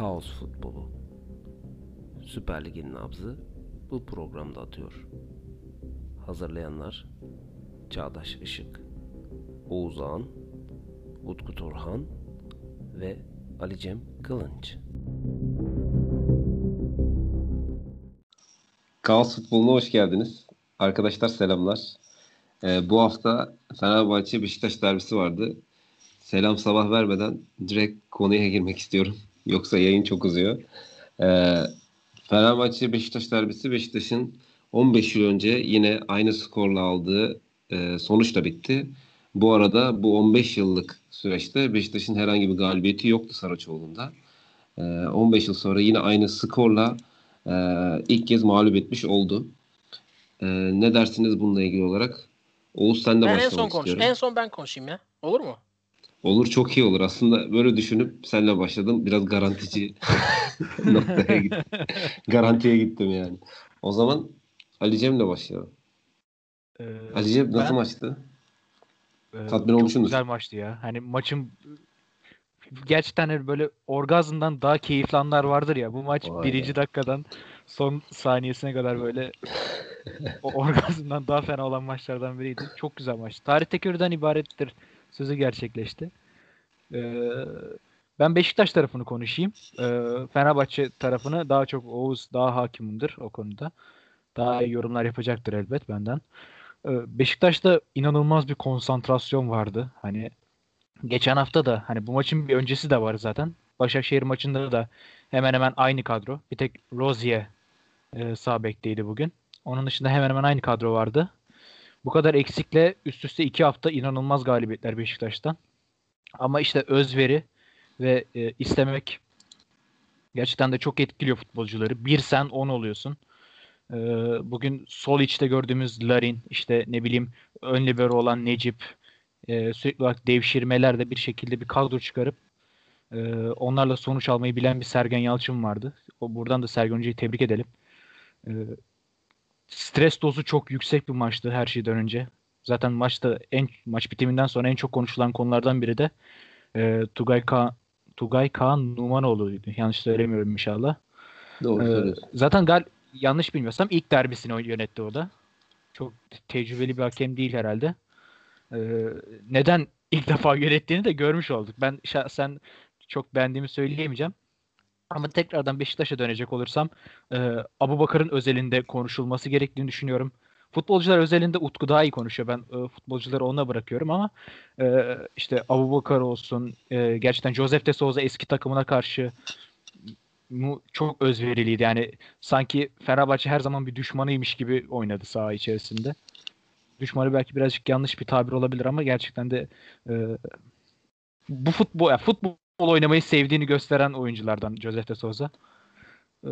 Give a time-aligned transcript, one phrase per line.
[0.00, 0.90] Kaos futbolu.
[2.26, 3.36] Süper Lig'in nabzı
[3.90, 5.06] bu programda atıyor.
[6.26, 7.06] Hazırlayanlar
[7.90, 8.80] Çağdaş Işık,
[9.68, 10.26] Oğuz Ağan,
[11.24, 12.06] Utku Turhan
[12.94, 13.18] ve
[13.60, 14.76] Ali Cem Kılınç.
[19.02, 20.46] Kaos Futbolu'na hoş geldiniz.
[20.78, 21.80] Arkadaşlar selamlar.
[22.64, 25.56] Ee, bu hafta Fenerbahçe Beşiktaş derbisi vardı.
[26.20, 27.38] Selam sabah vermeden
[27.68, 29.16] direkt konuya girmek istiyorum.
[29.50, 30.62] Yoksa yayın çok uzuyor.
[31.20, 31.56] Ee,
[32.28, 34.34] Fenerbahçe Beşiktaş derbisi Beşiktaş'ın
[34.72, 37.40] 15 yıl önce yine aynı skorla aldığı
[37.70, 38.90] e, sonuçla bitti.
[39.34, 44.12] Bu arada bu 15 yıllık süreçte Beşiktaş'ın herhangi bir galibiyeti yoktu Saraçoğlu'nda.
[44.78, 46.96] Ee, 15 yıl sonra yine aynı skorla
[47.46, 47.54] e,
[48.08, 49.46] ilk kez mağlup etmiş oldu.
[50.40, 52.28] Ee, ne dersiniz bununla ilgili olarak?
[52.74, 53.90] Oğuz sen de Ben en son konuş.
[53.98, 54.98] En son ben konuşayım ya.
[55.22, 55.56] Olur mu?
[56.22, 57.00] Olur çok iyi olur.
[57.00, 59.06] Aslında böyle düşünüp senle başladım.
[59.06, 59.94] Biraz garantici
[60.86, 61.64] noktaya gittim.
[62.28, 63.38] Garantiye gittim yani.
[63.82, 64.28] O zaman
[64.80, 65.70] Ali Cem'le başlayalım.
[66.80, 68.16] Ee, Ali Cem nasıl ben- maçtı?
[69.34, 70.06] e, tatmin çok olmuşsundur.
[70.06, 70.78] güzel maçtı ya.
[70.82, 71.50] Hani maçın
[72.86, 75.92] gerçekten hani böyle orgazmdan daha keyifli anlar vardır ya.
[75.92, 76.76] Bu maç Vay birinci be.
[76.76, 77.24] dakikadan
[77.66, 79.32] son saniyesine kadar böyle
[80.42, 82.70] o orgazmdan daha fena olan maçlardan biriydi.
[82.76, 83.40] Çok güzel maç.
[83.40, 84.74] Tarih tekerrürden ibarettir
[85.12, 86.10] sözü gerçekleşti.
[86.94, 87.22] Ee,
[88.18, 89.52] ben Beşiktaş tarafını konuşayım.
[89.78, 93.70] Ee, Fenerbahçe tarafını daha çok Oğuz daha hakimimdir o konuda.
[94.36, 96.20] Daha iyi yorumlar yapacaktır elbet benden.
[96.86, 99.90] Ee, Beşiktaş'ta inanılmaz bir konsantrasyon vardı.
[100.02, 100.30] Hani
[101.06, 103.54] geçen hafta da hani bu maçın bir öncesi de var zaten.
[103.78, 104.88] Başakşehir maçında da
[105.30, 106.40] hemen hemen aynı kadro.
[106.50, 107.46] Bir tek Rozier
[108.16, 109.32] e, sağ bekteydi bugün.
[109.64, 111.30] Onun dışında hemen hemen aynı kadro vardı.
[112.04, 115.56] Bu kadar eksikle üst üste iki hafta inanılmaz galibiyetler Beşiktaş'tan.
[116.38, 117.44] Ama işte özveri
[118.00, 119.20] ve e, istemek
[120.34, 122.04] gerçekten de çok etkiliyor futbolcuları.
[122.04, 123.16] Bir sen on oluyorsun.
[123.92, 123.96] Ee,
[124.42, 127.30] bugün sol içte gördüğümüz Larin, işte ne bileyim
[127.62, 128.84] ön libero olan Necip,
[129.48, 132.34] e, sürekli olarak devşirmeler de bir şekilde bir kadro çıkarıp
[133.12, 135.92] e, onlarla sonuç almayı bilen bir Sergen Yalçın vardı.
[136.20, 137.66] O buradan da Sergen Hoca'yı tebrik edelim.
[138.46, 138.50] E,
[139.70, 142.26] stres dozu çok yüksek bir maçtı her şeyden önce.
[142.64, 146.10] Zaten maçta en maç bitiminden sonra en çok konuşulan konulardan biri de
[146.76, 147.76] e, Tugay Ka
[148.16, 149.70] Tugay Kaan Numanoğlu'ydu.
[149.76, 150.96] Yanlış söylemiyorum inşallah.
[151.62, 155.30] Doğru Ee, zaten gal yanlış bilmiyorsam ilk derbisini yönetti o da.
[155.92, 156.12] Çok
[156.48, 157.94] tecrübeli bir hakem değil herhalde.
[158.72, 158.78] Ee,
[159.50, 161.74] neden ilk defa yönettiğini de görmüş olduk.
[161.80, 162.60] Ben şahsen
[163.08, 164.34] çok beğendiğimi söyleyemeyeceğim.
[165.10, 166.88] Ama tekrardan Beşiktaş'a dönecek olursam
[167.32, 170.32] e, Abubakar'ın özelinde konuşulması gerektiğini düşünüyorum.
[170.72, 172.48] Futbolcular özelinde Utku daha iyi konuşuyor.
[172.48, 174.30] Ben e, futbolcuları ona bırakıyorum ama
[174.80, 179.32] e, işte Abubakar olsun, e, gerçekten Josef de Souza eski takımına karşı
[180.92, 181.82] çok özveriliydi.
[181.82, 186.14] Yani sanki Fenerbahçe her zaman bir düşmanıymış gibi oynadı saha içerisinde.
[187.00, 189.68] Düşmanı belki birazcık yanlış bir tabir olabilir ama gerçekten de
[190.10, 190.12] e,
[191.48, 192.56] bu futbol ya futbol
[192.88, 195.50] oynamayı sevdiğini gösteren oyunculardan Josef de Souza.
[196.44, 196.48] E,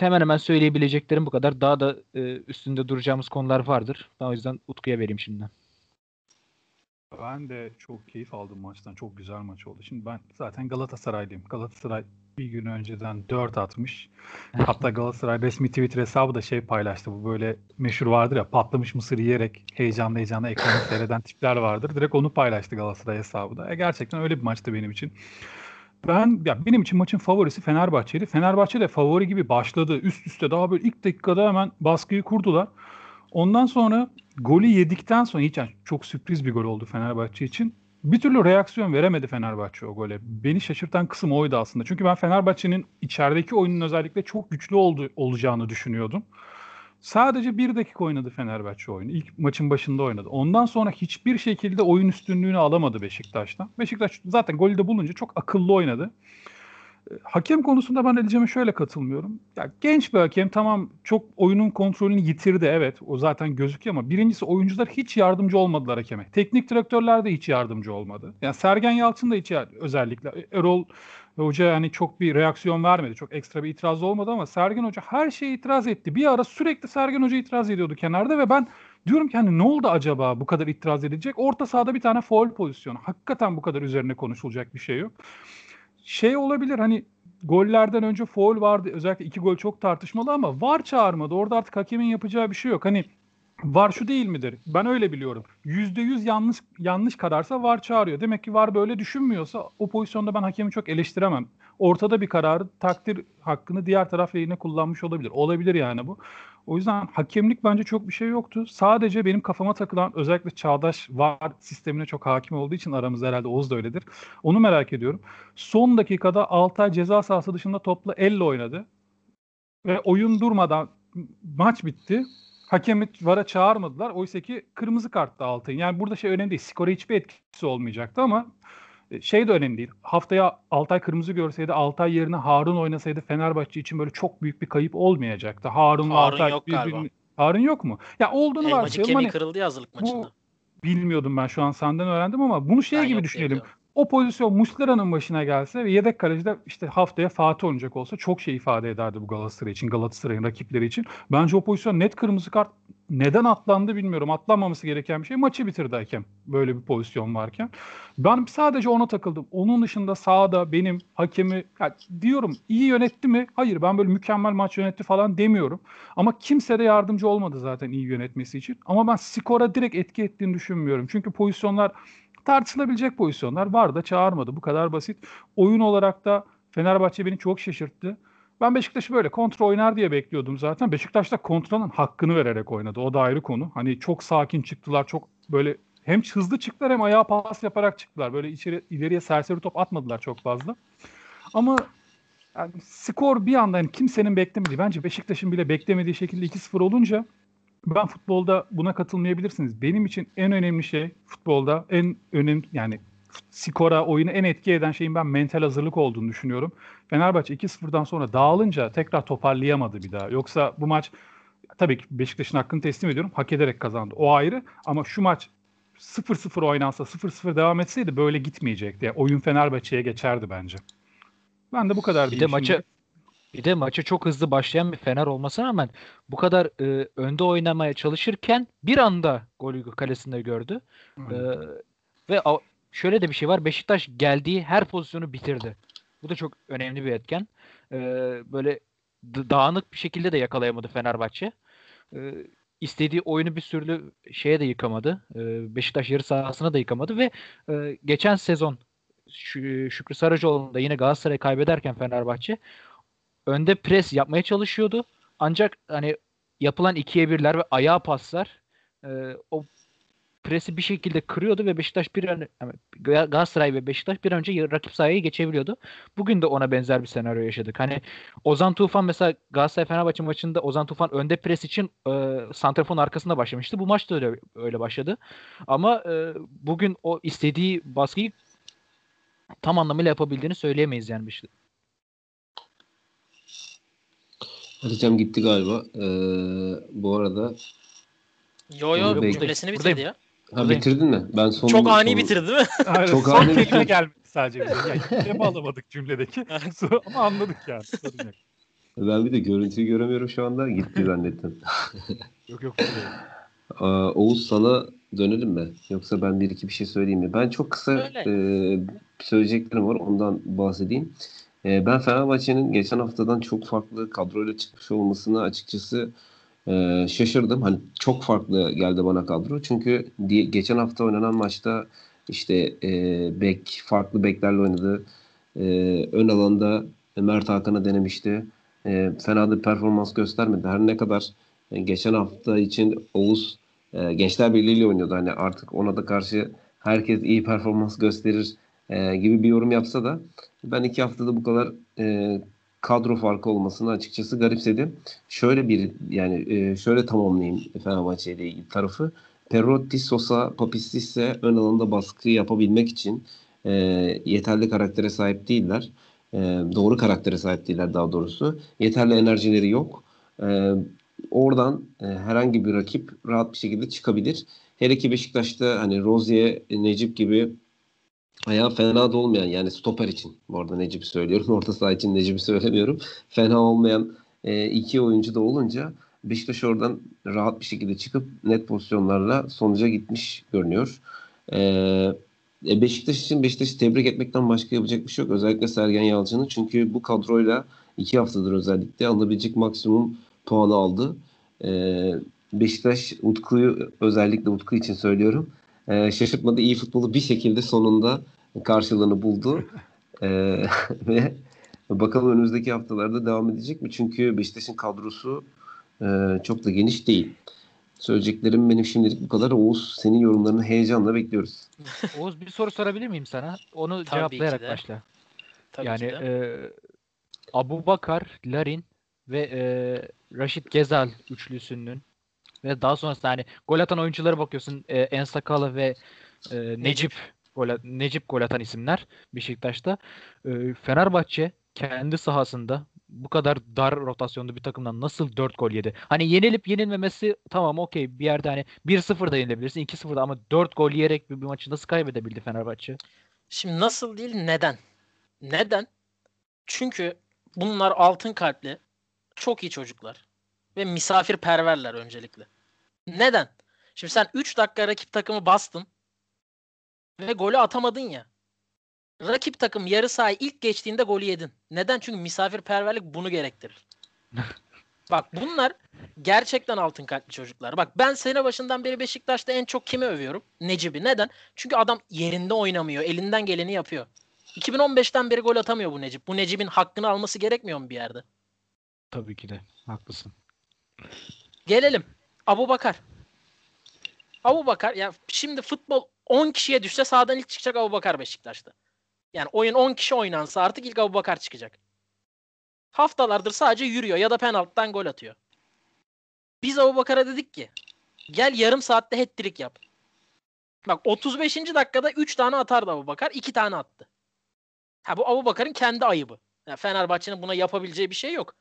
[0.00, 1.60] hemen hemen söyleyebileceklerim bu kadar.
[1.60, 4.10] Daha da e, üstünde duracağımız konular vardır.
[4.20, 5.48] Ben o yüzden Utku'ya vereyim şimdi.
[7.20, 8.94] Ben de çok keyif aldım maçtan.
[8.94, 9.82] Çok güzel maç oldu.
[9.82, 11.42] Şimdi ben zaten Galatasaraylıyım.
[11.50, 12.04] Galatasaray
[12.38, 14.10] bir gün önceden 4 atmış.
[14.52, 17.12] Hatta Galatasaray resmi Twitter hesabı da şey paylaştı.
[17.12, 21.94] Bu böyle meşhur vardır ya patlamış mısır yiyerek heyecanlı heyecanlı ekranı seyreden tipler vardır.
[21.94, 23.72] Direkt onu paylaştı Galatasaray hesabı da.
[23.72, 25.12] E gerçekten öyle bir maçtı benim için.
[26.08, 28.26] Ben ya benim için maçın favorisi Fenerbahçe'ydi.
[28.26, 29.98] Fenerbahçe de favori gibi başladı.
[29.98, 32.68] Üst üste daha böyle ilk dakikada hemen baskıyı kurdular.
[33.30, 37.74] Ondan sonra golü yedikten sonra hiç yani çok sürpriz bir gol oldu Fenerbahçe için.
[38.04, 40.18] Bir türlü reaksiyon veremedi Fenerbahçe o gole.
[40.22, 41.84] Beni şaşırtan kısım oydu aslında.
[41.84, 46.22] Çünkü ben Fenerbahçe'nin içerideki oyunun özellikle çok güçlü oldu, olacağını düşünüyordum.
[47.00, 49.10] Sadece bir dakika oynadı Fenerbahçe oyunu.
[49.10, 50.28] İlk maçın başında oynadı.
[50.28, 53.70] Ondan sonra hiçbir şekilde oyun üstünlüğünü alamadı Beşiktaş'tan.
[53.78, 56.10] Beşiktaş zaten golü de bulunca çok akıllı oynadı.
[57.10, 59.40] E, Hakem konusunda ben Ali Cem'e şöyle katılmıyorum.
[59.56, 64.44] Ya genç bir hakem tamam çok oyunun kontrolünü yitirdi evet o zaten gözüküyor ama birincisi
[64.44, 66.30] oyuncular hiç yardımcı olmadılar hakeme.
[66.32, 68.34] Teknik direktörler de hiç yardımcı olmadı.
[68.42, 70.84] Yani Sergen Yalçın da hiç özellikle Erol
[71.36, 73.14] Hoca yani çok bir reaksiyon vermedi.
[73.14, 76.14] Çok ekstra bir itiraz olmadı ama Sergen Hoca her şeye itiraz etti.
[76.14, 78.66] Bir ara sürekli Sergen Hoca itiraz ediyordu kenarda ve ben
[79.06, 81.38] diyorum ki hani ne oldu acaba bu kadar itiraz edilecek?
[81.38, 82.98] Orta sahada bir tane foul pozisyonu.
[83.02, 85.12] Hakikaten bu kadar üzerine konuşulacak bir şey yok
[86.04, 87.04] şey olabilir hani
[87.42, 88.90] gollerden önce foul vardı.
[88.92, 91.34] Özellikle iki gol çok tartışmalı ama var çağırmadı.
[91.34, 92.84] Orada artık hakemin yapacağı bir şey yok.
[92.84, 93.04] Hani
[93.64, 94.58] Var şu değil midir?
[94.66, 95.44] Ben öyle biliyorum.
[95.64, 98.20] %100 yanlış yanlış kararsa var çağırıyor.
[98.20, 101.46] Demek ki var böyle düşünmüyorsa o pozisyonda ben hakemi çok eleştiremem.
[101.78, 105.30] Ortada bir kararı takdir hakkını diğer taraf lehine kullanmış olabilir.
[105.30, 106.18] Olabilir yani bu.
[106.66, 108.66] O yüzden hakemlik bence çok bir şey yoktu.
[108.66, 113.70] Sadece benim kafama takılan özellikle çağdaş var sistemine çok hakim olduğu için aramızda herhalde Oğuz
[113.70, 114.04] da öyledir.
[114.42, 115.20] Onu merak ediyorum.
[115.56, 118.86] Son dakikada Altay ceza sahası dışında topla elle oynadı.
[119.86, 120.88] Ve oyun durmadan
[121.56, 122.22] maç bitti.
[122.70, 124.10] Hakemi VAR'a çağırmadılar.
[124.10, 125.78] Oysa ki kırmızı karttı Altay'ın.
[125.78, 126.60] Yani burada şey önemli değil.
[126.60, 128.46] Skora hiçbir etkisi olmayacaktı ama
[129.20, 129.90] şey de önemli değil.
[130.02, 134.94] Haftaya Altay kırmızı görseydi Altay yerine Harun oynasaydı Fenerbahçe için böyle çok büyük bir kayıp
[134.94, 135.68] olmayacaktı.
[135.68, 137.02] Harun'la Harun Altay yok galiba.
[137.36, 137.98] Harun yok mu?
[138.20, 139.08] Ya olduğunu Elmacık varsayalım.
[139.08, 140.30] kemiği Hani kırıldı ya hazırlık bu maçında.
[140.84, 143.60] bilmiyordum ben şu an senden öğrendim ama bunu şey Ben gibi düşünelim.
[143.94, 148.56] O pozisyon Muslera'nın başına gelse ve yedek kalecide işte haftaya Fatih oynayacak olsa çok şey
[148.56, 151.04] ifade ederdi bu Galatasaray için, Galatasaray'ın rakipleri için.
[151.32, 152.70] Bence o pozisyon net kırmızı kart
[153.10, 154.30] neden atlandı bilmiyorum.
[154.30, 155.36] Atlanmaması gereken bir şey.
[155.36, 157.70] Maçı bitirdi hakem böyle bir pozisyon varken.
[158.18, 159.46] Ben sadece ona takıldım.
[159.50, 163.46] Onun dışında sahada benim hakemi ya diyorum iyi yönetti mi?
[163.54, 165.80] Hayır ben böyle mükemmel maç yönetti falan demiyorum.
[166.16, 168.78] Ama kimse de yardımcı olmadı zaten iyi yönetmesi için.
[168.86, 171.06] Ama ben skora direkt etki ettiğini düşünmüyorum.
[171.10, 171.92] Çünkü pozisyonlar
[172.44, 174.56] tartışılabilecek pozisyonlar var da çağırmadı.
[174.56, 175.26] Bu kadar basit.
[175.56, 178.18] Oyun olarak da Fenerbahçe beni çok şaşırttı.
[178.60, 180.92] Ben Beşiktaş'ı böyle kontra oynar diye bekliyordum zaten.
[180.92, 183.00] Beşiktaş da kontranın hakkını vererek oynadı.
[183.00, 183.70] O da ayrı konu.
[183.74, 185.06] Hani çok sakin çıktılar.
[185.06, 188.32] Çok böyle hem hızlı çıktılar hem ayağa pas yaparak çıktılar.
[188.32, 190.76] Böyle içeri ileriye serseri top atmadılar çok fazla.
[191.54, 191.76] Ama
[192.56, 197.24] yani skor bir anda yani kimsenin beklemediği, bence Beşiktaş'ın bile beklemediği şekilde 2-0 olunca
[197.86, 199.82] ben futbolda buna katılmayabilirsiniz.
[199.82, 203.00] Benim için en önemli şey futbolda en önemli yani
[203.50, 206.72] skora, oyunu en etki eden şeyin ben mental hazırlık olduğunu düşünüyorum.
[207.08, 210.28] Fenerbahçe 2-0'dan sonra dağılınca tekrar toparlayamadı bir daha.
[210.28, 211.10] Yoksa bu maç
[211.78, 213.30] tabii ki Beşiktaş'ın hakkını teslim ediyorum.
[213.34, 214.14] Hak ederek kazandı.
[214.16, 215.50] O ayrı ama şu maç
[215.98, 219.06] 0-0 oynansa, 0-0 devam etseydi böyle gitmeyecekti.
[219.06, 220.76] Yani oyun Fenerbahçe'ye geçerdi bence.
[221.72, 222.82] Ben de bu kadar Bir de maça.
[223.54, 225.90] Bir de maça çok hızlı başlayan bir Fener olmasına rağmen
[226.28, 230.80] bu kadar e, önde oynamaya çalışırken bir anda golü kalesinde gördü.
[231.18, 231.36] E,
[232.30, 232.58] ve a-
[232.92, 233.64] şöyle de bir şey var.
[233.64, 235.76] Beşiktaş geldiği her pozisyonu bitirdi.
[236.22, 237.48] Bu da çok önemli bir etken.
[237.92, 237.98] E,
[238.46, 238.80] böyle
[239.24, 241.52] dağınık bir şekilde de yakalayamadı Fenerbahçe.
[242.16, 242.34] E,
[242.80, 245.24] istediği oyunu bir sürü şeye de yıkamadı.
[245.34, 245.38] E,
[245.76, 247.30] Beşiktaş yarı sahasına da yıkamadı ve
[247.70, 248.78] e, geçen sezon
[249.28, 252.56] Şü- Şükrü Saracoğlu'nda yine Galatasaray kaybederken Fenerbahçe
[253.46, 255.04] önde pres yapmaya çalışıyordu.
[255.38, 256.16] Ancak hani
[256.60, 258.60] yapılan ikiye birler ve ayağa paslar
[259.04, 259.64] e, o
[260.44, 264.38] presi bir şekilde kırıyordu ve Beşiktaş bir an yani Ga- Galatasaray ve Beşiktaş bir an
[264.38, 265.76] önce rakip sahaya geçebiliyordu.
[266.16, 267.80] Bugün de ona benzer bir senaryo yaşadık.
[267.80, 268.00] Hani
[268.44, 273.78] Ozan Tufan mesela Galatasaray Fenerbahçe maçında Ozan Tufan önde pres için e, santraforun arkasında başlamıştı.
[273.78, 275.16] Bu maç da öyle, öyle başladı.
[275.66, 278.32] Ama e, bugün o istediği baskıyı
[279.62, 281.50] tam anlamıyla yapabildiğini söyleyemeyiz yani şey.
[284.82, 285.82] Hocam gitti galiba.
[285.94, 286.00] Ee,
[286.92, 287.54] bu arada
[288.80, 289.32] Yo yo Buradayım.
[289.40, 289.96] cümlesini Buradayım.
[289.98, 290.14] bitirdi ya.
[290.54, 291.26] ha bitirdin mi?
[291.36, 292.66] Ben son Çok ani son- bitirdi değil mi?
[292.86, 294.58] Aynen, Çok son ani kelime gelmedi sadece.
[294.58, 296.44] Yani kelime alamadık cümledeki.
[297.06, 297.82] Ama anladık yani.
[297.84, 298.34] Sorun yok.
[298.96, 300.68] Ben bir de görüntüyü göremiyorum şu anda.
[300.68, 301.58] Gitti zannettim.
[302.48, 303.08] Yok yok buradayım.
[303.80, 305.68] Aa, Oğuz sana dönelim mi?
[305.90, 307.32] Yoksa ben bir iki bir şey söyleyeyim mi?
[307.32, 308.78] Ben çok kısa e,
[309.20, 309.94] söyleyeceklerim var.
[309.94, 311.12] Ondan bahsedeyim.
[311.64, 316.10] E, ben Fenerbahçe'nin geçen haftadan çok farklı kadroyla çıkmış olmasına açıkçası
[316.66, 317.62] e, şaşırdım.
[317.62, 319.62] Hani çok farklı geldi bana kadro.
[319.62, 321.86] Çünkü diye, geçen hafta oynanan maçta
[322.28, 322.90] işte e,
[323.40, 325.04] bek farklı beklerle oynadı.
[325.56, 325.62] E,
[326.12, 326.84] ön alanda
[327.16, 328.46] Mert Hakan'a denemişti.
[328.86, 330.68] E, fena da performans göstermedi.
[330.68, 331.26] Her ne kadar
[331.72, 333.58] e, geçen hafta için Oğuz
[333.92, 335.14] e, Gençler Birliği ile oynuyordu.
[335.14, 338.56] Hani artık ona da karşı herkes iyi performans gösterir
[338.90, 340.20] e, gibi bir yorum yapsa da
[340.64, 342.40] ben iki haftada bu kadar e,
[342.80, 344.96] kadro farkı olmasını açıkçası garipsedim.
[345.28, 349.12] Şöyle bir yani e, şöyle tamamlayayım Fenerbahçe ile ilgili tarafı.
[349.50, 353.24] Perotti, Sosa, Papistis ise ön alanda baskı yapabilmek için
[353.64, 353.72] e,
[354.24, 355.90] yeterli karaktere sahip değiller.
[356.34, 356.38] E,
[356.74, 358.58] doğru karaktere sahip değiller daha doğrusu.
[358.80, 360.04] Yeterli enerjileri yok.
[360.42, 360.72] E,
[361.30, 364.46] oradan e, herhangi bir rakip rahat bir şekilde çıkabilir.
[364.78, 367.52] Hele ki Beşiktaş'ta hani Rozier, Necip gibi
[368.46, 371.46] ayağı fena da olmayan yani stoper için bu arada Necip'i söylüyorum.
[371.50, 372.98] Orta saha için Necip'i söylemiyorum.
[373.28, 374.12] Fena olmayan
[374.44, 375.92] e, iki oyuncu da olunca
[376.24, 381.00] Beşiktaş oradan rahat bir şekilde çıkıp net pozisyonlarla sonuca gitmiş görünüyor.
[381.52, 381.58] E,
[382.66, 385.34] e, Beşiktaş için Beşiktaş'ı tebrik etmekten başka yapacak bir şey yok.
[385.34, 386.46] Özellikle Sergen Yalçın'ın.
[386.46, 387.64] Çünkü bu kadroyla
[387.96, 391.16] iki haftadır özellikle alınabilecek maksimum puanı aldı.
[391.64, 391.70] E,
[392.52, 395.50] Beşiktaş Utku'yu özellikle Utku için söylüyorum.
[395.88, 396.60] E, şaşırtmadı.
[396.60, 398.20] iyi futbolu bir şekilde sonunda
[398.64, 399.64] karşılığını buldu.
[400.22, 400.28] E,
[401.06, 401.34] ve
[401.90, 403.90] bakalım önümüzdeki haftalarda devam edecek mi?
[403.90, 405.44] Çünkü Beşiktaş'ın kadrosu
[406.02, 406.06] e,
[406.44, 407.32] çok da geniş değil.
[407.98, 409.50] Söyleyeceklerim benim şimdilik bu kadar.
[409.50, 411.68] Oğuz senin yorumlarını heyecanla bekliyoruz.
[412.18, 413.56] Oğuz bir soru sorabilir miyim sana?
[413.72, 414.68] Onu Tabii cevaplayarak ki de.
[414.68, 415.02] başla.
[415.72, 416.08] Tabii yani ki de.
[416.08, 416.30] e,
[417.52, 418.84] Abu Bakar, Larin
[419.28, 419.62] ve e,
[420.38, 422.02] Raşit Gezal üçlüsünün
[422.64, 425.94] ve daha sonrasında hani gol atan oyunculara bakıyorsun e, Ensakalı ve
[426.50, 427.14] e, Necip
[427.54, 429.98] gol, Necip gol atan isimler Beşiktaş'ta.
[430.44, 435.94] E, Fenerbahçe kendi sahasında bu kadar dar rotasyonlu bir takımdan nasıl 4 gol yedi?
[436.08, 440.76] Hani yenilip yenilmemesi tamam okey bir yerde hani 1-0 da yenilebilirsin 2-0 da ama 4
[440.76, 442.96] gol yiyerek bir, bir maçı nasıl kaybedebildi Fenerbahçe?
[443.48, 444.78] Şimdi nasıl değil neden?
[445.42, 445.86] Neden?
[446.66, 447.14] Çünkü
[447.56, 448.78] bunlar altın kalpli,
[449.36, 450.31] çok iyi çocuklar
[450.76, 452.46] ve misafirperverler öncelikle.
[453.06, 453.48] Neden?
[453.94, 455.86] Şimdi sen 3 dakika rakip takımı bastın
[457.20, 458.26] ve golü atamadın ya.
[459.22, 461.52] Rakip takım yarı sahayı ilk geçtiğinde golü yedin.
[461.70, 461.98] Neden?
[461.98, 463.86] Çünkü misafirperverlik bunu gerektirir.
[465.10, 465.72] Bak bunlar
[466.22, 467.76] gerçekten altın kalpli çocuklar.
[467.76, 470.44] Bak ben sene başından beri Beşiktaş'ta en çok kimi övüyorum?
[470.60, 471.04] Necip'i.
[471.04, 471.30] Neden?
[471.56, 473.02] Çünkü adam yerinde oynamıyor.
[473.02, 474.06] Elinden geleni yapıyor.
[474.44, 476.26] 2015'ten beri gol atamıyor bu Necip.
[476.26, 478.22] Bu Necip'in hakkını alması gerekmiyor mu bir yerde?
[479.10, 480.32] Tabii ki de haklısın.
[481.66, 482.04] Gelelim.
[482.46, 482.96] Abu Bakar.
[484.44, 488.72] Abu Bakar ya şimdi futbol 10 kişiye düşse sağdan ilk çıkacak Abu Bakar Beşiktaş'ta.
[489.34, 491.78] Yani oyun 10 kişi oynansa artık ilk Abu Bakar çıkacak.
[492.90, 495.34] Haftalardır sadece yürüyor ya da penaltıdan gol atıyor.
[496.62, 497.70] Biz Abu Bakar'a dedik ki
[498.30, 499.78] gel yarım saatte hat-trick yap.
[500.88, 501.56] Bak 35.
[501.56, 503.30] dakikada 3 tane atardı Abu Bakar.
[503.34, 504.08] 2 tane attı.
[505.02, 506.38] Ha bu Abu Bakar'ın kendi ayıbı.
[506.66, 508.54] Yani Fenerbahçe'nin buna yapabileceği bir şey yok.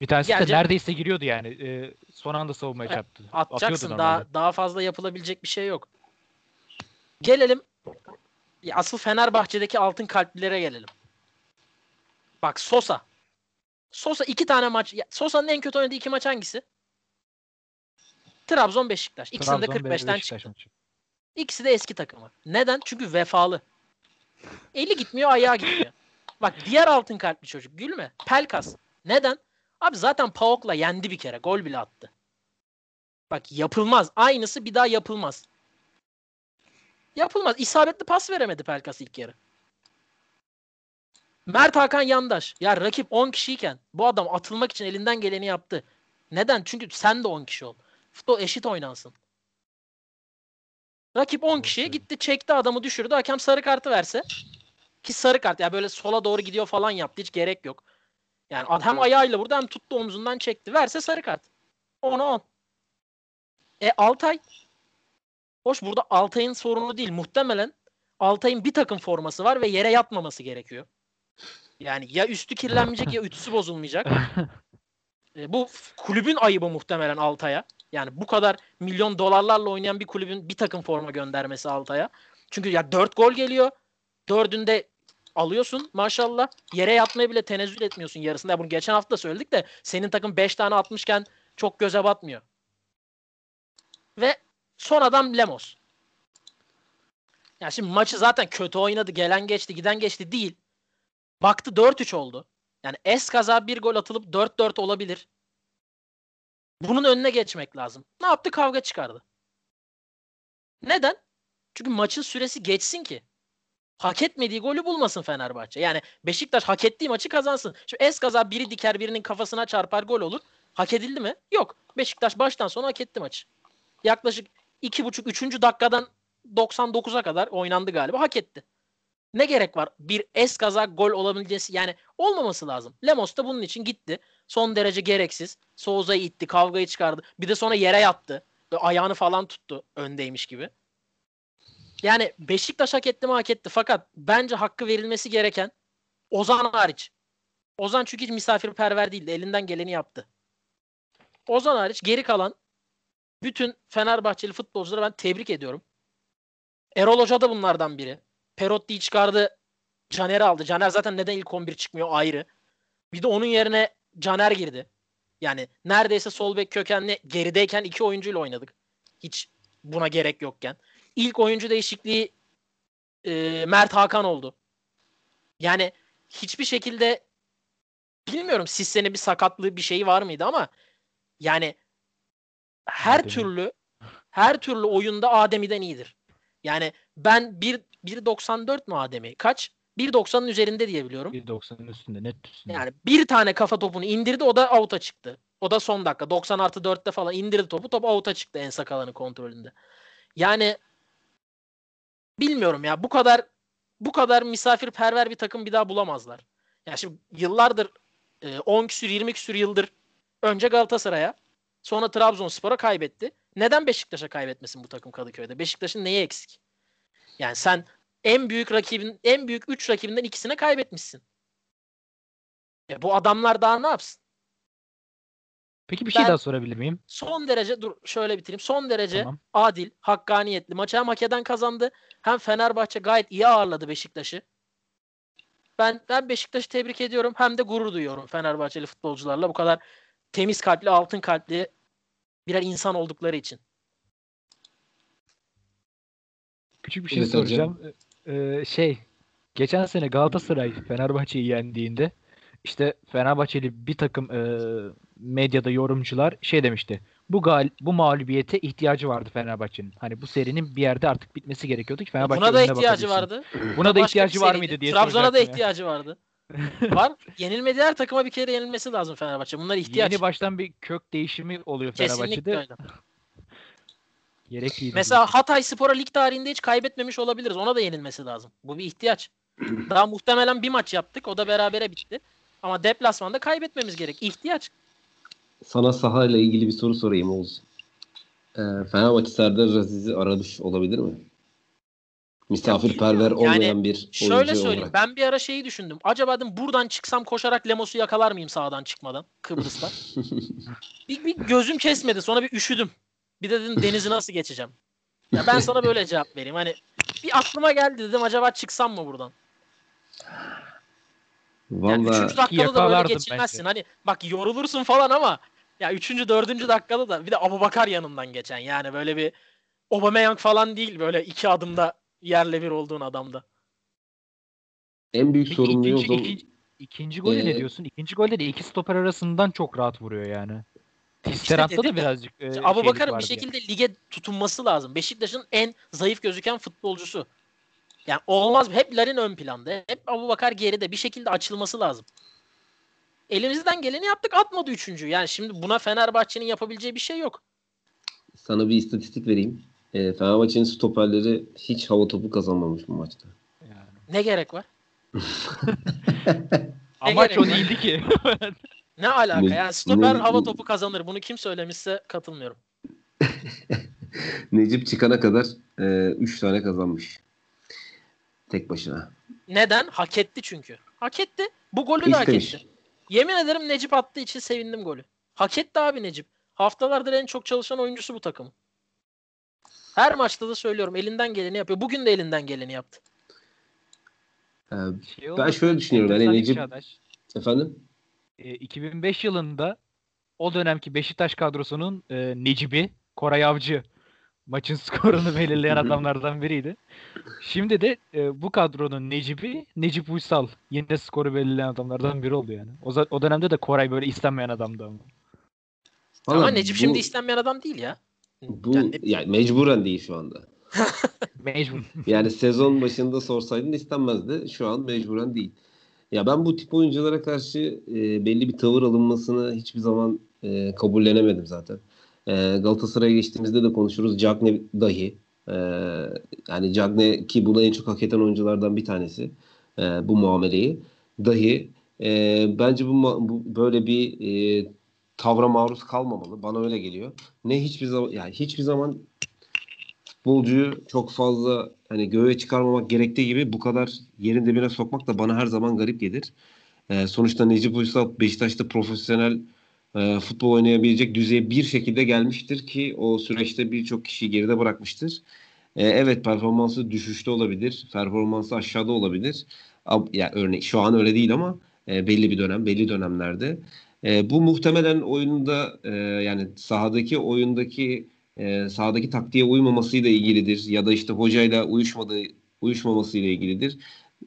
[0.00, 1.48] Bir tanesi Gelecek- de neredeyse giriyordu yani.
[1.48, 3.24] E, son anda savunmaya E, çarptı.
[3.32, 3.98] Atacaksın.
[3.98, 5.88] Daha daha fazla yapılabilecek bir şey yok.
[7.22, 7.62] Gelelim
[8.72, 10.88] asıl Fenerbahçe'deki altın kalplilere gelelim.
[12.42, 13.00] Bak Sosa.
[13.90, 14.94] Sosa iki tane maç.
[15.10, 16.62] Sosa'nın en kötü oynadığı iki maç hangisi?
[18.46, 19.32] Trabzon Beşiktaş.
[19.32, 20.48] İkisinde de Trabzon ve 45'ten Beşiktaş çıktı.
[20.48, 20.68] maçı.
[21.36, 22.30] İkisi de eski takımı.
[22.46, 22.80] Neden?
[22.84, 23.60] Çünkü vefalı.
[24.74, 25.92] Eli gitmiyor, ayağı gitmiyor.
[26.40, 28.12] Bak diğer altın kalpli çocuk gülme.
[28.26, 28.76] Pelkas.
[29.04, 29.38] Neden?
[29.80, 31.38] Abi zaten Paok'la yendi bir kere.
[31.38, 32.12] Gol bile attı.
[33.30, 34.10] Bak yapılmaz.
[34.16, 35.44] Aynısı bir daha yapılmaz.
[37.16, 37.54] Yapılmaz.
[37.58, 39.34] İsabetli pas veremedi Pelkas ilk yarı.
[41.46, 42.54] Mert Hakan Yandaş.
[42.60, 45.84] Ya rakip 10 kişiyken bu adam atılmak için elinden geleni yaptı.
[46.30, 46.62] Neden?
[46.64, 47.74] Çünkü sen de 10 kişi ol.
[48.12, 49.14] Futbol eşit oynansın.
[51.16, 53.14] Rakip 10 Doğru kişiye gitti çekti adamı düşürdü.
[53.14, 54.22] Hakem sarı kartı verse
[55.02, 57.22] ki sarı kart ya böyle sola doğru gidiyor falan yaptı.
[57.22, 57.84] Hiç gerek yok.
[58.50, 60.74] Yani ad- hem ayağıyla vurdu hem tuttu omzundan çekti.
[60.74, 61.42] Verse sarı kart.
[62.02, 62.42] 10'a 10.
[63.80, 64.38] E Altay.
[65.64, 67.12] Hoş burada Altay'ın sorunu değil.
[67.12, 67.72] Muhtemelen
[68.20, 70.86] Altay'ın bir takım forması var ve yere yatmaması gerekiyor.
[71.80, 74.06] Yani ya üstü kirlenmeyecek ya ütüsü bozulmayacak.
[75.36, 77.64] E, bu kulübün ayıbı muhtemelen Altay'a.
[77.92, 82.08] Yani bu kadar milyon dolarlarla oynayan bir kulübün bir takım forma göndermesi Altay'a.
[82.50, 83.70] Çünkü ya 4 gol geliyor.
[84.28, 84.88] Dördünde
[85.36, 86.48] alıyorsun maşallah.
[86.72, 88.52] Yere yatmaya bile tenezzül etmiyorsun yarısında.
[88.52, 91.24] Ya Bunu geçen hafta söyledik de senin takım 5 tane atmışken
[91.56, 92.42] çok göze batmıyor.
[94.18, 94.36] Ve
[94.78, 95.74] son adam Lemos.
[97.60, 99.12] Ya şimdi maçı zaten kötü oynadı.
[99.12, 100.56] Gelen geçti, giden geçti değil.
[101.42, 102.46] Baktı 4-3 oldu.
[102.84, 105.28] Yani es kaza bir gol atılıp 4-4 olabilir.
[106.82, 108.04] Bunun önüne geçmek lazım.
[108.20, 108.50] Ne yaptı?
[108.50, 109.22] Kavga çıkardı.
[110.82, 111.16] Neden?
[111.74, 113.22] Çünkü maçın süresi geçsin ki.
[113.98, 115.80] Hak etmediği golü bulmasın Fenerbahçe.
[115.80, 117.74] Yani Beşiktaş hak ettiği maçı kazansın.
[117.86, 120.40] Şimdi es kaza biri diker birinin kafasına çarpar gol olur.
[120.74, 121.34] Hak edildi mi?
[121.52, 121.76] Yok.
[121.96, 123.44] Beşiktaş baştan sona hak etti maçı.
[124.04, 124.46] Yaklaşık
[124.82, 125.62] 2,5-3.
[125.62, 126.08] dakikadan
[126.54, 128.20] 99'a kadar oynandı galiba.
[128.20, 128.64] Hak etti.
[129.34, 129.88] Ne gerek var?
[129.98, 132.94] Bir es kaza gol olabilmesi yani olmaması lazım.
[133.06, 134.18] Lemos da bunun için gitti.
[134.48, 135.58] Son derece gereksiz.
[135.76, 137.22] Souza'yı itti, kavgayı çıkardı.
[137.38, 138.44] Bir de sonra yere yattı.
[138.76, 140.70] Ayağını falan tuttu öndeymiş gibi.
[142.02, 143.70] Yani Beşiktaş hak etti mi hak etti.
[143.70, 145.70] Fakat bence hakkı verilmesi gereken
[146.30, 147.10] Ozan hariç.
[147.78, 149.30] Ozan çünkü hiç misafirperver değildi.
[149.30, 150.28] Elinden geleni yaptı.
[151.48, 152.54] Ozan hariç geri kalan
[153.42, 155.82] bütün Fenerbahçeli futbolcuları ben tebrik ediyorum.
[156.96, 158.20] Erol Hoca da bunlardan biri.
[158.56, 159.58] Perotti'yi çıkardı.
[160.10, 160.64] Caner'i aldı.
[160.64, 162.44] Caner zaten neden ilk 11 çıkmıyor ayrı.
[163.12, 164.90] Bir de onun yerine Caner girdi.
[165.40, 168.74] Yani neredeyse sol bek kökenli gerideyken iki oyuncuyla oynadık.
[169.18, 169.50] Hiç
[169.84, 170.76] buna gerek yokken.
[171.16, 172.32] İlk oyuncu değişikliği
[173.24, 174.54] e, Mert Hakan oldu.
[175.60, 175.92] Yani
[176.30, 177.24] hiçbir şekilde
[178.32, 180.68] bilmiyorum Sisse'nin bir sakatlığı bir şeyi var mıydı ama
[181.40, 181.74] yani
[182.86, 183.32] her Ademi.
[183.32, 183.72] türlü
[184.30, 186.16] her türlü oyunda Ademi'den iyidir.
[186.64, 189.34] Yani ben 1 1.94 mu Ademi?
[189.34, 189.72] Kaç?
[189.98, 191.32] 1.90'ın üzerinde diye biliyorum.
[191.32, 192.74] 1.90'ın üstünde net üstünde.
[192.74, 195.38] Yani bir tane kafa topunu indirdi o da out'a çıktı.
[195.60, 199.12] O da son dakika 90 artı 4'te falan indirdi topu top out'a çıktı en sakalanı
[199.12, 199.72] kontrolünde.
[200.36, 200.76] Yani
[202.40, 203.46] bilmiyorum ya bu kadar
[204.00, 206.40] bu kadar misafirperver bir takım bir daha bulamazlar.
[206.86, 207.90] Ya şimdi yıllardır
[208.42, 209.92] e, 10 küsür 20 küsür yıldır
[210.42, 211.34] önce Galatasaray'a
[211.82, 213.30] sonra Trabzonspor'a kaybetti.
[213.56, 215.58] Neden Beşiktaş'a kaybetmesin bu takım Kadıköy'de?
[215.58, 216.60] Beşiktaş'ın neyi eksik?
[217.38, 217.84] Yani sen
[218.24, 221.22] en büyük rakibin en büyük 3 rakibinden ikisine kaybetmişsin.
[222.90, 224.25] E bu adamlar daha ne yapsın?
[225.88, 226.98] Peki bir şey ben- daha sorabilir miyim?
[227.06, 228.60] Son derece dur şöyle bitireyim.
[228.60, 229.38] Son derece Tamam.
[229.52, 230.74] adil, hakkaniyetli.
[230.74, 231.90] Maçı hem hak eden kazandı
[232.22, 234.42] hem Fenerbahçe gayet iyi ağırladı Beşiktaş'ı.
[235.78, 239.78] Ben ben Beşiktaş'ı tebrik ediyorum hem de gurur duyuyorum Fenerbahçeli futbolcularla bu kadar
[240.32, 241.68] temiz kalpli, altın kalpli
[242.46, 243.60] birer insan oldukları için.
[246.82, 247.46] Küçük bir şey Evet hocam.
[247.46, 247.94] soracağım.
[248.26, 248.98] Ee, şey,
[249.54, 252.10] geçen sene Galatasaray Fenerbahçe'yi yendiğinde
[252.64, 254.40] işte Fenerbahçeli bir takım e,
[255.20, 257.00] medyada yorumcular şey demişti.
[257.30, 259.92] Bu gal bu mağlubiyete ihtiyacı vardı Fenerbahçe'nin.
[259.98, 263.42] Hani bu serinin bir yerde artık bitmesi gerekiyordu ki Fenerbahçe Buna da ihtiyacı vardı.
[263.76, 265.52] Buna da ihtiyacı var mıydı diye Trabzon'a da soracaktım ya.
[265.52, 266.18] ihtiyacı vardı.
[266.82, 267.12] var.
[267.38, 269.58] Yenilmediği her takıma bir kere yenilmesi lazım Fenerbahçe.
[269.58, 270.12] Bunlar ihtiyaç.
[270.12, 272.56] Yeni baştan bir kök değişimi oluyor Kesinlikle Fenerbahçe'de.
[272.56, 272.90] öyle.
[274.50, 274.94] Gerekliydi.
[274.94, 277.56] Mesela Hatay Spor'a lig tarihinde hiç kaybetmemiş olabiliriz.
[277.56, 278.50] Ona da yenilmesi lazım.
[278.64, 279.30] Bu bir ihtiyaç.
[279.90, 281.28] Daha muhtemelen bir maç yaptık.
[281.28, 282.20] O da berabere bitti.
[282.62, 284.22] Ama deplasmanda kaybetmemiz gerek.
[284.22, 284.70] İhtiyaç.
[285.64, 287.62] Sana sahayla ilgili bir soru sorayım Oğuz.
[288.54, 291.14] Ee, Fenerbahçe Serdar Aziz'i aramış olabilir mi?
[292.48, 294.78] Misafirperver Yani olmayan bir oyuncu Şöyle söyleyeyim.
[294.78, 294.94] olarak.
[294.94, 295.98] Ben bir ara şeyi düşündüm.
[296.04, 299.90] Acaba dedim buradan çıksam koşarak Lemos'u yakalar mıyım sağdan çıkmadan Kıbrıs'ta?
[301.08, 302.22] bir, bir gözüm kesmedi.
[302.22, 302.90] Sonra bir üşüdüm.
[303.42, 304.70] Bir de dedim denizi nasıl geçeceğim?
[305.32, 306.54] Ya ben sana böyle cevap vereyim.
[306.54, 306.74] Hani
[307.24, 309.32] bir aklıma geldi dedim acaba çıksam mı buradan?
[311.70, 313.58] Yani Valla üçüncü dakikada da böyle Yakalardım geçilmezsin.
[313.58, 313.68] bence.
[313.68, 315.38] Hani bak yorulursun falan ama
[315.80, 318.58] ya üçüncü, dördüncü dakikada da bir de Abubakar yanından geçen.
[318.58, 319.32] Yani böyle bir
[319.90, 323.42] Aubameyang falan değil böyle iki adımda yerle bir olduğun adamda.
[325.14, 326.46] en büyük Peki sorumluyu o ikinci, zaman ikinci,
[326.78, 327.84] ikinci golü ne Ee, diyorsun?
[327.84, 330.62] İkinci golde de iki stoper arasından çok rahat vuruyor yani.
[331.22, 334.94] Tisserant'ta dedim da ya, birazcık e, şeylik Abubakar'ın bir vardı şekilde lige tutunması lazım.
[334.94, 337.26] Beşiktaş'ın en zayıf gözüken futbolcusu.
[338.06, 339.70] Yani olmaz hep Larin ön planda.
[339.70, 340.90] Hep Abubakar geride.
[340.90, 342.04] Bir şekilde açılması lazım.
[343.30, 345.06] Elimizden geleni yaptık atmadı üçüncü.
[345.06, 347.42] Yani şimdi buna Fenerbahçe'nin yapabileceği bir şey yok.
[348.36, 349.62] sana bir istatistik vereyim.
[349.94, 353.28] Ee, Fenerbahçe'nin stoperleri hiç hava topu kazanmamış bu maçta.
[353.62, 353.72] yani.
[354.12, 354.64] Ne gerek var?
[357.00, 358.04] Amaç gerek o değildi ki.
[358.98, 359.40] Ne alaka?
[359.40, 361.06] Ne- yani stoper ne- hava topu kazanır.
[361.06, 362.56] Bunu kim söylemişse katılmıyorum.
[364.52, 365.46] Necip çıkana kadar
[365.78, 367.20] 3 tane kazanmış.
[368.50, 369.10] Tek başına.
[369.48, 369.86] Neden?
[369.88, 370.78] Hak etti çünkü.
[371.00, 371.42] Hak etti.
[371.72, 372.66] Bu golü de hak etti.
[373.10, 375.04] Yemin ederim Necip attığı için sevindim golü.
[375.34, 376.26] Hak etti abi Necip.
[376.54, 378.52] Haftalardır en çok çalışan oyuncusu bu takım.
[379.94, 381.80] Her maçta da söylüyorum elinden geleni yapıyor.
[381.80, 383.00] Bugün de elinden geleni yaptı.
[384.72, 384.76] Ee,
[385.16, 386.12] Şey ben şöyle düşünüyorum.
[386.12, 386.98] Enteresan Necip Çağdaş.
[387.36, 387.78] efendim
[388.38, 389.76] E, 2005 yılında
[390.38, 393.82] o dönemki Beşiktaş kadrosunun e, Necip'i, Koray Avcı
[394.46, 396.76] maçın skorunu belirleyen adamlardan biriydi.
[397.40, 402.70] Şimdi de e, bu kadronun Necip'i, Necip Uysal yine skoru belirleyen adamlardan biri oldu yani.
[402.82, 404.98] O, o dönemde de Koray böyle istenmeyen adamdı ama.
[406.26, 407.96] Ama Necip bu- şimdi istenmeyen adam değil ya.
[408.42, 410.42] bu Yani yani mecburen değil şu anda.
[411.44, 411.78] Mecbur.
[412.06, 414.48] Yani sezon başında sorsaydın istenmezdi.
[414.48, 415.50] Şu an mecburen değil.
[416.12, 421.46] Ya ben bu tip oyunculara karşı e, belli bir tavır alınmasını hiçbir zaman e, kabullenemedim
[421.46, 421.78] zaten.
[422.26, 424.18] E, Galatasaray'a geçtiğimizde de konuşuruz.
[424.18, 425.18] Cagne dahi.
[425.48, 425.54] E,
[426.48, 429.30] yani Cagne ki bunu en çok hak eden oyunculardan bir tanesi.
[429.78, 430.80] E, bu muameleyi.
[431.24, 431.70] Dahi
[432.02, 432.92] e, bence bu,
[433.28, 434.20] bu böyle bir
[434.60, 434.66] e,
[435.16, 436.42] tavra maruz kalmamalı.
[436.42, 437.12] Bana öyle geliyor.
[437.44, 438.98] Ne hiçbir zaman yani hiçbir zaman
[440.04, 445.36] futbolcuyu çok fazla hani göğe çıkarmamak gerektiği gibi bu kadar yerin dibine sokmak da bana
[445.36, 446.32] her zaman garip gelir.
[446.90, 449.40] Ee, sonuçta Necip Uysal Beşiktaş'ta profesyonel
[449.96, 455.22] e, futbol oynayabilecek düzeye bir şekilde gelmiştir ki o süreçte birçok kişiyi geride bırakmıştır.
[455.76, 459.46] Ee, evet performansı düşüşte olabilir, performansı aşağıda olabilir.
[459.86, 463.58] Ab- Ya örnek şu an öyle değil ama e, belli bir dönem, belli dönemlerde.
[464.04, 470.92] E, bu muhtemelen oyunda e, yani sahadaki oyundaki e, sahadaki taktiğe uymamasıyla ilgilidir ya da
[470.92, 472.22] işte hocayla uyuşmadığı
[472.60, 473.78] uyuşmamasıyla ilgilidir.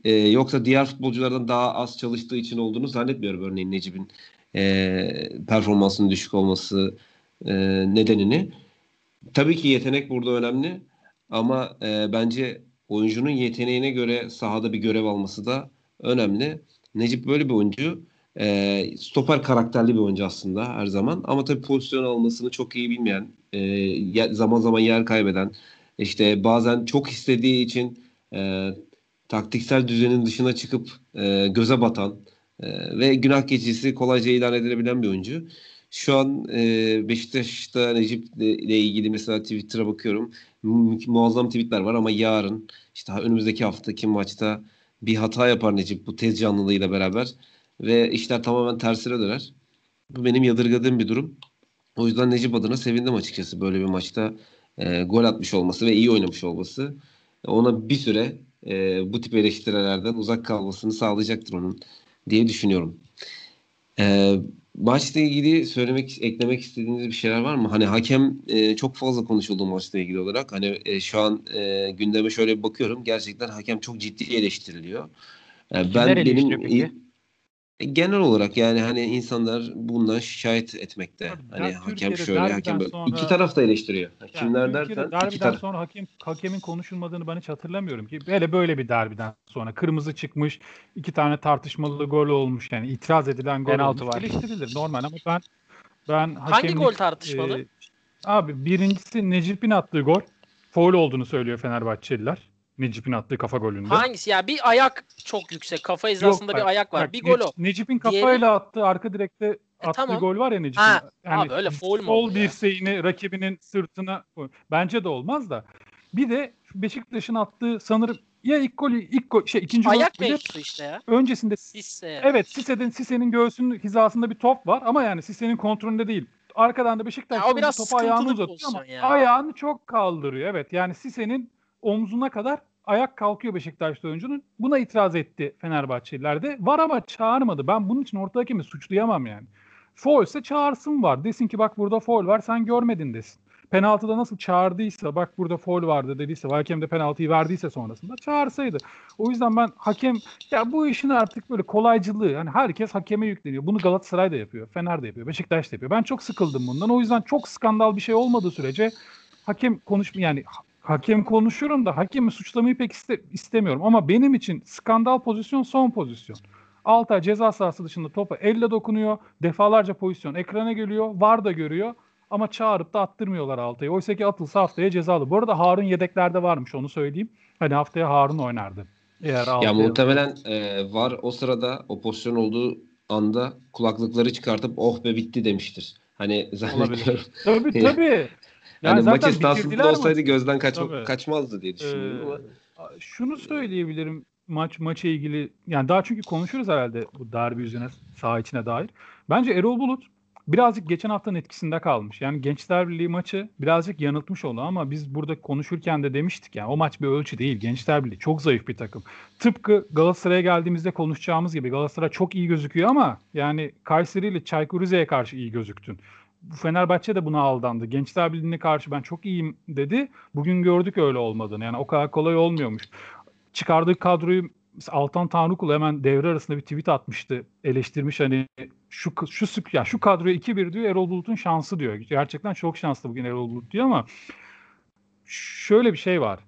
[0.04, 4.08] E, yoksa diğer futbolculardan daha az çalıştığı için olduğunu zannetmiyorum örneğin Necip'in
[4.56, 6.98] e, performansının düşük olması
[7.46, 7.54] e,
[7.96, 8.52] nedenini.
[9.34, 10.82] Tabii ki yetenek burada önemli
[11.30, 16.62] ama e, bence oyuncunun yeteneğine göre sahada bir görev alması da önemli.
[16.96, 18.02] Necip böyle bir oyuncu.
[18.40, 21.24] E, stoper karakterli bir oyuncu aslında her zaman.
[21.28, 25.52] Ama tabii pozisyon almasını çok iyi bilmeyen, e, zaman zaman yer kaybeden,
[25.98, 28.00] işte bazen çok istediği için
[28.34, 28.70] e,
[29.28, 32.16] taktiksel düzenin dışına çıkıp e, göze batan
[32.64, 35.48] e, ve günah keçisi kolayca ilan edilebilen bir oyuncu.
[35.92, 40.32] Şu an e, Beşiktaş'ta Necip ile ilgili mesela Twitter'a bakıyorum.
[40.64, 44.64] Mu- muazzam tweetler var ama yarın işte önümüzdeki haftaki maçta
[45.02, 47.30] bir hata yapar Necip bu tez canlılığıyla beraber
[47.82, 49.54] ve işler tamamen tersine döner.
[50.10, 51.38] Bu benim yadırgadığım bir durum.
[51.96, 54.34] O yüzden Necip adına sevindim açıkçası böyle bir maçta
[54.78, 56.96] e, gol atmış olması ve iyi oynamış olması.
[57.48, 61.80] Ona bir süre e, bu tip eleştirilerden uzak kalmasını sağlayacaktır onun
[62.30, 63.00] diye düşünüyorum.
[64.00, 64.36] E,
[64.78, 67.68] maçla ilgili söylemek, eklemek istediğiniz bir şeyler var mı?
[67.68, 70.52] Hani hakem e, çok fazla konuşuldu maçla ilgili olarak.
[70.52, 73.04] Hani e, şu an e, gündeme şöyle bir bakıyorum.
[73.04, 75.10] Gerçekten hakem çok ciddi eleştiriliyor.
[75.74, 76.92] Yani ben benim peki?
[77.80, 81.28] E, genel olarak yani hani insanlar bundan şikayet etmekte.
[81.30, 82.90] Tabii, Hani hakem Türkiye'de şöyle hakem böyle.
[82.90, 84.12] sonra- İki taraf da eleştiriyor.
[84.22, 85.60] Yani Kimler Türkiye'de dersen iki derbiden taraf.
[85.60, 88.20] sonra hakem hakemin konuşulmadığını ben hiç hatırlamıyorum ki.
[88.26, 90.60] Hele böyle bir derbiden sonra kırmızı çıkmış,
[90.96, 94.16] iki tane tartışmalı gol olmuş yani itiraz edilen gol Penaltı olmuş.
[94.16, 94.22] var.
[94.22, 95.42] Eleştirilir normal ama ben
[96.10, 97.60] ben Hangi hakemlik, gol tartışmalı?
[97.60, 97.66] e,
[98.26, 100.22] abi birincisi Necip'in attığı gol
[100.72, 102.49] foul olduğunu söylüyor Fenerbahçeliler.
[102.80, 103.88] Necip'in attığı kafa golünde.
[103.90, 104.48] Hangisi ya?
[104.48, 105.84] Bir ayak çok yüksek.
[105.84, 107.04] Kafa hizasında bir ayak var.
[107.06, 107.50] bak, bir gol o.
[107.50, 110.20] Nec- Necip'in Diğeri- kafayla attığı arka direkte attığı tamam.
[110.20, 110.82] gol var ya Necip'in.
[110.82, 112.36] Ha, abi öyle foul mü Sol ya?
[112.36, 114.24] dirseğini rakibinin sırtına
[114.72, 115.66] bence de olmaz da.
[116.14, 120.60] Bir de Beşiktaş'ın attığı sanırım ya ilk golü ilk gol şey ikinci gol Ayak mevzusu
[120.60, 121.02] işte ya.
[121.08, 122.22] öncesinde Sisse.
[122.24, 126.26] evet Sise'nin Sise'nin göğsünün hizasında bir top var ama yani Sise'nin kontrolünde değil.
[126.56, 127.42] Arkadan da Beşiktaş
[127.78, 129.02] topu ayağını uzatıyor ama pozisyon ya.
[129.02, 130.50] ayağını çok kaldırıyor.
[130.50, 131.50] Evet yani Sise'nin
[131.82, 134.44] omzuna kadar ayak kalkıyor Beşiktaşlı oyuncunun.
[134.60, 136.58] Buna itiraz etti Fenerbahçeliler de.
[136.60, 137.68] Var ama çağırmadı.
[137.68, 139.48] Ben bunun için orta hakemi suçlayamam yani.
[139.96, 141.24] Foul ise çağırsın var.
[141.24, 143.42] Desin ki bak burada foul var sen görmedin desin.
[143.72, 148.78] Penaltıda nasıl çağırdıysa bak burada foul vardı dediyse hakem de penaltıyı verdiyse sonrasında çağırsaydı.
[149.18, 150.16] O yüzden ben hakem
[150.52, 153.66] ya bu işin artık böyle kolaycılığı yani herkes hakeme yükleniyor.
[153.66, 155.92] Bunu Galatasaray da yapıyor, Fener de yapıyor, Beşiktaş da yapıyor.
[155.92, 156.90] Ben çok sıkıldım bundan.
[156.90, 158.92] O yüzden çok skandal bir şey olmadığı sürece
[159.46, 160.44] hakem konuşma yani
[160.90, 166.38] hakem konuşuyorum da hakemi suçlamayı pek iste- istemiyorum ama benim için skandal pozisyon son pozisyon.
[166.86, 169.18] Altay ceza sahası dışında topa elle dokunuyor.
[169.44, 171.12] Defalarca pozisyon ekrana geliyor.
[171.16, 171.94] VAR da görüyor.
[172.30, 173.92] Ama çağırıp da attırmıyorlar Altay'ı.
[173.92, 175.30] Oysa ki atılsa haftaya cezalı.
[175.30, 177.30] Bu arada Harun yedeklerde varmış onu söyleyeyim.
[177.60, 178.88] Hani haftaya Harun oynardı.
[179.24, 182.78] Eğer Ya muhtemelen e, var o sırada o pozisyon olduğu
[183.10, 185.96] anda kulaklıkları çıkartıp oh be bitti demiştir.
[186.18, 187.26] Hani zannediyorum.
[187.46, 188.28] Tabii tabii.
[188.82, 191.04] Yani hani maç esnasında olsaydı gözden kaçma, Tabii.
[191.04, 192.36] kaçmazdı diye düşünüyorum ama.
[192.36, 198.40] Ee, şunu söyleyebilirim maç maça ilgili yani daha çünkü konuşuruz herhalde bu derbi yüzüne saha
[198.40, 198.90] içine dair.
[199.30, 200.04] Bence Erol Bulut
[200.48, 202.22] birazcık geçen haftanın etkisinde kalmış.
[202.22, 206.78] Yani Gençler Birliği maçı birazcık yanıltmış oldu ama biz burada konuşurken de demiştik yani o
[206.78, 207.58] maç bir ölçü değil.
[207.58, 209.04] Gençler Birliği çok zayıf bir takım.
[209.40, 215.08] Tıpkı Galatasaray'a geldiğimizde konuşacağımız gibi Galatasaray çok iyi gözüküyor ama yani Kayseri ile Çaykur Rize'ye
[215.08, 216.00] karşı iyi gözüktün.
[216.62, 217.86] Fenerbahçe de buna aldandı.
[217.86, 220.12] Gençler Birliği'ne karşı ben çok iyiyim dedi.
[220.36, 221.64] Bugün gördük öyle olmadığını.
[221.64, 222.84] Yani o kadar kolay olmuyormuş.
[223.54, 224.50] Çıkardığı kadroyu
[224.88, 227.46] Altan Tanrıkulu hemen devre arasında bir tweet atmıştı.
[227.64, 228.48] Eleştirmiş hani
[228.90, 231.96] şu şu sık ya şu kadroya 2-1 diyor Erol Bulut'un şansı diyor.
[231.96, 234.06] Gerçekten çok şanslı bugün Erol Bulut diyor ama
[235.26, 236.40] şöyle bir şey var.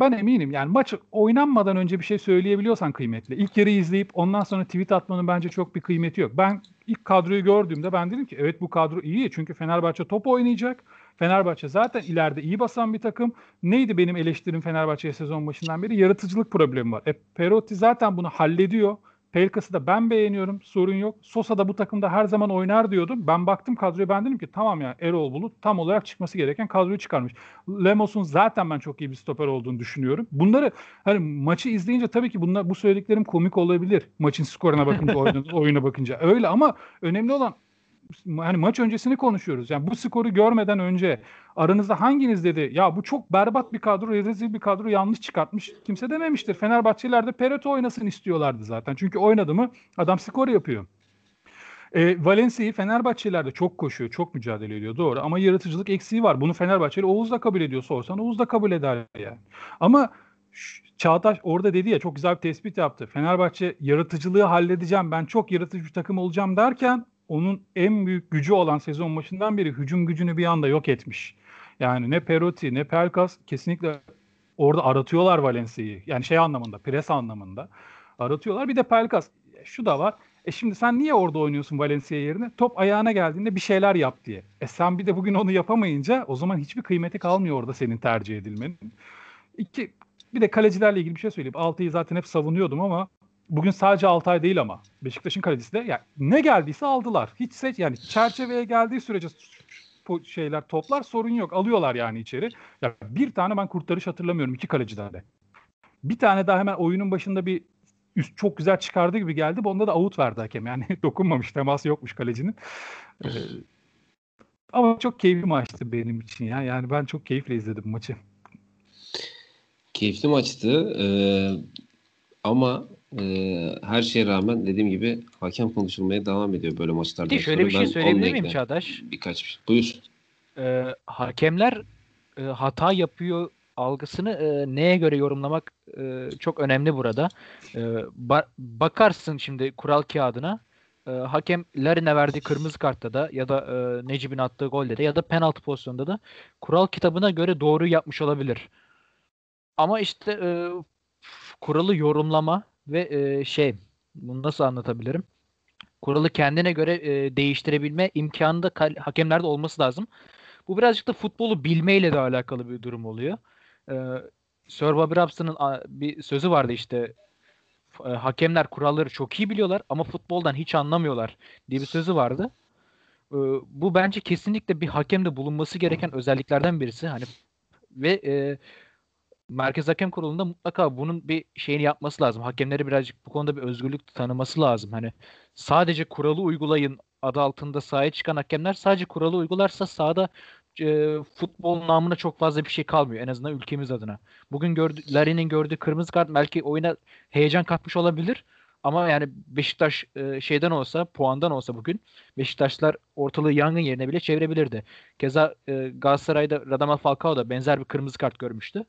[0.00, 3.34] Ben eminim yani maç oynanmadan önce bir şey söyleyebiliyorsan kıymetli.
[3.34, 6.32] İlk yarı izleyip ondan sonra tweet atmanın bence çok bir kıymeti yok.
[6.34, 10.84] Ben ilk kadroyu gördüğümde ben dedim ki evet bu kadro iyi çünkü Fenerbahçe top oynayacak.
[11.16, 13.32] Fenerbahçe zaten ileride iyi basan bir takım.
[13.62, 15.96] Neydi benim eleştirim Fenerbahçe'ye sezon başından beri?
[15.96, 17.02] Yaratıcılık problemi var.
[17.06, 18.96] E, Perotti zaten bunu hallediyor.
[19.34, 20.62] Pelkas'ı da ben beğeniyorum.
[20.62, 21.14] Sorun yok.
[21.22, 23.26] Sosa da bu takımda her zaman oynar diyordum.
[23.26, 26.98] Ben baktım kadroya ben dedim ki tamam ya Erol Bulut tam olarak çıkması gereken kadroyu
[26.98, 27.32] çıkarmış.
[27.68, 30.26] Lemos'un zaten ben çok iyi bir stoper olduğunu düşünüyorum.
[30.32, 30.70] Bunları
[31.04, 34.08] hani maçı izleyince tabii ki bunlar bu söylediklerim komik olabilir.
[34.18, 36.18] Maçın skoruna bakınca, oyuna, oyuna bakınca.
[36.20, 37.54] Öyle ama önemli olan
[38.36, 39.70] hani maç öncesini konuşuyoruz.
[39.70, 41.22] Yani bu skoru görmeden önce
[41.56, 45.72] aranızda hanginiz dedi ya bu çok berbat bir kadro, rezil bir kadro yanlış çıkartmış.
[45.86, 46.54] Kimse dememiştir.
[46.54, 48.94] Fenerbahçeliler de Perotti oynasın istiyorlardı zaten.
[48.94, 50.86] Çünkü oynadı mı adam skor yapıyor.
[51.92, 56.40] E, Valencia'yı Fenerbahçeliler de çok koşuyor, çok mücadele ediyor doğru ama yaratıcılık eksiği var.
[56.40, 59.38] Bunu Fenerbahçeli Oğuz da kabul ediyor sorsan Oğuz da kabul eder yani.
[59.80, 60.10] Ama
[60.98, 63.06] Çağdaş orada dedi ya çok güzel bir tespit yaptı.
[63.06, 68.78] Fenerbahçe yaratıcılığı halledeceğim ben çok yaratıcı bir takım olacağım derken onun en büyük gücü olan
[68.78, 71.36] sezon başından beri hücum gücünü bir anda yok etmiş.
[71.80, 74.00] Yani ne Perotti ne Pelkas kesinlikle
[74.56, 76.02] orada aratıyorlar Valencia'yı.
[76.06, 77.68] Yani şey anlamında, pres anlamında
[78.18, 78.68] aratıyorlar.
[78.68, 79.28] Bir de Pelkas.
[79.64, 80.14] Şu da var.
[80.44, 82.50] E şimdi sen niye orada oynuyorsun Valencia yerine?
[82.56, 84.42] Top ayağına geldiğinde bir şeyler yap diye.
[84.60, 88.38] E sen bir de bugün onu yapamayınca o zaman hiçbir kıymeti kalmıyor orada senin tercih
[88.38, 88.78] edilmenin.
[89.58, 89.92] İki,
[90.34, 91.56] bir de kalecilerle ilgili bir şey söyleyeyim.
[91.56, 93.08] Altay'ı zaten hep savunuyordum ama
[93.48, 97.30] bugün sadece Altay değil ama Beşiktaş'ın kalecisi de yani ne geldiyse aldılar.
[97.40, 99.28] Hiç seç yani çerçeveye geldiği sürece
[100.08, 101.52] bu şeyler toplar sorun yok.
[101.52, 102.48] Alıyorlar yani içeri.
[102.82, 105.24] Ya bir tane ben kurtarış hatırlamıyorum iki kalecilerde.
[106.04, 107.62] Bir tane daha hemen oyunun başında bir
[108.16, 109.60] üst çok güzel çıkardı gibi geldi.
[109.64, 110.66] Onda da out verdi hakem.
[110.66, 111.52] Yani dokunmamış.
[111.52, 112.56] Teması yokmuş kalecinin.
[113.24, 113.28] Ee,
[114.72, 116.62] ama çok keyifli maçtı benim için ya.
[116.62, 118.16] Yani ben çok keyifle izledim maçı.
[119.94, 120.96] Keyifli maçtı.
[120.98, 121.06] Ee,
[122.44, 127.30] ama e, her şeye rağmen dediğim gibi hakem konuşulmaya devam ediyor böyle maçlarda.
[127.30, 129.02] Bir de şöyle bir şey söyleyebilir miyim Çağdaş?
[129.02, 129.62] Birkaç bir şey.
[129.68, 129.94] Buyur.
[130.58, 131.82] Ee, hakemler
[132.36, 137.28] e, hata yapıyor algısını e, neye göre yorumlamak e, çok önemli burada.
[137.74, 137.80] E,
[138.28, 140.60] ba- bakarsın şimdi kural kağıdına
[141.06, 145.16] e, hakem Larin'e verdiği kırmızı kartta da ya da e, Necip'in attığı golde de ya
[145.16, 146.18] da penaltı pozisyonunda da
[146.60, 148.68] kural kitabına göre doğru yapmış olabilir.
[149.76, 150.68] Ama işte e,
[151.60, 153.74] kuralı yorumlama ve e, şey
[154.14, 155.22] bunu nasıl anlatabilirim?
[156.02, 160.06] Kuralı kendine göre e, değiştirebilme imkanı da hakemlerde olması lazım.
[160.68, 163.38] Bu birazcık da futbolu bilmeyle de alakalı bir durum oluyor.
[163.90, 163.94] Ee,
[164.68, 165.56] Sir Bobby Robson'ın
[165.88, 167.14] bir sözü vardı işte
[168.04, 171.36] e, hakemler kuralları çok iyi biliyorlar ama futboldan hiç anlamıyorlar
[171.70, 172.50] diye bir sözü vardı.
[173.32, 173.36] Ee,
[173.68, 177.08] bu bence kesinlikle bir hakemde bulunması gereken özelliklerden birisi.
[177.08, 177.24] Hani
[177.90, 178.58] ve e,
[179.48, 182.42] Merkez Hakem Kurulu'nda mutlaka bunun bir şeyini yapması lazım.
[182.42, 184.92] Hakemleri birazcık bu konuda bir özgürlük tanıması lazım.
[184.92, 185.12] Hani
[185.54, 190.28] sadece kuralı uygulayın adı altında sahaya çıkan hakemler sadece kuralı uygularsa sahada
[190.80, 194.18] e, futbol namına çok fazla bir şey kalmıyor en azından ülkemiz adına.
[194.52, 196.96] Bugün gördü, Larry'nin gördüğü kırmızı kart belki oyuna
[197.30, 198.44] heyecan katmış olabilir
[198.82, 202.00] ama yani Beşiktaş e, şeyden olsa, puandan olsa bugün
[202.38, 204.84] Beşiktaşlar ortalığı yangın yerine bile çevirebilirdi.
[205.18, 208.84] Keza e, Galatasaray'da Radamel Falcao da benzer bir kırmızı kart görmüştü.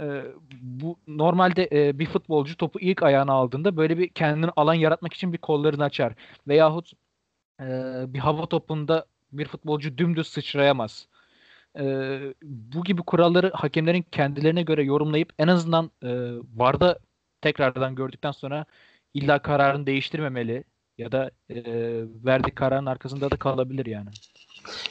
[0.00, 0.22] E,
[0.60, 5.32] bu normalde e, bir futbolcu topu ilk ayağına aldığında böyle bir kendini alan yaratmak için
[5.32, 6.14] bir kollarını açar.
[6.48, 6.92] Veyahut
[7.60, 7.64] e,
[8.08, 11.08] bir hava topunda bir futbolcu dümdüz sıçrayamaz.
[11.78, 16.08] Ee, bu gibi kuralları hakemlerin kendilerine göre yorumlayıp en azından e,
[16.56, 16.98] VAR'da
[17.40, 18.64] tekrardan gördükten sonra
[19.14, 20.64] illa kararını değiştirmemeli
[20.98, 21.56] ya da e,
[22.24, 24.08] verdiği kararın arkasında da kalabilir yani.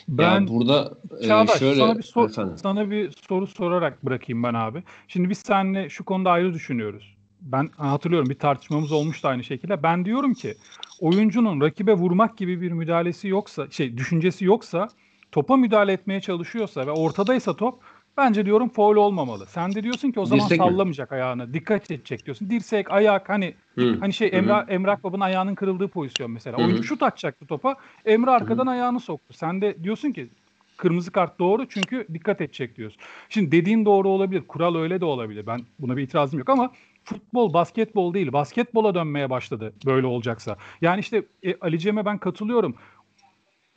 [0.08, 4.54] Ben ya burada e, Çağdaş, şöyle sana bir, sor, sana bir soru sorarak bırakayım ben
[4.54, 4.84] abi.
[5.08, 7.18] Şimdi biz seninle şu konuda ayrı düşünüyoruz.
[7.42, 9.84] Ben hatırlıyorum bir tartışmamız olmuştu aynı şekilde.
[9.84, 10.56] Ben diyorum ki
[11.00, 14.88] oyuncunun rakibe vurmak gibi bir müdahalesi yoksa, şey düşüncesi yoksa,
[15.32, 17.80] topa müdahale etmeye çalışıyorsa ve ortadaysa top
[18.18, 19.46] bence diyorum foul olmamalı.
[19.48, 21.16] Sen de diyorsun ki o zaman Dirsek sallamayacak mi?
[21.16, 22.50] ayağını, dikkat edecek diyorsun.
[22.50, 23.98] Dirsek, ayak hani Hı.
[24.00, 26.58] hani şey Emrah Emrah Baba'nın ayağının kırıldığı pozisyon mesela.
[26.58, 26.64] Hı.
[26.64, 27.76] Oyuncu şut atacaktı topa.
[28.06, 28.72] Emre arkadan Hı.
[28.72, 29.34] ayağını soktu.
[29.34, 30.30] Sen de diyorsun ki
[30.78, 33.02] kırmızı kart doğru çünkü dikkat edecek diyorsun.
[33.30, 34.48] Şimdi dediğin doğru olabilir.
[34.48, 35.48] Kural öyle de olabilir.
[35.48, 36.72] Ben buna bir itirazım yok ama
[37.04, 38.34] futbol basketbol değil.
[38.34, 40.58] Basketbola dönmeye başladı böyle olacaksa.
[40.82, 42.76] Yani işte e, Ali Cem'e ben katılıyorum.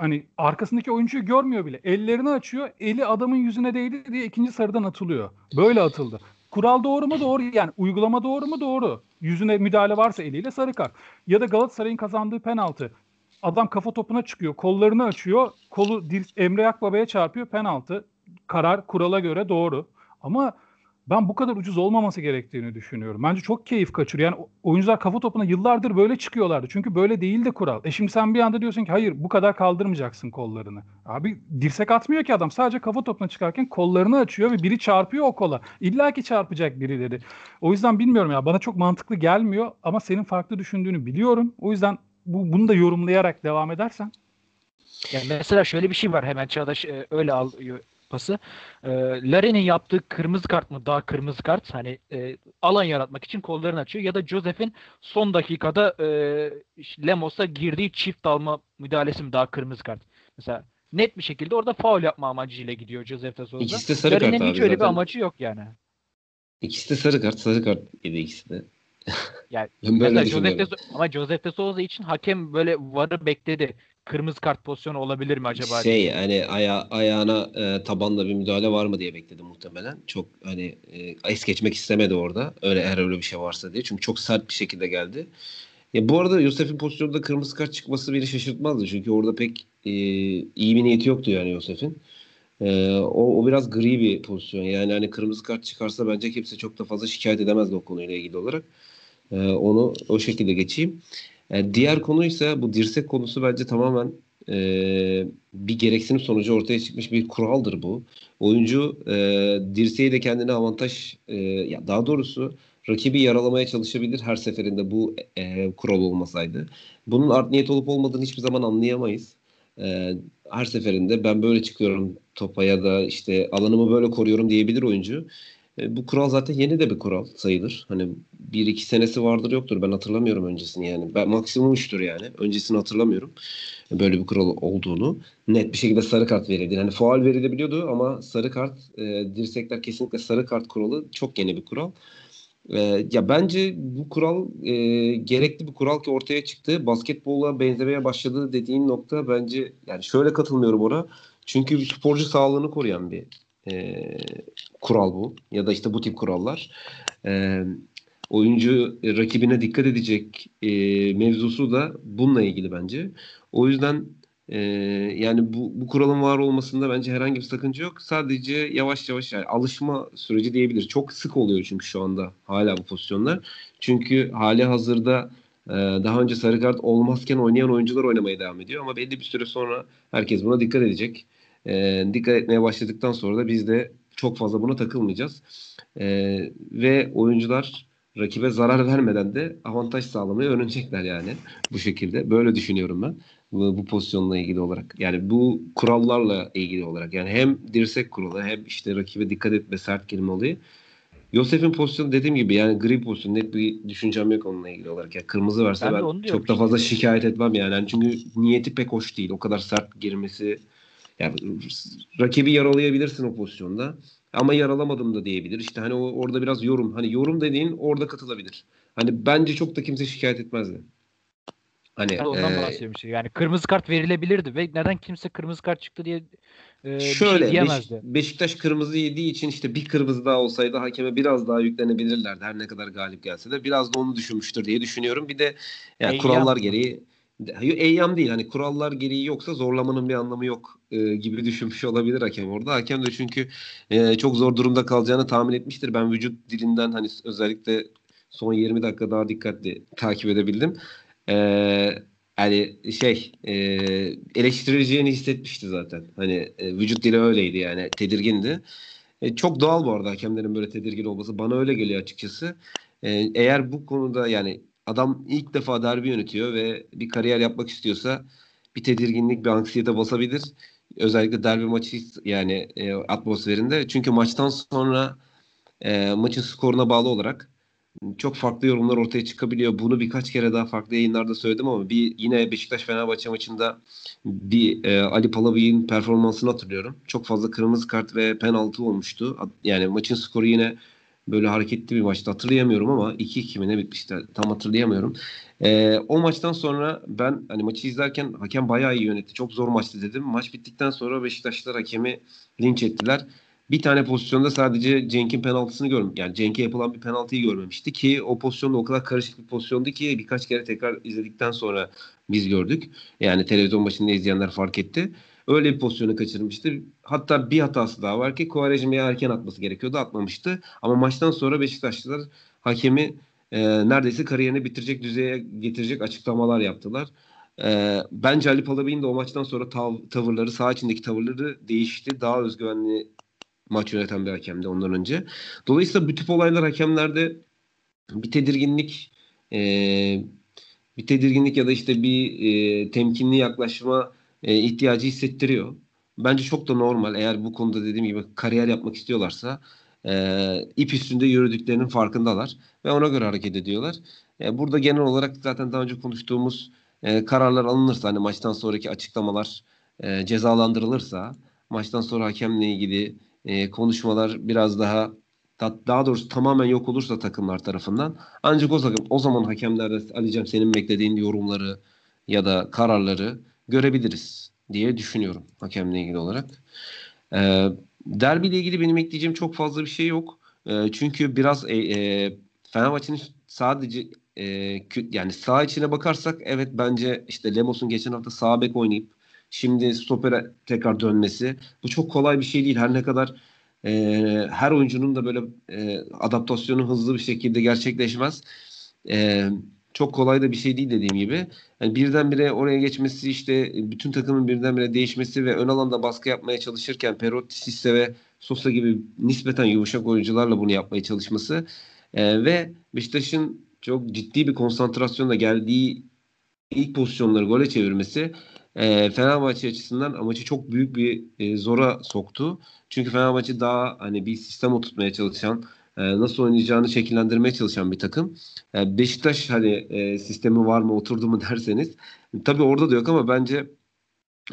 [0.00, 1.80] Hani arkasındaki oyuncuyu görmüyor bile.
[1.84, 2.70] Ellerini açıyor.
[2.80, 5.30] Eli adamın yüzüne değdi diye ikinci sarıdan atılıyor.
[5.56, 6.20] Böyle atıldı.
[6.50, 7.20] Kural doğru mu?
[7.20, 7.42] Doğru.
[7.42, 8.60] Yani uygulama doğru mu?
[8.60, 9.02] Doğru.
[9.20, 10.92] Yüzüne müdahale varsa eliyle sarı kart.
[11.26, 12.92] Ya da Galatasaray'ın kazandığı penaltı.
[13.42, 14.54] Adam kafa topuna çıkıyor.
[14.54, 15.50] Kollarını açıyor.
[15.70, 16.04] Kolu
[16.36, 17.46] Emre Akbaba'ya çarpıyor.
[17.46, 18.04] Penaltı.
[18.46, 19.86] Karar kurala göre doğru.
[20.22, 20.52] Ama
[21.10, 23.22] ben bu kadar ucuz olmaması gerektiğini düşünüyorum.
[23.22, 24.32] Bence çok keyif kaçırıyor.
[24.32, 26.66] Yani oyuncular kafa topuna yıllardır böyle çıkıyorlardı.
[26.70, 27.80] Çünkü böyle değil de kural.
[27.84, 30.82] E şimdi sen bir anda diyorsun ki hayır bu kadar kaldırmayacaksın kollarını.
[31.06, 32.50] Abi dirsek atmıyor ki adam.
[32.50, 35.60] Sadece kafa topuna çıkarken kollarını açıyor ve biri çarpıyor o kola.
[35.80, 37.18] İlla ki çarpacak birileri.
[37.60, 41.54] O yüzden bilmiyorum ya bana çok mantıklı gelmiyor ama senin farklı düşündüğünü biliyorum.
[41.58, 44.12] O yüzden bu, bunu da yorumlayarak devam edersen.
[45.12, 47.50] Yani mesela şöyle bir şey var hemen Çağdaş e, öyle al
[48.10, 48.38] pası.
[48.84, 48.90] E,
[49.30, 54.04] Larry'nin yaptığı kırmızı kart mı daha kırmızı kart hani e, alan yaratmak için kollarını açıyor
[54.04, 56.06] ya da Joseph'in son dakikada e,
[57.06, 60.00] Lemos'a girdiği çift alma müdahalesi mi daha kırmızı kart.
[60.38, 63.64] Mesela net bir şekilde orada faul yapma amacıyla gidiyor Joseph de Souza.
[63.64, 64.86] İkisi de sarı Larry'nin kart hiç öyle zaten.
[64.86, 65.60] bir amacı yok yani.
[66.60, 68.64] İkisi de sarı kart, sarı kart yedi ikisi de.
[69.50, 74.64] Yani mesela Joseph de, ama Joseph de Souza için hakem böyle varı bekledi kırmızı kart
[74.64, 75.82] pozisyonu olabilir mi acaba?
[75.82, 76.14] Şey diye.
[76.14, 79.98] hani aya, ayağına e, tabanla bir müdahale var mı diye bekledi muhtemelen.
[80.06, 82.54] Çok hani e, es geçmek istemedi orada.
[82.62, 83.82] Öyle eğer öyle bir şey varsa diye.
[83.82, 85.26] Çünkü çok sert bir şekilde geldi.
[85.94, 88.86] Ya bu arada Yosef'in pozisyonunda kırmızı kart çıkması beni şaşırtmazdı.
[88.86, 89.90] Çünkü orada pek e,
[90.56, 91.98] iyi bir niyeti yoktu yani Yosef'in.
[92.60, 94.62] E, o, o biraz gri bir pozisyon.
[94.62, 98.36] Yani hani kırmızı kart çıkarsa bence kimse çok da fazla şikayet edemezdi o konuyla ilgili
[98.36, 98.64] olarak.
[99.32, 101.02] E, onu o şekilde geçeyim.
[101.50, 104.12] E, diğer konu ise bu dirsek konusu bence tamamen
[104.48, 108.02] e, bir gereksinim sonucu ortaya çıkmış bir kuraldır bu.
[108.40, 109.14] Oyuncu e,
[109.74, 112.54] dirseği de kendine avantaj e, ya daha doğrusu
[112.88, 116.66] rakibi yaralamaya çalışabilir her seferinde bu e, kural olmasaydı.
[117.06, 119.36] Bunun art niyet olup olmadığını hiçbir zaman anlayamayız.
[119.78, 120.14] E,
[120.50, 125.26] her seferinde ben böyle çıkıyorum topa ya da işte alanımı böyle koruyorum diyebilir oyuncu.
[125.78, 127.84] E, bu kural zaten yeni de bir kural sayılır.
[127.88, 128.08] Hani
[128.40, 129.82] bir iki senesi vardır yoktur.
[129.82, 131.14] Ben hatırlamıyorum öncesini yani.
[131.14, 132.30] Ben maksimum üçtür yani.
[132.38, 133.32] Öncesini hatırlamıyorum.
[133.92, 135.18] Böyle bir kural olduğunu.
[135.48, 136.76] Net bir şekilde sarı kart verildi.
[136.76, 141.64] Hani faal verilebiliyordu ama sarı kart e, dirsekler kesinlikle sarı kart kuralı çok yeni bir
[141.64, 141.90] kural.
[142.68, 144.72] E, ya bence bu kural e,
[145.16, 146.86] gerekli bir kural ki ortaya çıktı.
[146.86, 151.06] Basketbolla benzemeye başladı dediğin nokta bence yani şöyle katılmıyorum ona.
[151.46, 153.24] Çünkü bir sporcu sağlığını koruyan bir
[153.70, 154.04] e,
[154.80, 155.36] kural bu.
[155.52, 156.70] Ya da işte bu tip kurallar.
[157.26, 157.64] E,
[158.30, 160.68] oyuncu rakibine dikkat edecek e,
[161.14, 163.10] mevzusu da bununla ilgili bence.
[163.52, 164.04] O yüzden
[164.48, 164.58] e,
[165.16, 168.02] yani bu, bu kuralın var olmasında bence herhangi bir sakınca yok.
[168.02, 170.88] Sadece yavaş yavaş yani alışma süreci diyebilir.
[170.88, 173.40] Çok sık oluyor çünkü şu anda hala bu pozisyonlar.
[173.80, 175.30] Çünkü hali hazırda
[175.74, 178.82] daha önce sarı kart olmazken oynayan oyuncular oynamaya devam ediyor.
[178.82, 181.26] Ama belli bir süre sonra herkes buna dikkat edecek.
[181.66, 185.42] E, dikkat etmeye başladıktan sonra da biz de çok fazla buna takılmayacağız.
[186.00, 186.06] E,
[186.72, 187.86] ve oyuncular
[188.18, 191.34] rakibe zarar vermeden de avantaj sağlamayı öğrenecekler yani
[191.72, 192.30] bu şekilde.
[192.30, 193.16] Böyle düşünüyorum ben
[193.52, 194.94] bu, bu pozisyonla ilgili olarak.
[194.98, 197.14] Yani bu kurallarla ilgili olarak.
[197.14, 200.56] Yani hem dirsek kuralı hem işte rakibe dikkat etme sert girme olayı.
[201.32, 205.14] Yosef'in pozisyonu dediğim gibi yani gri pozisyon net bir düşüncem yok onunla ilgili olarak.
[205.14, 207.74] Yani kırmızı verse Ben ben, çok da fazla şikayet etmem yani.
[207.74, 207.88] yani.
[207.88, 209.30] Çünkü niyeti pek hoş değil.
[209.30, 210.58] O kadar sert girmesi
[211.18, 211.34] yani
[212.20, 213.94] rakibi yaralayabilirsin o pozisyonda.
[214.32, 215.60] Ama yaralamadım da diyebilir.
[215.60, 216.92] İşte hani o, orada biraz yorum.
[216.92, 218.64] Hani yorum dediğin orada katılabilir.
[218.96, 220.80] Hani bence çok da kimse şikayet etmezdi.
[222.00, 223.08] Hani Ben ondan e.
[223.08, 226.22] Yani kırmızı kart verilebilirdi ve neden kimse kırmızı kart çıktı diye
[226.84, 227.90] e, bir şöyle şey Beş-.
[228.02, 232.44] Beşiktaş kırmızı yediği için işte bir kırmızı daha olsaydı hakeme biraz daha yüklenebilirlerdi.
[232.44, 235.28] Her ne kadar galip gelse de biraz da onu düşünmüştür diye düşünüyorum.
[235.28, 235.54] Bir de
[236.00, 237.04] yani Eyyam kurallar gereği
[237.60, 242.50] Eyyam değil hani kurallar gereği yoksa zorlamanın bir anlamı yok e, gibi düşünmüş olabilir hakem
[242.50, 242.72] orada.
[242.72, 243.48] Hakem de çünkü
[243.90, 245.94] e, çok zor durumda kalacağını tahmin etmiştir.
[245.94, 247.86] Ben vücut dilinden hani özellikle
[248.30, 250.76] son 20 dakika daha dikkatli takip edebildim.
[252.40, 253.52] Yani şey e,
[254.34, 256.04] eleştirileceğini hissetmişti zaten.
[256.16, 258.62] Hani e, vücut dili öyleydi yani tedirgindi.
[259.22, 261.38] E, çok doğal bu arada hakemlerin böyle tedirgin olması.
[261.38, 262.56] Bana öyle geliyor açıkçası.
[263.02, 268.24] E, eğer bu konuda yani adam ilk defa derbi yönetiyor ve bir kariyer yapmak istiyorsa
[268.76, 270.42] bir tedirginlik, bir anksiyete basabilir.
[270.96, 273.88] Özellikle derbi maçı yani e, atmosferinde.
[273.88, 275.18] Çünkü maçtan sonra
[275.80, 277.49] e, maçın skoruna bağlı olarak
[278.18, 279.78] çok farklı yorumlar ortaya çıkabiliyor.
[279.78, 283.78] Bunu birkaç kere daha farklı yayınlarda söyledim ama bir yine Beşiktaş Fenerbahçe maçında
[284.24, 286.96] bir e, Ali Palabey'in performansını hatırlıyorum.
[287.06, 289.50] Çok fazla kırmızı kart ve penaltı olmuştu.
[289.64, 290.76] Yani maçın skoru yine
[291.28, 292.30] böyle hareketli bir maçtı.
[292.30, 295.16] Hatırlayamıyorum ama 2-2 mi ne bitmişti tam hatırlayamıyorum.
[295.60, 299.34] E, o maçtan sonra ben hani maçı izlerken hakem bayağı iyi yönetti.
[299.34, 300.22] Çok zor maçtı dedim.
[300.22, 302.20] Maç bittikten sonra Beşiktaşlılar hakemi
[302.60, 303.26] linç ettiler.
[303.70, 306.12] Bir tane pozisyonda sadece Cenk'in penaltısını görmüş.
[306.16, 310.18] Yani Cenk'e yapılan bir penaltıyı görmemişti ki o pozisyonda o kadar karışık bir pozisyondu ki
[310.18, 311.90] birkaç kere tekrar izledikten sonra
[312.30, 312.90] biz gördük.
[313.20, 315.12] Yani televizyon başında izleyenler fark etti.
[315.48, 316.72] Öyle bir pozisyonu kaçırmıştı.
[317.02, 319.98] Hatta bir hatası daha var ki Kovarejmi'ye erken atması gerekiyordu.
[319.98, 320.60] Atmamıştı.
[320.82, 322.20] Ama maçtan sonra Beşiktaşlılar
[322.60, 323.14] hakemi
[323.52, 327.08] e, neredeyse kariyerini bitirecek düzeye getirecek açıklamalar yaptılar.
[327.62, 332.20] E, bence Ali Palabey'in de o maçtan sonra tav- tavırları, saha içindeki tavırları değişti.
[332.20, 333.08] Daha özgüvenli
[333.70, 335.26] maç yöneten bir hakemdi ondan önce.
[335.68, 337.36] Dolayısıyla bu tip olaylar hakemlerde
[338.10, 339.12] bir tedirginlik
[339.52, 339.60] e,
[340.96, 345.76] bir tedirginlik ya da işte bir e, temkinli yaklaşma e, ihtiyacı hissettiriyor.
[346.18, 347.14] Bence çok da normal.
[347.14, 349.60] Eğer bu konuda dediğim gibi kariyer yapmak istiyorlarsa
[350.06, 350.12] e,
[350.76, 353.96] ip üstünde yürüdüklerinin farkındalar ve ona göre hareket ediyorlar.
[354.40, 359.64] E, burada genel olarak zaten daha önce konuştuğumuz e, kararlar alınırsa hani maçtan sonraki açıklamalar
[360.00, 361.36] e, cezalandırılırsa
[361.70, 365.10] maçtan sonra hakemle ilgili e, konuşmalar biraz daha
[365.60, 368.80] daha doğrusu tamamen yok olursa takımlar tarafından ancak o,
[369.10, 371.80] o zaman hakemlerde Alican senin beklediğin yorumları
[372.28, 376.50] ya da kararları görebiliriz diye düşünüyorum hakemle ilgili olarak.
[377.34, 377.68] E,
[378.06, 380.38] derbiyle ilgili benim ekleyeceğim çok fazla bir şey yok.
[380.66, 382.38] E, çünkü biraz e, e,
[382.70, 384.44] Fenerbahçe'nin sadece e,
[385.10, 389.19] yani sağ içine bakarsak evet bence işte Lemos'un geçen hafta sağ bek oynayıp
[389.50, 392.76] şimdi stopere tekrar dönmesi bu çok kolay bir şey değil.
[392.76, 393.34] Her ne kadar
[393.84, 393.90] e,
[394.50, 398.42] her oyuncunun da böyle e, adaptasyonu hızlı bir şekilde gerçekleşmez.
[399.10, 399.48] E,
[399.94, 401.46] çok kolay da bir şey değil dediğim gibi.
[401.80, 407.18] Yani birdenbire oraya geçmesi işte bütün takımın birdenbire değişmesi ve ön alanda baskı yapmaya çalışırken
[407.18, 411.66] Perotti, Sisse ve Sosa gibi nispeten yumuşak oyuncularla bunu yapmaya çalışması
[412.14, 416.02] e, ve Beşiktaş'ın çok ciddi bir konsantrasyonla geldiği
[416.70, 418.32] ilk pozisyonları gole çevirmesi
[418.76, 422.60] e, Fenerbahçe açısından amacı çok büyük bir e, zora soktu.
[422.90, 425.64] Çünkü Fenerbahçe daha hani bir sistem oturtmaya çalışan,
[425.96, 428.34] e, nasıl oynayacağını şekillendirmeye çalışan bir takım.
[428.74, 431.96] E, Beşiktaş hani e, sistemi var mı, oturdu mu derseniz
[432.44, 433.70] tabii orada da yok ama bence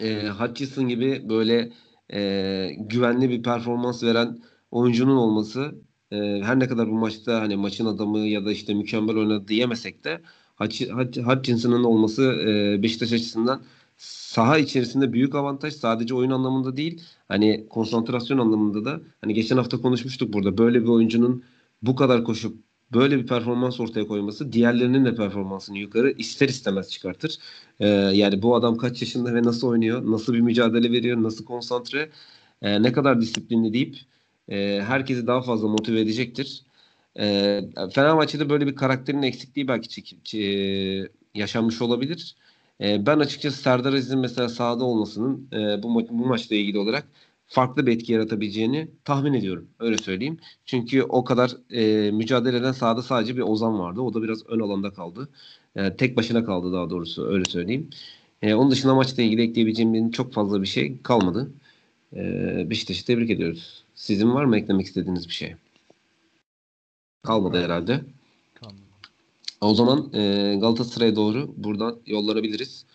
[0.01, 1.71] e, Hutchison gibi böyle
[2.13, 4.39] e, güvenli bir performans veren
[4.71, 5.75] oyuncunun olması
[6.11, 10.03] e, her ne kadar bu maçta hani maçın adamı ya da işte mükemmel oynadı diyemesek
[10.03, 10.21] de
[10.59, 13.61] Hutch- Hutch- Hutchinson'ın olması e, Beşiktaş açısından
[13.97, 15.73] saha içerisinde büyük avantaj.
[15.73, 19.01] Sadece oyun anlamında değil, hani konsantrasyon anlamında da.
[19.21, 20.57] Hani geçen hafta konuşmuştuk burada.
[20.57, 21.43] Böyle bir oyuncunun
[21.81, 22.57] bu kadar koşup
[22.93, 27.37] böyle bir performans ortaya koyması diğerlerinin de performansını yukarı ister istemez çıkartır.
[27.79, 32.09] Ee, yani bu adam kaç yaşında ve nasıl oynuyor, nasıl bir mücadele veriyor, nasıl konsantre,
[32.61, 33.97] e, ne kadar disiplinli deyip
[34.49, 36.63] e, herkesi daha fazla motive edecektir.
[37.19, 37.61] E,
[37.93, 42.35] Fenerbahçe'de böyle bir karakterin eksikliği belki çekip, e, yaşanmış olabilir.
[42.81, 47.07] E, ben açıkçası Serdar Aziz'in mesela sahada olmasının e, bu, ma- bu maçla ilgili olarak
[47.47, 49.67] farklı bir etki yaratabileceğini tahmin ediyorum.
[49.79, 50.37] Öyle söyleyeyim.
[50.65, 54.01] Çünkü o kadar e, mücadele eden sahada sadece bir Ozan vardı.
[54.01, 55.29] O da biraz ön alanda kaldı.
[55.75, 57.89] E, tek başına kaldı daha doğrusu öyle söyleyeyim.
[58.41, 61.51] E, onun dışında maçla ilgili ekleyebileceğim benim çok fazla bir şey kalmadı.
[62.15, 62.21] E,
[62.69, 63.83] Beşiktaş'ı tebrik ediyoruz.
[63.95, 65.55] Sizin var mı eklemek istediğiniz bir şey?
[67.23, 68.01] Kalmadı herhalde.
[69.59, 69.71] Kalmadı.
[69.71, 72.85] O zaman e, Galatasaray'a doğru buradan yollanabiliriz.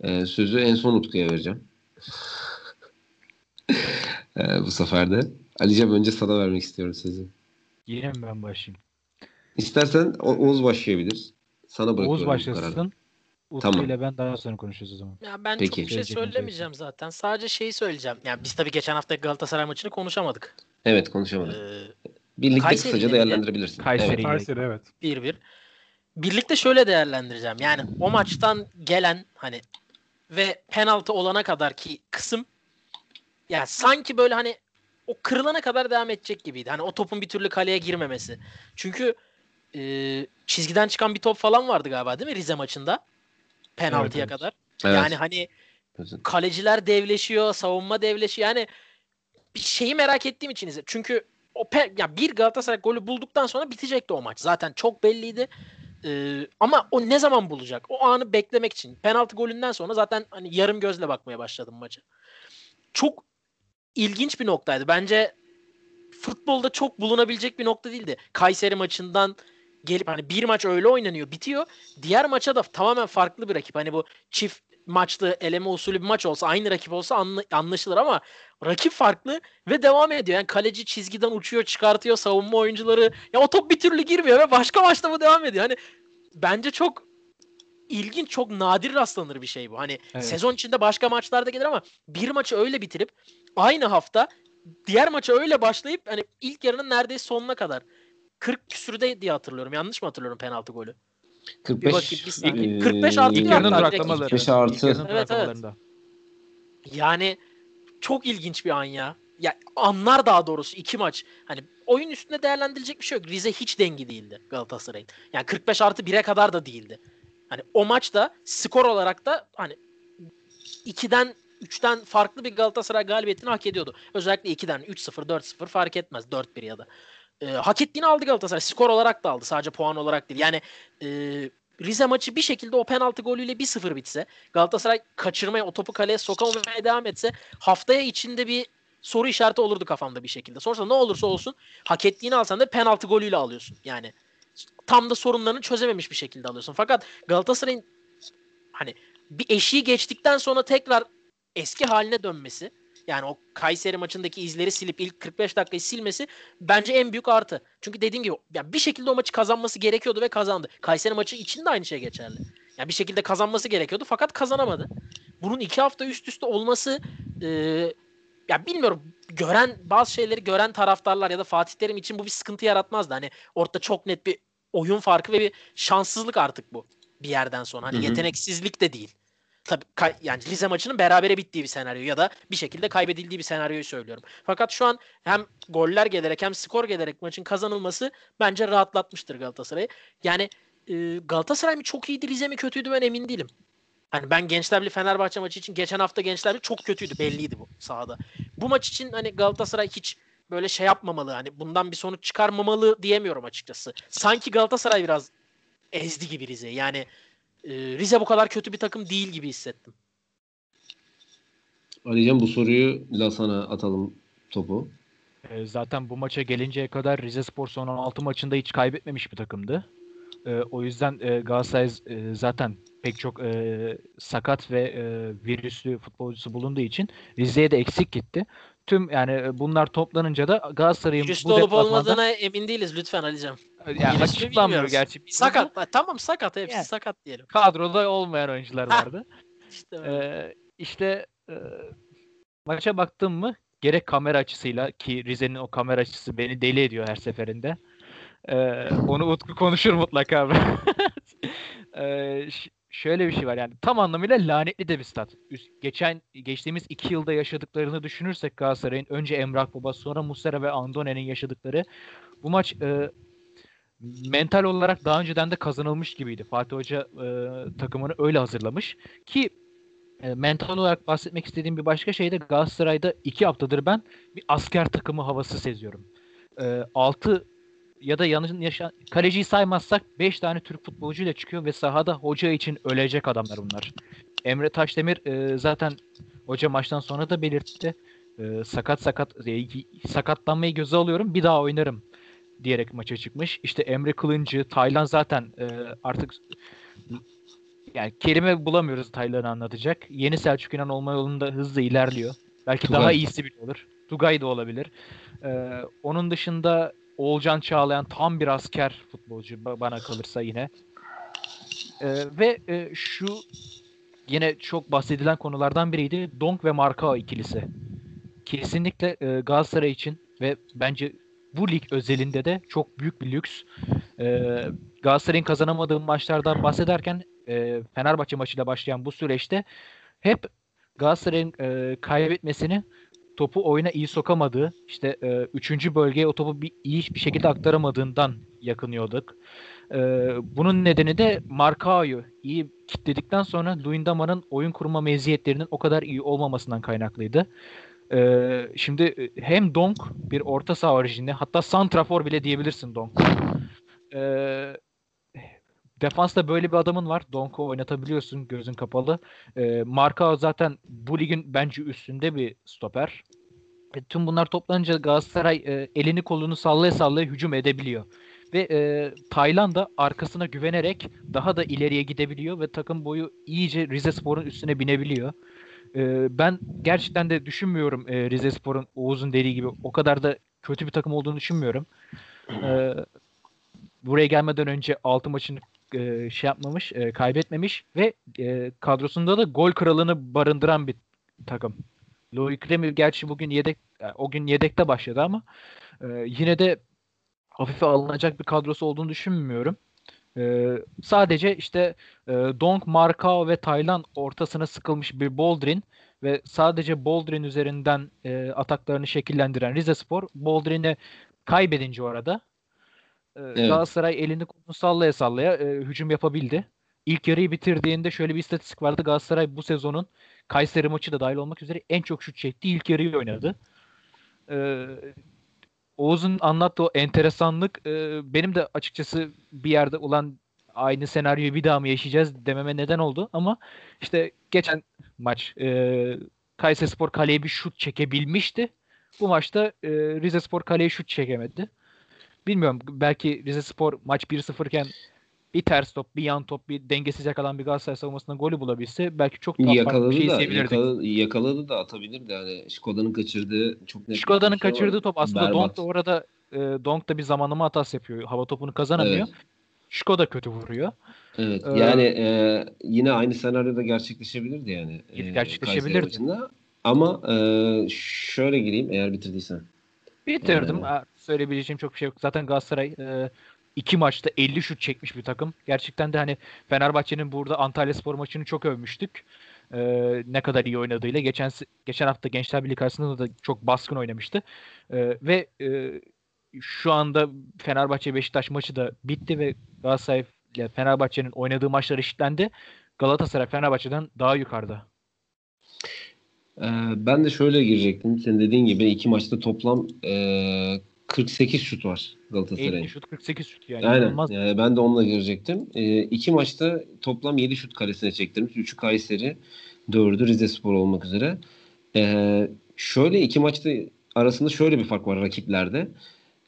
[0.00, 1.64] E, sözü en son Utku'ya vereceğim.
[4.36, 5.20] e, bu sefer de.
[5.60, 7.26] Ali'cem önce sana vermek istiyorum sözü.
[7.86, 8.82] Yine mi ben başlayayım?
[9.56, 11.30] İstersen O- Oğuz başlayabilir.
[11.68, 12.92] Sana bırakıyorum Oğuz başlasın.
[13.50, 13.86] Utku Tamam.
[13.86, 15.18] ile ben daha sonra konuşacağız o zaman.
[15.22, 15.70] Ya ben Peki.
[15.70, 17.10] çok bir şey söylemeyeceğim zaten.
[17.10, 18.16] Sadece şeyi söyleyeceğim.
[18.24, 20.56] Yani biz tabii geçen hafta Galatasaray maçını konuşamadık.
[20.84, 21.54] Evet konuşamadım.
[21.54, 23.82] Ee, Birlikte Kayseri kısaca değerlendirebilirsin.
[23.82, 24.12] Kayseri.
[24.12, 24.22] Evet.
[24.22, 24.80] Kayseri evet.
[25.02, 25.34] 1-1.
[26.16, 27.56] Birlikte şöyle değerlendireceğim.
[27.60, 29.60] Yani o maçtan gelen hani
[30.30, 32.46] ve penaltı olana kadar ki kısım
[33.48, 34.56] yani sanki böyle hani
[35.06, 36.70] o kırılana kadar devam edecek gibiydi.
[36.70, 38.38] Hani o topun bir türlü kaleye girmemesi.
[38.76, 39.14] Çünkü
[39.74, 39.80] e,
[40.46, 42.98] çizgiden çıkan bir top falan vardı galiba değil mi Rize maçında?
[43.76, 44.28] Penaltıya Evet, evet.
[44.28, 44.52] kadar.
[44.84, 44.96] Evet.
[44.96, 45.48] Yani hani
[46.22, 48.48] kaleciler devleşiyor, savunma devleşiyor.
[48.48, 48.66] Yani
[49.54, 50.84] bir şeyi merak ettiğim için izledim.
[50.86, 54.40] Çünkü o pe- ya bir Galatasaray golü bulduktan sonra bitecekti o maç.
[54.40, 55.46] Zaten çok belliydi.
[56.04, 57.86] Ee, ama o ne zaman bulacak?
[57.88, 58.94] O anı beklemek için.
[58.94, 62.02] Penaltı golünden sonra zaten hani yarım gözle bakmaya başladım maça.
[62.92, 63.24] Çok
[63.94, 64.88] ilginç bir noktaydı.
[64.88, 65.34] Bence
[66.20, 68.16] futbolda çok bulunabilecek bir nokta değildi.
[68.32, 69.36] Kayseri maçından
[69.86, 71.66] gelip hani bir maç öyle oynanıyor, bitiyor.
[72.02, 73.74] Diğer maça da tamamen farklı bir rakip.
[73.74, 78.20] Hani bu çift maçlı eleme usulü bir maç olsa, aynı rakip olsa anla- anlaşılır ama
[78.66, 80.36] rakip farklı ve devam ediyor.
[80.36, 83.10] Yani kaleci çizgiden uçuyor, çıkartıyor savunma oyuncuları.
[83.32, 85.62] Ya o top bir türlü girmiyor ve başka maçta bu devam ediyor.
[85.64, 85.76] Hani
[86.34, 87.02] bence çok
[87.88, 89.78] ilginç, çok nadir rastlanır bir şey bu.
[89.78, 90.24] Hani Evet.
[90.24, 93.10] sezon içinde başka maçlarda gelir ama bir maçı öyle bitirip
[93.56, 94.28] aynı hafta
[94.86, 97.82] diğer maça öyle başlayıp hani ilk yarının neredeyse sonuna kadar
[98.38, 99.72] 40 küsürde diye hatırlıyorum.
[99.72, 100.94] Yanlış mı hatırlıyorum penaltı golü?
[101.64, 102.72] 45 bakayım, bir saniye.
[102.72, 104.30] eee, 45 artı İlk bir yarının hatta direkt duraklamaları.
[104.30, 104.74] 45 artı.
[104.74, 105.56] İlk Evet, evet.
[106.92, 107.38] Yani
[108.00, 109.16] çok ilginç bir an ya.
[109.38, 111.24] Ya anlar daha doğrusu iki maç.
[111.44, 113.28] Hani oyun üstünde değerlendirilecek bir şey yok.
[113.28, 115.08] Rize hiç dengi değildi Galatasaray'ın.
[115.32, 117.00] Yani 45 artı 1'e kadar da değildi.
[117.48, 119.76] Hani o maçta skor olarak da hani
[120.86, 123.94] 2'den 3'ten farklı bir Galatasaray galibiyetini hak ediyordu.
[124.14, 126.86] Özellikle 2'den 3-0 4-0 fark etmez 4-1 ya da.
[127.40, 128.60] Ee, hak ettiğini aldı Galatasaray.
[128.60, 129.44] Skor olarak da aldı.
[129.44, 130.40] Sadece puan olarak değil.
[130.40, 130.60] Yani
[131.02, 131.08] e,
[131.82, 136.84] Rize maçı bir şekilde o penaltı golüyle 1-0 bitse Galatasaray kaçırmaya o topu kaleye sokamamaya
[136.84, 138.66] devam etse haftaya içinde bir
[139.02, 140.60] soru işareti olurdu kafamda bir şekilde.
[140.60, 143.78] Sonrasında ne olursa olsun hak ettiğini alsan da penaltı golüyle alıyorsun.
[143.84, 144.12] Yani
[144.86, 146.72] tam da sorunlarını çözememiş bir şekilde alıyorsun.
[146.72, 147.84] Fakat Galatasaray'ın
[148.72, 148.94] hani
[149.30, 151.04] bir eşiği geçtikten sonra tekrar
[151.56, 152.70] eski haline dönmesi
[153.06, 156.26] yani o Kayseri maçındaki izleri silip ilk 45 dakikayı silmesi
[156.60, 157.62] bence en büyük artı.
[157.80, 160.68] Çünkü dediğim gibi yani bir şekilde o maçı kazanması gerekiyordu ve kazandı.
[160.80, 162.36] Kayseri maçı için de aynı şey geçerli.
[162.78, 164.88] Yani bir şekilde kazanması gerekiyordu fakat kazanamadı.
[165.42, 167.00] Bunun iki hafta üst üste olması
[167.42, 167.48] e,
[168.48, 172.64] ya bilmiyorum gören bazı şeyleri gören taraftarlar ya da Fatih Terim için bu bir sıkıntı
[172.64, 173.14] yaratmazdı.
[173.14, 174.38] Hani ortada çok net bir
[174.72, 176.86] oyun farkı ve bir şanssızlık artık bu
[177.22, 177.86] bir yerden sonra.
[177.86, 178.04] Hani Hı hı.
[178.04, 179.14] yeteneksizlik de değil.
[179.66, 183.44] Tabii kay- yani Rize maçının berabere bittiği bir senaryo ya da bir şekilde kaybedildiği bir
[183.44, 184.24] senaryoyu söylüyorum.
[184.44, 188.10] Fakat şu an hem goller gelerek hem skor gelerek maçın kazanılması
[188.40, 189.88] bence rahatlatmıştır Galatasaray'ı.
[190.24, 190.48] Yani
[190.86, 193.46] e, Galatasaray mı çok iyiydi Rize mi kötüydü ben emin değilim.
[194.10, 197.68] Hani ben Gençler Birliği Fenerbahçe maçı için geçen hafta Gençler Birliği çok kötüydü belliydi bu
[197.78, 198.18] sahada.
[198.56, 200.16] Bu maç için hani Galatasaray hiç
[200.50, 203.92] böyle şey yapmamalı hani bundan bir sonuç çıkarmamalı diyemiyorum açıkçası.
[204.08, 205.30] Sanki Galatasaray biraz
[205.92, 206.68] ezdi gibi Rize.
[206.68, 207.06] Yani
[207.68, 209.94] Rize bu kadar kötü bir takım değil gibi hissettim.
[212.04, 214.14] Alican bu soruyu la sana atalım
[214.50, 214.88] topu.
[215.50, 219.88] E, zaten bu maça gelinceye kadar Rizespor son 16 maçında hiç kaybetmemiş bir takımdı.
[220.46, 225.02] E, o yüzden e, Galatasaray e, zaten pek çok e, sakat ve e,
[225.44, 227.08] virüslü futbolcusu bulunduğu için
[227.38, 228.46] Rize'ye de eksik gitti.
[228.86, 233.54] Tüm yani e, bunlar toplanınca da Galatasaray'ın bu olup deplasmanda olmadığına emin değiliz lütfen Ali'cim.
[233.86, 235.22] Yani açıklanmıyor gerçi.
[235.28, 235.76] Sakat.
[235.76, 236.56] Ha, tamam sakat.
[236.56, 236.84] Hepsi Yani.
[236.84, 237.46] sakat diyelim.
[237.46, 239.24] Kadroda olmayan oyuncular vardı.
[239.70, 239.96] İşte.
[239.96, 241.54] Ee, işte e,
[242.66, 247.16] maça baktım mı gerek kamera açısıyla ki Rize'nin o kamera açısı beni deli ediyor her
[247.16, 247.76] seferinde.
[248.48, 250.48] Ee, onu Utku konuşur mutlaka.
[251.98, 252.48] Ee,
[252.90, 255.34] şöyle bir şey var yani tam anlamıyla lanetli de bir stat.
[255.50, 261.20] Üst- Geçen geçtiğimiz iki yılda yaşadıklarını düşünürsek Galatasaray'ın önce Emrah Baba sonra Muslera ve Andone'nin
[261.20, 261.82] yaşadıkları
[262.42, 263.10] bu maç e,
[264.30, 266.44] mental olarak daha önceden de kazanılmış gibiydi.
[266.44, 267.26] Fatih Hoca e,
[267.78, 269.50] takımını öyle hazırlamış ki
[270.22, 274.02] e, mental olarak bahsetmek istediğim bir başka şey de Galatasaray'da iki haftadır ben
[274.36, 276.06] bir asker takımı havası seziyorum.
[276.60, 277.44] E, 6
[278.00, 282.78] ya da yanlış yaşa kaleciyi saymazsak 5 tane Türk futbolcuyla çıkıyor ve sahada hoca için
[282.84, 283.92] ölecek adamlar bunlar.
[284.44, 285.92] Emre Taşdemir e, zaten
[286.46, 287.94] hoca maçtan sonra da belirtti.
[288.38, 289.66] E, sakat sakat e,
[290.08, 292.02] sakatlanmayı göze alıyorum bir daha oynarım
[292.64, 293.60] diyerek maça çıkmış.
[293.62, 295.66] İşte Emre Kılıncı, Taylan zaten e,
[296.04, 296.34] artık
[297.94, 299.98] yani kelime bulamıyoruz Taylan'ı anlatacak.
[300.10, 302.34] Yeni Selçuk İnan olma yolunda hızlı ilerliyor.
[302.66, 303.00] Belki Tugay.
[303.00, 303.86] daha iyisi bile olur.
[304.08, 304.90] Tugay da olabilir.
[305.44, 310.68] E, onun dışında Oğulcan Çağlayan tam bir asker futbolcu ba- bana kalırsa yine.
[312.00, 313.26] E, ve e, şu
[314.28, 316.30] yine çok bahsedilen konulardan biriydi.
[316.40, 317.64] Donk ve Markao ikilisi.
[318.44, 321.12] Kesinlikle e, Galatasaray için ve bence
[321.56, 323.62] bu lig özelinde de çok büyük bir lüks.
[324.20, 324.64] Ee,
[325.02, 329.64] Galatasaray'ın kazanamadığı maçlardan bahsederken e, Fenerbahçe maçıyla başlayan bu süreçte
[330.20, 330.46] hep
[330.98, 332.82] Galatasaray'ın e, kaybetmesini
[333.36, 338.34] topu oyuna iyi sokamadığı, işte e, üçüncü bölgeye o topu bir, iyi bir şekilde aktaramadığından
[338.60, 339.34] yakınıyorduk.
[339.94, 339.98] E,
[340.42, 346.80] bunun nedeni de Markao'yu iyi kitledikten sonra Luyendama'nın oyun kurma meziyetlerinin o kadar iyi olmamasından
[346.80, 347.46] kaynaklıydı.
[348.12, 353.12] Ee, şimdi e, hem Donk bir orta saha orijini hatta santrafor bile diyebilirsin Donk.
[354.14, 354.76] Ee,
[356.00, 357.22] defansta böyle bir adamın var.
[357.32, 359.18] Donk'u oynatabiliyorsun gözün kapalı.
[359.56, 363.22] Ee, Marka zaten bu ligin bence üstünde bir stoper.
[363.96, 368.04] E, tüm bunlar toplanınca Galatasaray e, elini kolunu sallaya sallaya hücum edebiliyor.
[368.54, 374.46] Ve e, Taylan da arkasına güvenerek daha da ileriye gidebiliyor ve takım boyu iyice Rizespor'un
[374.46, 375.32] üstüne binebiliyor.
[375.94, 380.90] Ee, ben gerçekten de düşünmüyorum e, Rizespor'un Oğuz'un dediği gibi o kadar da kötü bir
[380.90, 381.86] takım olduğunu düşünmüyorum.
[382.50, 382.94] Ee,
[384.02, 385.58] buraya gelmeden önce 6 maçını
[385.94, 388.12] e, şey yapmamış, e, kaybetmemiş ve
[388.80, 390.94] kadrosunda da gol kralını barındıran bir
[391.46, 391.76] takım.
[392.34, 393.78] Loic Remy gerçi bugün yedek
[394.14, 395.42] o gün yedekte başladı ama
[396.26, 396.76] yine de
[397.50, 399.76] hafife alınacak bir kadrosu olduğunu düşünmüyorum.
[400.36, 401.94] Ee, sadece işte
[402.28, 405.82] e, Donk, Markao ve Taylan ortasına sıkılmış bir Boldrin
[406.22, 410.96] ve sadece Boldrin üzerinden e, ataklarını şekillendiren Rizespor Boldrin'i
[411.44, 412.40] kaybedince orada
[413.36, 416.66] e, Galatasaray elini kolunu sallaya sallaya e, hücum yapabildi.
[417.06, 419.02] İlk yarıyı bitirdiğinde şöyle bir istatistik vardı.
[419.02, 420.06] Galatasaray bu sezonun
[420.48, 422.68] Kayseri maçı da dahil olmak üzere en çok şut çekti.
[422.68, 423.54] İlk yarıyı oynadı.
[424.50, 424.86] Ee,
[425.96, 430.38] Oğuz'un anlattığı o enteresanlık e, benim de açıkçası bir yerde ulan
[430.74, 433.58] aynı senaryoyu bir daha mı yaşayacağız dememe neden oldu ama
[434.00, 434.82] işte geçen
[435.18, 436.18] maç e,
[436.56, 438.68] Kayserispor kaleye bir şut çekebilmişti.
[439.20, 441.70] Bu maçta e, Rizespor kaleye şut çekemedi.
[442.46, 444.86] Bilmiyorum belki Rizespor maç 1-0 iken
[445.54, 449.40] bir ters top, bir yan top, bir dengesiz yakalan bir Galatasaray savunmasında golü bulabilse belki
[449.40, 452.64] çok daha farklı Yakaladı bir şey da yakaladı, yakaladı da atabilirdi yani.
[452.70, 454.08] Şkoda'nın kaçırdığı çok net.
[454.08, 454.74] bir Şkoda'nın pozisyon var.
[454.74, 455.54] kaçırdığı top aslında Berbat.
[455.54, 458.22] Donk da orada e, Donk da bir zamanlama hatası yapıyor.
[458.22, 459.16] Hava topunu kazanamıyor.
[459.16, 459.28] Evet.
[459.88, 460.92] Şkoda kötü vuruyor.
[461.38, 461.62] Evet.
[461.66, 465.02] Ee, yani e, yine aynı senaryoda gerçekleşebilirdi yani.
[465.12, 466.18] E, gerçekleşebilirdi.
[466.84, 469.60] Ama e, şöyle gireyim eğer bitirdiysen.
[470.26, 470.84] Bitirdim.
[470.84, 472.14] Ee, Söyleyebileceğim çok bir şey yok.
[472.20, 473.30] Zaten Galatasaray e,
[473.76, 475.54] iki maçta 50 şut çekmiş bir takım.
[475.66, 476.36] Gerçekten de hani
[476.68, 479.24] Fenerbahçe'nin burada Antalya Spor maçını çok övmüştük.
[479.74, 481.20] Ee, ne kadar iyi oynadığıyla.
[481.20, 481.50] Geçen
[481.86, 484.42] geçen hafta Gençler Birliği karşısında da çok baskın oynamıştı.
[484.90, 486.00] Ee, ve e,
[486.60, 490.24] şu anda Fenerbahçe Beşiktaş maçı da bitti ve Galatasaray
[490.54, 492.50] ile Fenerbahçe'nin oynadığı maçlar eşitlendi.
[492.98, 494.86] Galatasaray Fenerbahçe'den daha yukarıda.
[496.58, 496.66] Ee,
[496.96, 498.18] ben de şöyle girecektim.
[498.18, 500.12] Senin dediğin gibi iki maçta toplam e,
[501.16, 502.72] 48 şut var Galatasaray'ın.
[502.72, 503.86] 50 şut 48 şut yani.
[503.86, 504.02] Aynen.
[504.02, 504.30] inanılmaz.
[504.30, 505.66] Yani ben de onunla girecektim.
[505.74, 508.56] E, iki maçta toplam 7 şut karesine çektirmiş.
[508.56, 509.36] 3'ü Kayseri,
[509.90, 511.38] 4'ü Rize Spor olmak üzere.
[511.96, 513.70] E, şöyle iki maçta
[514.14, 515.88] arasında şöyle bir fark var rakiplerde.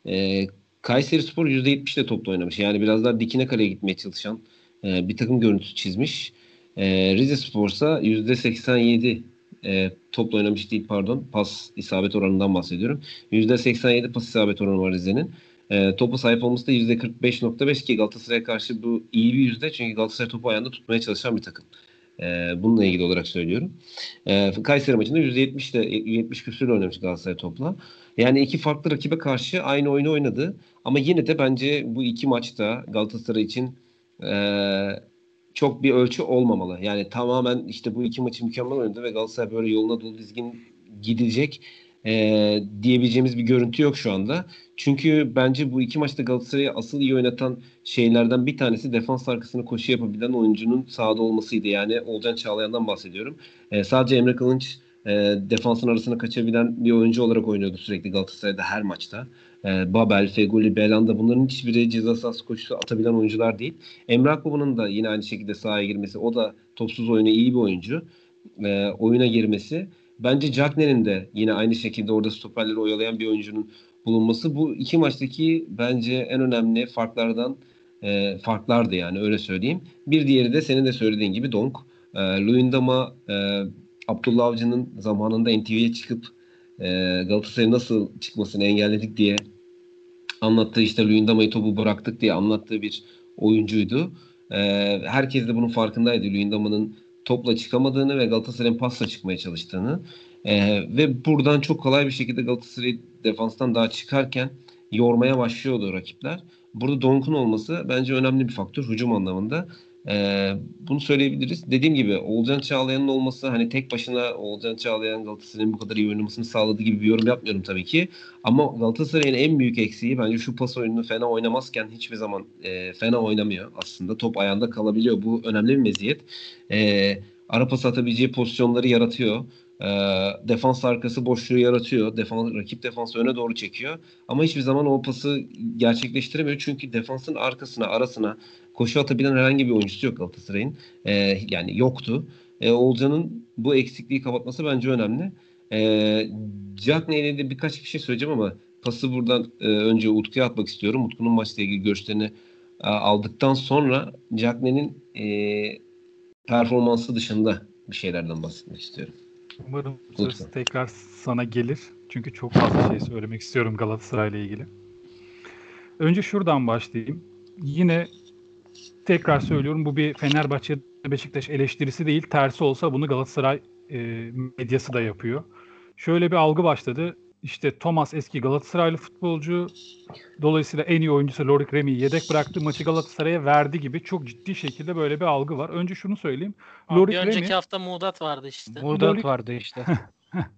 [0.07, 0.47] E,
[0.83, 2.59] Kayseri Spor %70 de topla oynamış.
[2.59, 4.41] Yani biraz daha dikine kaleye gitmeye çalışan
[4.85, 6.33] e, bir takım görüntüsü çizmiş.
[6.77, 9.23] E, Rize Spor ise %87
[9.65, 11.27] e, topla oynamış değil pardon.
[11.33, 13.01] Pas isabet oranından bahsediyorum.
[13.33, 15.31] %87 pas isabet oranı var Rize'nin.
[15.71, 19.73] E, topa sahip olması da %45.5 ki Galatasaray'a karşı bu iyi bir yüzde.
[19.73, 21.65] Çünkü Galatasaray topu ayağında tutmaya çalışan bir takım.
[22.21, 22.25] E,
[22.63, 23.73] bununla ilgili olarak söylüyorum.
[24.27, 27.77] E, Kayseri maçında %70 de 70 küsur oynamış Galatasaray topla.
[28.17, 30.57] Yani iki farklı rakibe karşı aynı oyunu oynadı.
[30.85, 33.79] Ama yine de bence bu iki maçta Galatasaray için
[34.23, 34.31] e,
[35.59, 36.79] çok bir ölçü olmamalı.
[36.83, 40.61] Yani tamamen işte bu iki maçı mükemmel oynadı ve Galatasaray böyle yoluna dolu dizgin
[41.03, 41.61] gidecek
[42.07, 42.13] e,
[42.83, 44.47] diyebileceğimiz bir görüntü yok şu anda.
[44.77, 49.93] Çünkü bence bu iki maçta Galatasaray'ı asıl iyi oynatan şeylerden bir tanesi defans arkasını koşu
[49.93, 51.69] yapabilen oyuncunun sahada olmasıydı.
[51.69, 53.39] Yani Olcan Çağlayan'dan bahsediyorum.
[53.71, 55.11] E, sadece Emre Kılınç e,
[55.51, 59.27] defansın arasına kaçabilen bir oyuncu olarak oynuyordu sürekli Galatasaray'da her maçta.
[59.65, 63.75] E, Babel, Feguli, Belanda bunların hiçbiri ceza sahası koşusu atabilen oyuncular değil.
[64.09, 66.19] Emre Akbaba'nın da yine aynı şekilde sahaya girmesi.
[66.19, 68.03] O da topsuz oyuna iyi bir oyuncu.
[68.65, 69.89] E, oyuna girmesi.
[70.19, 73.71] Bence Cagney'in de yine aynı şekilde orada stoperleri oyalayan bir oyuncunun
[74.07, 74.55] bulunması.
[74.55, 77.57] Bu iki maçtaki bence en önemli farklardan
[78.03, 79.81] e, farklardı yani öyle söyleyeyim.
[80.07, 81.77] Bir diğeri de senin de söylediğin gibi Donk.
[82.15, 83.63] E, Luyendama e,
[84.09, 86.38] Abdullah Avcı'nın zamanında NTV'ye çıkıp
[86.79, 86.89] e,
[87.29, 89.37] Galatasaray'ın nasıl çıkmasını engelledik diye
[90.41, 93.03] anlattığı işte Luyendama'yı topu bıraktık diye anlattığı bir
[93.37, 94.13] oyuncuydu.
[94.51, 94.59] E,
[95.05, 96.25] herkes de bunun farkındaydı.
[96.25, 100.01] Luyendama'nın topla çıkamadığını ve Galatasaray'ın pasla çıkmaya çalıştığını.
[100.45, 104.51] E, ve buradan çok kolay bir şekilde Galatasaray defanstan daha çıkarken
[104.93, 106.41] yormaya başlıyordu rakipler.
[106.75, 109.69] Burada Donk'un olması bence önemli bir faktör hücum anlamında.
[110.11, 111.71] Ee, bunu söyleyebiliriz.
[111.71, 116.45] Dediğim gibi Oğulcan Çağlayan'ın olması hani tek başına Oğulcan Çağlayan Galatasaray'ın bu kadar iyi oynamasını
[116.45, 118.09] sağladığı gibi bir yorum yapmıyorum tabii ki.
[118.45, 123.19] Ama Galatasaray'ın en büyük eksiği bence şu pas oyununu fena oynamazken hiçbir zaman e, fena
[123.19, 124.17] oynamıyor aslında.
[124.17, 125.23] Top ayağında kalabiliyor.
[125.23, 126.21] Bu önemli bir meziyet.
[126.71, 129.45] E, ara pas atabileceği pozisyonları yaratıyor.
[129.81, 129.87] E,
[130.49, 132.17] defans arkası boşluğu yaratıyor.
[132.17, 133.99] Defans, rakip defansı öne doğru çekiyor.
[134.29, 135.41] Ama hiçbir zaman o pası
[135.77, 136.59] gerçekleştiremiyor.
[136.59, 138.39] Çünkü defansın arkasına, arasına
[138.75, 140.77] koşu atabilen herhangi bir oyuncusu yok Galatasaray'ın.
[141.05, 142.29] E, yani yoktu.
[142.61, 145.33] E, Olcan'ın bu eksikliği kapatması bence önemli.
[145.73, 146.31] E,
[146.75, 151.05] Cagney ile de birkaç bir şey söyleyeceğim ama pası buradan e, önce Utku'ya atmak istiyorum.
[151.05, 152.33] Utku'nun maçla ilgili görüşlerini
[152.85, 155.27] e, aldıktan sonra Cagney'in e,
[156.49, 159.15] performansı dışında bir şeylerden bahsetmek istiyorum.
[159.67, 160.87] Umarım söz tekrar
[161.23, 161.81] sana gelir.
[162.09, 164.67] Çünkü çok fazla şey söylemek istiyorum Galatasaray ile ilgili.
[165.99, 167.25] Önce şuradan başlayayım.
[167.63, 168.07] Yine
[169.05, 172.23] tekrar söylüyorum bu bir Fenerbahçe Beşiktaş eleştirisi değil.
[172.23, 175.45] Tersi olsa bunu Galatasaray e, medyası da yapıyor.
[175.97, 177.17] Şöyle bir algı başladı.
[177.43, 179.67] İşte Thomas eski Galatasaraylı futbolcu.
[180.43, 182.61] Dolayısıyla en iyi oyuncusu Lorik Remi'yi yedek bıraktı.
[182.61, 185.69] Maçı Galatasaray'a verdi gibi çok ciddi şekilde böyle bir algı var.
[185.69, 186.55] Önce şunu söyleyeyim.
[186.89, 188.81] Abi Lorik bir önceki Remi- hafta Muğdat vardı işte.
[188.83, 189.85] Muğdat Lorik- vardı işte.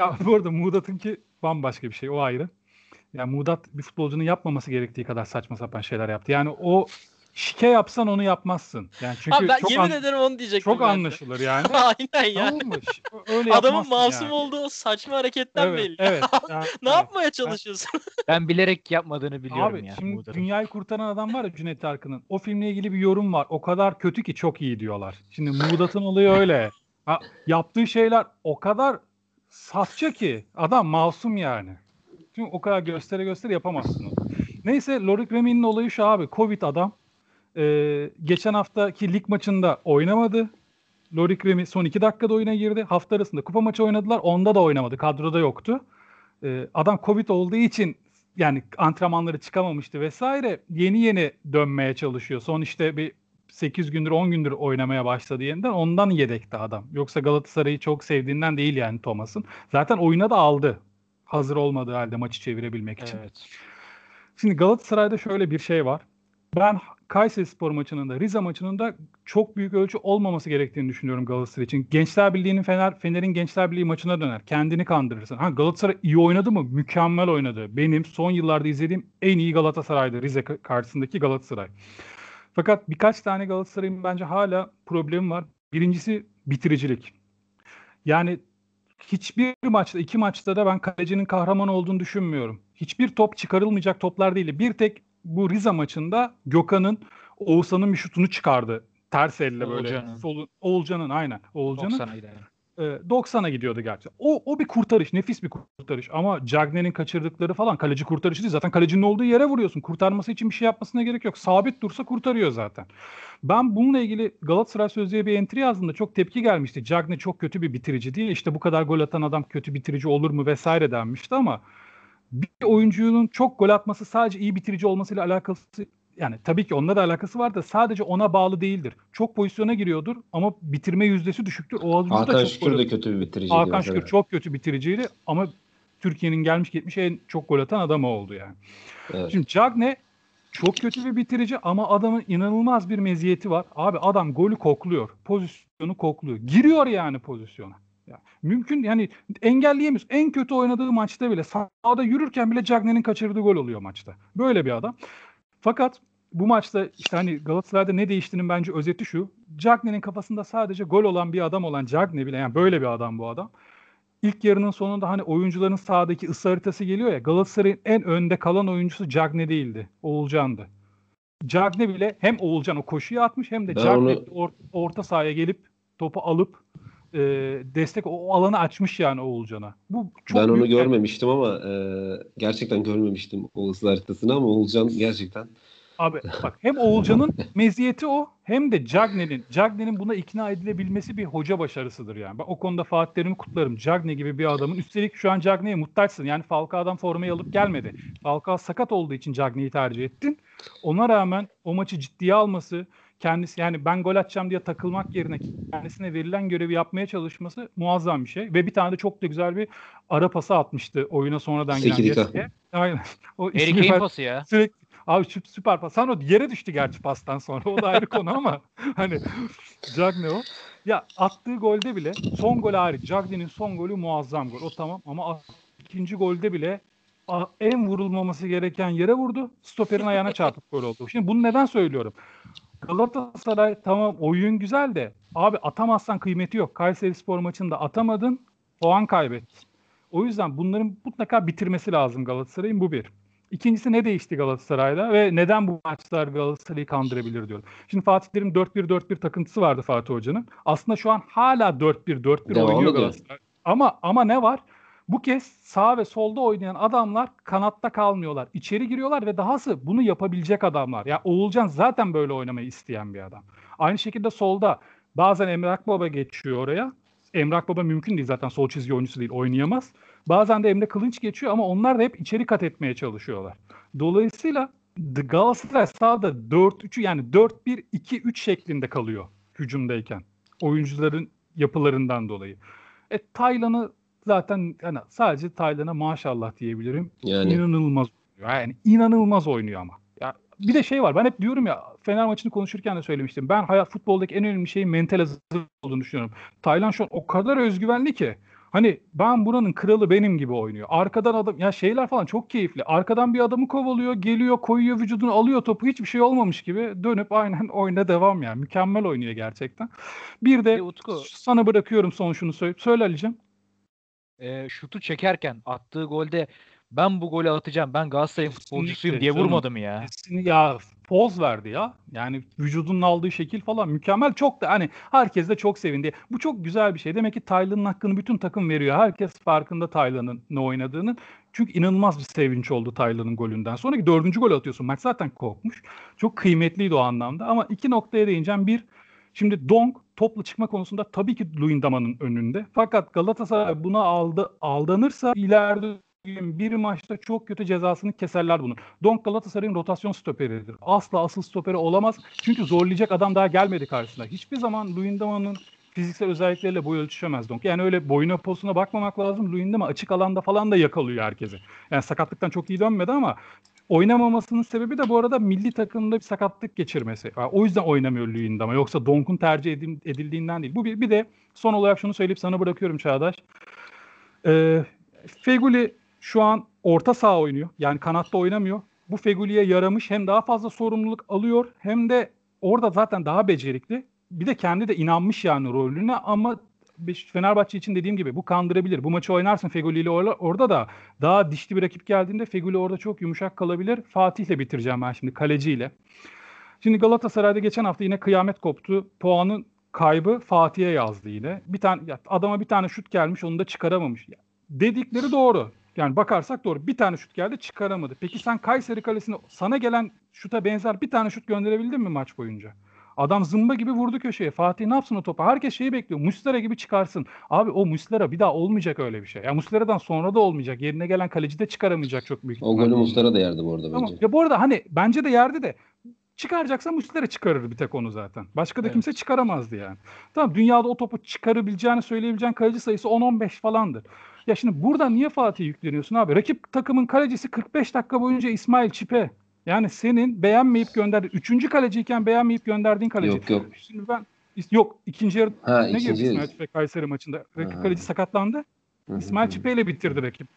[0.00, 2.10] Ya bu arada Muğdat'ınki bambaşka bir şey.
[2.10, 2.48] O ayrı.
[3.12, 6.32] Yani Muğdat bir futbolcunun yapmaması gerektiği kadar saçma sapan şeyler yaptı.
[6.32, 6.86] Yani o
[7.34, 8.90] şike yapsan onu yapmazsın.
[9.00, 10.92] Yani çünkü Abi ben çok, yemin an- ederim onu diyecektim çok ben de.
[10.92, 11.66] anlaşılır yani.
[11.72, 12.46] Aynen ya.
[12.48, 12.74] Tamam mı?
[12.94, 13.02] Ş-
[13.34, 14.34] Öyle Adamın masum yani.
[14.34, 15.96] olduğu o saçma hareketten Evet, belli.
[15.98, 16.24] evet.
[16.48, 16.96] Yani, ne evet.
[16.96, 17.88] yapmaya çalışıyorsun?
[18.28, 19.94] Ben bilerek yapmadığını biliyorum Abi ya.
[19.98, 22.22] şimdi dünyayı kurtaran adam var ya Cüneyt Arkın'ın.
[22.28, 23.46] O filmle ilgili bir yorum var.
[23.50, 25.14] O kadar kötü ki çok iyi diyorlar.
[25.30, 26.70] Şimdi Muğdat'ın olayı öyle.
[27.06, 28.96] Ha, yaptığı şeyler o kadar
[29.50, 31.70] safça ki adam masum yani.
[32.34, 34.14] Çünkü o kadar göstere göstere yapamazsın onu.
[34.64, 36.28] Neyse Lorik Remi'nin olayı şu abi.
[36.32, 36.92] Covid adam.
[37.56, 40.50] Ee, geçen haftaki lig maçında oynamadı.
[41.16, 42.82] Lorik Remi son iki dakikada oyuna girdi.
[42.82, 44.18] Hafta arasında kupa maçı oynadılar.
[44.18, 44.96] Onda da oynamadı.
[44.96, 45.80] Kadroda yoktu.
[46.42, 47.96] Ee, adam Covid olduğu için
[48.36, 50.60] yani antrenmanları çıkamamıştı vesaire.
[50.70, 52.40] Yeni yeni dönmeye çalışıyor.
[52.40, 53.12] Son işte bir
[53.52, 55.70] 8 gündür 10 gündür oynamaya başladı yeniden.
[55.70, 56.84] Ondan yedekti adam.
[56.92, 59.44] Yoksa Galatasaray'ı çok sevdiğinden değil yani Thomas'ın.
[59.72, 60.78] Zaten oyuna da aldı.
[61.24, 63.18] Hazır olmadığı halde maçı çevirebilmek için.
[63.18, 63.32] Evet.
[64.36, 66.00] Şimdi Galatasaray'da şöyle bir şey var.
[66.56, 66.80] Ben
[67.12, 71.86] Kayseri Spor maçının da Rize maçının da çok büyük ölçü olmaması gerektiğini düşünüyorum Galatasaray için.
[71.90, 74.46] Gençler Birliği'nin Fener, Fener'in Gençler Birliği maçına döner.
[74.46, 75.36] Kendini kandırırsın.
[75.36, 76.62] Ha, Galatasaray iyi oynadı mı?
[76.62, 77.76] Mükemmel oynadı.
[77.76, 80.22] Benim son yıllarda izlediğim en iyi Galatasaray'dı.
[80.22, 81.68] Rize karşısındaki Galatasaray.
[82.52, 85.44] Fakat birkaç tane Galatasaray'ın bence hala problemi var.
[85.72, 87.12] Birincisi bitiricilik.
[88.04, 88.40] Yani
[89.06, 92.60] hiçbir maçta, iki maçta da ben kalecinin kahraman olduğunu düşünmüyorum.
[92.74, 94.58] Hiçbir top çıkarılmayacak toplar değil.
[94.58, 96.98] Bir tek bu Rize maçında Gökhan'ın
[97.38, 98.84] Oğuzhan'ın bir şutunu çıkardı.
[99.10, 99.88] Ters elle böyle.
[99.88, 100.16] Oğulcan'ın.
[100.16, 101.40] Solu, Oğulcan'ın aynen.
[101.54, 102.30] Oğulcan'ın 90'a gider.
[102.78, 104.08] e, 90'a gidiyordu gerçi.
[104.18, 105.12] O, o bir kurtarış.
[105.12, 106.08] Nefis bir kurtarış.
[106.12, 108.50] Ama Cagney'in kaçırdıkları falan kaleci kurtarışı değil.
[108.52, 109.80] Zaten kalecinin olduğu yere vuruyorsun.
[109.80, 111.38] Kurtarması için bir şey yapmasına gerek yok.
[111.38, 112.86] Sabit dursa kurtarıyor zaten.
[113.42, 116.84] Ben bununla ilgili Galatasaray Sözlüğe bir entry yazdığımda çok tepki gelmişti.
[116.84, 118.30] Cagney çok kötü bir bitirici değil.
[118.30, 121.60] İşte bu kadar gol atan adam kötü bitirici olur mu vesaire denmişti ama
[122.32, 127.02] bir oyuncunun çok gol atması sadece iyi bitirici olmasıyla alakası yani tabii ki onunla da
[127.02, 128.94] alakası var da sadece ona bağlı değildir.
[129.12, 131.78] Çok pozisyona giriyordur ama bitirme yüzdesi düşüktür.
[131.82, 133.54] O Hakan Şükür de kötü bir bitiriciydi.
[133.54, 133.80] Hakan.
[133.80, 135.46] Şükür çok kötü bitiriciydi ama
[136.00, 138.54] Türkiye'nin gelmiş gitmiş en çok gol atan adamı oldu yani.
[139.14, 139.32] Evet.
[139.32, 139.96] Şimdi Cagne
[140.52, 143.64] çok kötü bir bitirici ama adamın inanılmaz bir meziyeti var.
[143.76, 145.10] Abi adam golü kokluyor.
[145.24, 146.36] Pozisyonu kokluyor.
[146.36, 147.74] Giriyor yani pozisyona.
[148.06, 149.08] Ya, mümkün yani
[149.42, 150.06] engelleyemiyoruz.
[150.10, 154.14] En kötü oynadığı maçta bile sahada yürürken bile Cagne'nin kaçırdığı gol oluyor maçta.
[154.36, 154.96] Böyle bir adam.
[155.60, 156.00] Fakat
[156.32, 159.30] bu maçta işte hani Galatasaray'da ne değiştiğinin bence özeti şu.
[159.56, 163.28] Cagne'nin kafasında sadece gol olan bir adam olan Cagne bile yani böyle bir adam bu
[163.28, 163.50] adam.
[164.22, 169.08] İlk yarının sonunda hani oyuncuların sahadaki ısı haritası geliyor ya Galatasaray'ın en önde kalan oyuncusu
[169.08, 169.88] Cagne değildi.
[170.02, 170.68] Oğulcan'dı.
[171.46, 175.32] Cagne bile hem Oğulcan o koşuyu atmış hem de Ben Cagne onu- or- orta sahaya
[175.32, 175.58] gelip
[175.98, 176.56] topu alıp
[177.14, 177.18] e,
[177.74, 179.74] destek o alanı açmış yani Oğulcan'a.
[179.90, 181.72] Bu çok ben onu büyük- görmemiştim ama e,
[182.38, 185.48] gerçekten görmemiştim o hızlı haritasını ama Oğulcan gerçekten
[185.98, 191.58] Abi bak hem Oğulcan'ın meziyeti o hem de Cagne'nin Cagne'nin buna ikna edilebilmesi bir hoca
[191.58, 192.38] başarısıdır yani.
[192.38, 193.76] Ben o konuda Fatih Terim'i kutlarım.
[193.76, 196.24] Cagne gibi bir adamın üstelik şu an Cagne'ye muhtaçsın.
[196.24, 197.92] Yani Falcao'dan formayı alıp gelmedi.
[198.22, 200.38] Falcao sakat olduğu için Cagne'yi tercih ettin.
[200.82, 202.86] Ona rağmen o maçı ciddiye alması,
[203.22, 205.38] kendisi yani ben gol atacağım diye takılmak yerine
[205.72, 208.54] kendisine verilen görevi yapmaya çalışması muazzam bir şey.
[208.54, 209.68] Ve bir tane de çok da güzel bir
[210.08, 211.76] ara pası atmıştı oyuna sonradan.
[211.76, 212.48] Jesse'ye.
[212.72, 213.00] Aynen.
[213.38, 214.44] O Harry Kane pası ya.
[214.44, 215.92] Sürekli Abi sü- süper pas.
[215.94, 217.70] Sen o yere düştü gerçi pastan sonra.
[217.70, 218.60] O da ayrı konu ama
[218.96, 219.18] hani
[219.96, 220.42] Cagne o.
[220.86, 224.66] Ya attığı golde bile son gol hariç Cagne'nin son golü muazzam gol.
[224.66, 225.42] O tamam ama
[225.78, 226.80] ikinci golde bile
[227.60, 229.50] en vurulmaması gereken yere vurdu.
[229.62, 231.08] Stoperin ayağına çarpıp gol oldu.
[231.08, 232.12] Şimdi bunu neden söylüyorum?
[232.86, 236.74] Galatasaray tamam oyun güzel de abi atamazsan kıymeti yok.
[236.74, 238.40] Kayseri Spor maçında atamadın
[238.80, 239.68] puan kaybettin.
[240.10, 243.06] O yüzden bunların mutlaka bitirmesi lazım Galatasaray'ın bu bir.
[243.50, 247.64] İkincisi ne değişti Galatasaray'da ve neden bu maçlar Galatasaray'ı kandırabilir diyorum.
[247.88, 250.46] Şimdi Fatih Terim 4-1-4-1 takıntısı vardı Fatih Hoca'nın.
[250.64, 252.94] Aslında şu an hala 4-1-4-1 Devam oynuyor.
[252.94, 253.38] Galatasaray.
[253.64, 254.60] Ama ama ne var?
[255.08, 258.48] Bu kez sağ ve solda oynayan adamlar kanatta kalmıyorlar.
[258.54, 261.06] İçeri giriyorlar ve dahası bunu yapabilecek adamlar.
[261.06, 263.44] Ya Oğulcan zaten böyle oynamayı isteyen bir adam.
[263.78, 264.80] Aynı şekilde solda
[265.14, 266.92] bazen Emrah Baba geçiyor oraya.
[267.34, 269.92] Emrah Baba mümkün değil zaten sol çizgi oyuncusu değil oynayamaz.
[270.28, 273.56] Bazen de Emre Kılınç geçiyor ama onlar da hep içeri kat etmeye çalışıyorlar.
[273.98, 279.28] Dolayısıyla Galatasaray sahada 4-3'ü yani 4-1-2-3 şeklinde kalıyor
[279.58, 280.22] hücumdayken.
[280.62, 282.56] Oyuncuların yapılarından dolayı.
[283.10, 283.92] E Taylan'ı
[284.26, 287.10] zaten yani sadece Taylan'a maşallah diyebilirim.
[287.22, 288.08] yani İnanılmaz
[288.38, 288.58] oynuyor.
[288.58, 289.94] Yani inanılmaz oynuyor ama.
[290.20, 291.16] Ya bir de şey var.
[291.16, 293.48] Ben hep diyorum ya Fener maçını konuşurken de söylemiştim.
[293.48, 295.38] Ben hayat futboldaki en önemli şeyin mental hazır
[295.82, 296.34] olduğunu düşünüyorum.
[296.62, 298.36] Taylan şu an o kadar özgüvenli ki
[298.72, 300.86] Hani ben buranın kralı benim gibi oynuyor.
[300.90, 302.82] Arkadan adam ya şeyler falan çok keyifli.
[302.84, 305.86] Arkadan bir adamı kovalıyor, geliyor, koyuyor vücudunu, alıyor topu.
[305.86, 308.60] Hiçbir şey olmamış gibi dönüp aynen oyuna devam yani.
[308.60, 309.88] Mükemmel oynuyor gerçekten.
[310.42, 312.74] Bir de Utku sana bırakıyorum son şunu söyle.
[312.78, 313.36] Söyle Ali'cim.
[314.42, 316.46] E, şutu çekerken attığı golde
[316.92, 317.94] ben bu golü atacağım.
[317.94, 319.44] Ben Galatasaray'ın futbolcusuyum diye canım.
[319.44, 320.00] vurmadım ya.
[320.00, 321.94] Kesin ya poz verdi ya.
[322.12, 324.32] Yani vücudunun aldığı şekil falan mükemmel.
[324.32, 326.12] Çok da hani herkes de çok sevindi.
[326.30, 327.14] Bu çok güzel bir şey.
[327.14, 328.96] Demek ki Taylan'ın hakkını bütün takım veriyor.
[328.96, 331.18] Herkes farkında Taylan'ın ne oynadığının.
[331.52, 333.76] Çünkü inanılmaz bir sevinç oldu Taylan'ın golünden.
[333.76, 334.86] Sonraki dördüncü gol atıyorsun.
[334.86, 335.82] Maç zaten kopmuş.
[336.16, 337.46] Çok kıymetliydi o anlamda.
[337.46, 338.66] Ama iki noktaya değineceğim.
[338.66, 338.84] Bir,
[339.34, 342.66] şimdi Dong topla çıkma konusunda tabii ki Luyendama'nın önünde.
[342.72, 348.76] Fakat Galatasaray buna aldı, aldanırsa ileride bir maçta çok kötü cezasını keserler bunun.
[349.04, 350.76] Donk Galatasaray'ın rotasyon stoperidir.
[350.80, 352.16] Asla asıl stoperi olamaz.
[352.42, 354.26] Çünkü zorlayacak adam daha gelmedi karşısına.
[354.26, 355.56] Hiçbir zaman Luyendama'nın
[355.94, 357.64] fiziksel özellikleriyle boy ölçüşemez Donk.
[357.64, 359.52] Yani öyle boyuna posuna bakmamak lazım.
[359.52, 361.58] Luyendama açık alanda falan da yakalıyor herkesi.
[361.90, 363.36] Yani sakatlıktan çok iyi dönmedi ama
[363.88, 367.32] oynamamasının sebebi de bu arada milli takımda bir sakatlık geçirmesi.
[367.36, 368.74] Yani o yüzden oynamıyor Luyendama.
[368.74, 370.74] Yoksa Donk'un tercih edil- edildiğinden değil.
[370.74, 373.34] Bu bir, bir de son olarak şunu söyleyip sana bırakıyorum Çağdaş.
[374.46, 374.84] Ee,
[375.26, 377.68] Feguli şu an orta saha oynuyor.
[377.78, 378.80] Yani kanatta oynamıyor.
[379.08, 380.10] Bu Feguli'ye yaramış.
[380.10, 382.30] Hem daha fazla sorumluluk alıyor hem de
[382.60, 384.06] orada zaten daha becerikli.
[384.30, 386.60] Bir de kendi de inanmış yani rolüne ama
[387.32, 389.04] Fenerbahçe için dediğim gibi bu kandırabilir.
[389.04, 390.86] Bu maçı oynarsın Feguli ile orla- orada da
[391.20, 394.02] daha dişli bir rakip geldiğinde Feguli orada çok yumuşak kalabilir.
[394.02, 395.90] Fatih'le bitireceğim ben şimdi kaleciyle.
[396.80, 399.06] Şimdi Galatasaray'da geçen hafta yine kıyamet koptu.
[399.20, 401.62] Puanın kaybı Fatih'e yazdı yine.
[401.66, 404.26] Bir tane ya adama bir tane şut gelmiş onu da çıkaramamış.
[404.70, 405.70] Dedikleri doğru.
[405.96, 406.86] Yani bakarsak doğru.
[406.86, 408.14] Bir tane şut geldi çıkaramadı.
[408.20, 412.72] Peki sen Kayseri Kalesi'ne sana gelen şuta benzer bir tane şut gönderebildin mi maç boyunca?
[413.16, 414.50] Adam zımba gibi vurdu köşeye.
[414.50, 415.46] Fatih ne yapsın o topa?
[415.46, 416.20] Herkes şeyi bekliyor.
[416.20, 417.26] Muslera gibi çıkarsın.
[417.50, 419.42] Abi o Muslera bir daha olmayacak öyle bir şey.
[419.42, 420.80] Ya Muslera'dan sonra da olmayacak.
[420.80, 422.94] Yerine gelen kaleci de çıkaramayacak çok büyük O golü.
[422.96, 424.02] Muslera da yerdi bu arada Tamam.
[424.02, 424.18] bence.
[424.20, 425.74] Ya bu arada hani bence de yerdi de
[426.36, 428.46] çıkaracaksa Muslera çıkarır bir tek onu zaten.
[428.56, 428.92] Başka da Evet.
[428.92, 429.96] kimse çıkaramazdı yani.
[430.34, 434.04] Tamam dünyada o topu çıkarabileceğini söyleyebileceğin kaleci sayısı 10-15 falandır.
[434.46, 436.36] Ya şimdi burada niye Fatih yükleniyorsun abi?
[436.36, 439.30] Rakip takımın kalecisi 45 dakika boyunca İsmail Çipe.
[439.66, 441.30] Yani senin beğenmeyip gönderdi.
[441.32, 443.36] Üçüncü kaleciyken beğenmeyip gönderdiğin kaleci.
[443.36, 443.66] Yok yok.
[443.76, 444.26] Şimdi ben
[444.70, 446.22] yok ikinci yarı Ha ne girdi.
[446.22, 447.44] İsmail Çipe Kayseri maçında?
[447.58, 447.82] Rakip Aha.
[447.82, 448.64] kaleci sakatlandı.
[449.18, 449.50] İsmail.
[449.50, 450.48] Çipe ile bitirdi rakip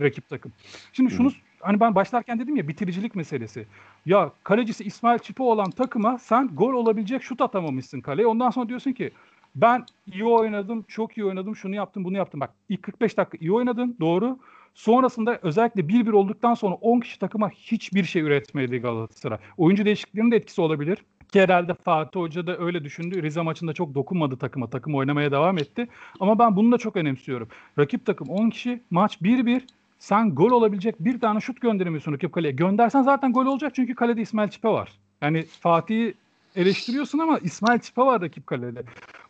[0.00, 0.52] rakip takım.
[0.92, 3.66] Şimdi şunu hani ben başlarken dedim ya bitiricilik meselesi.
[4.06, 8.26] Ya kalecisi İsmail Çipe olan takıma sen gol olabilecek şut atamamışsın kaleye.
[8.26, 9.10] Ondan sonra diyorsun ki
[9.54, 12.40] ben iyi oynadım, çok iyi oynadım, şunu yaptım, bunu yaptım.
[12.40, 14.38] Bak ilk 45 dakika iyi oynadın, doğru.
[14.74, 19.38] Sonrasında özellikle 1-1 olduktan sonra 10 kişi takıma hiçbir şey üretmedi Galatasaray.
[19.56, 20.98] Oyuncu değişikliklerinin de etkisi olabilir.
[21.32, 23.22] Ki herhalde Fatih Hoca da öyle düşündü.
[23.22, 24.70] Rize maçında çok dokunmadı takıma.
[24.70, 25.88] Takım oynamaya devam etti.
[26.20, 27.48] Ama ben bunu da çok önemsiyorum.
[27.78, 29.62] Rakip takım 10 kişi, maç 1-1.
[29.98, 32.52] Sen gol olabilecek bir tane şut gönderemiyorsun rakip kaleye.
[32.52, 34.92] Göndersen zaten gol olacak çünkü kalede İsmail Çipe var.
[35.22, 36.14] Yani Fatih'i
[36.56, 38.82] eleştiriyorsun ama İsmail Çipe var rakip kalede.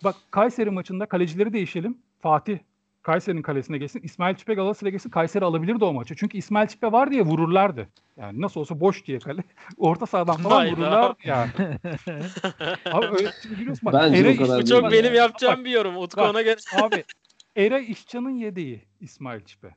[0.05, 1.99] Bak Kayseri maçında kalecileri değişelim.
[2.21, 2.59] Fatih
[3.03, 4.01] Kayseri'nin kalesine geçsin.
[4.03, 5.11] İsmail Çipe Galatasaray'a geçsin.
[5.11, 6.17] Kayseri alabilirdi o maçı.
[6.17, 7.89] Çünkü İsmail Çipe var diye vururlardı.
[8.17, 9.43] Yani nasıl olsa boş diye kale.
[9.77, 10.73] Orta sahadan falan Hayda.
[10.77, 11.51] vururlar yani.
[12.93, 13.95] Abi öyle şimdi biliyorsun bak.
[13.95, 14.91] Bence Eray o kadar Bu çok ya.
[14.91, 15.97] benim yapacağım Bak, bir yorum.
[15.97, 16.31] Utku bak.
[16.31, 16.57] ona göre.
[16.83, 17.05] Abi
[17.57, 19.75] Eray İşcan'ın yedeği İsmail Çipe.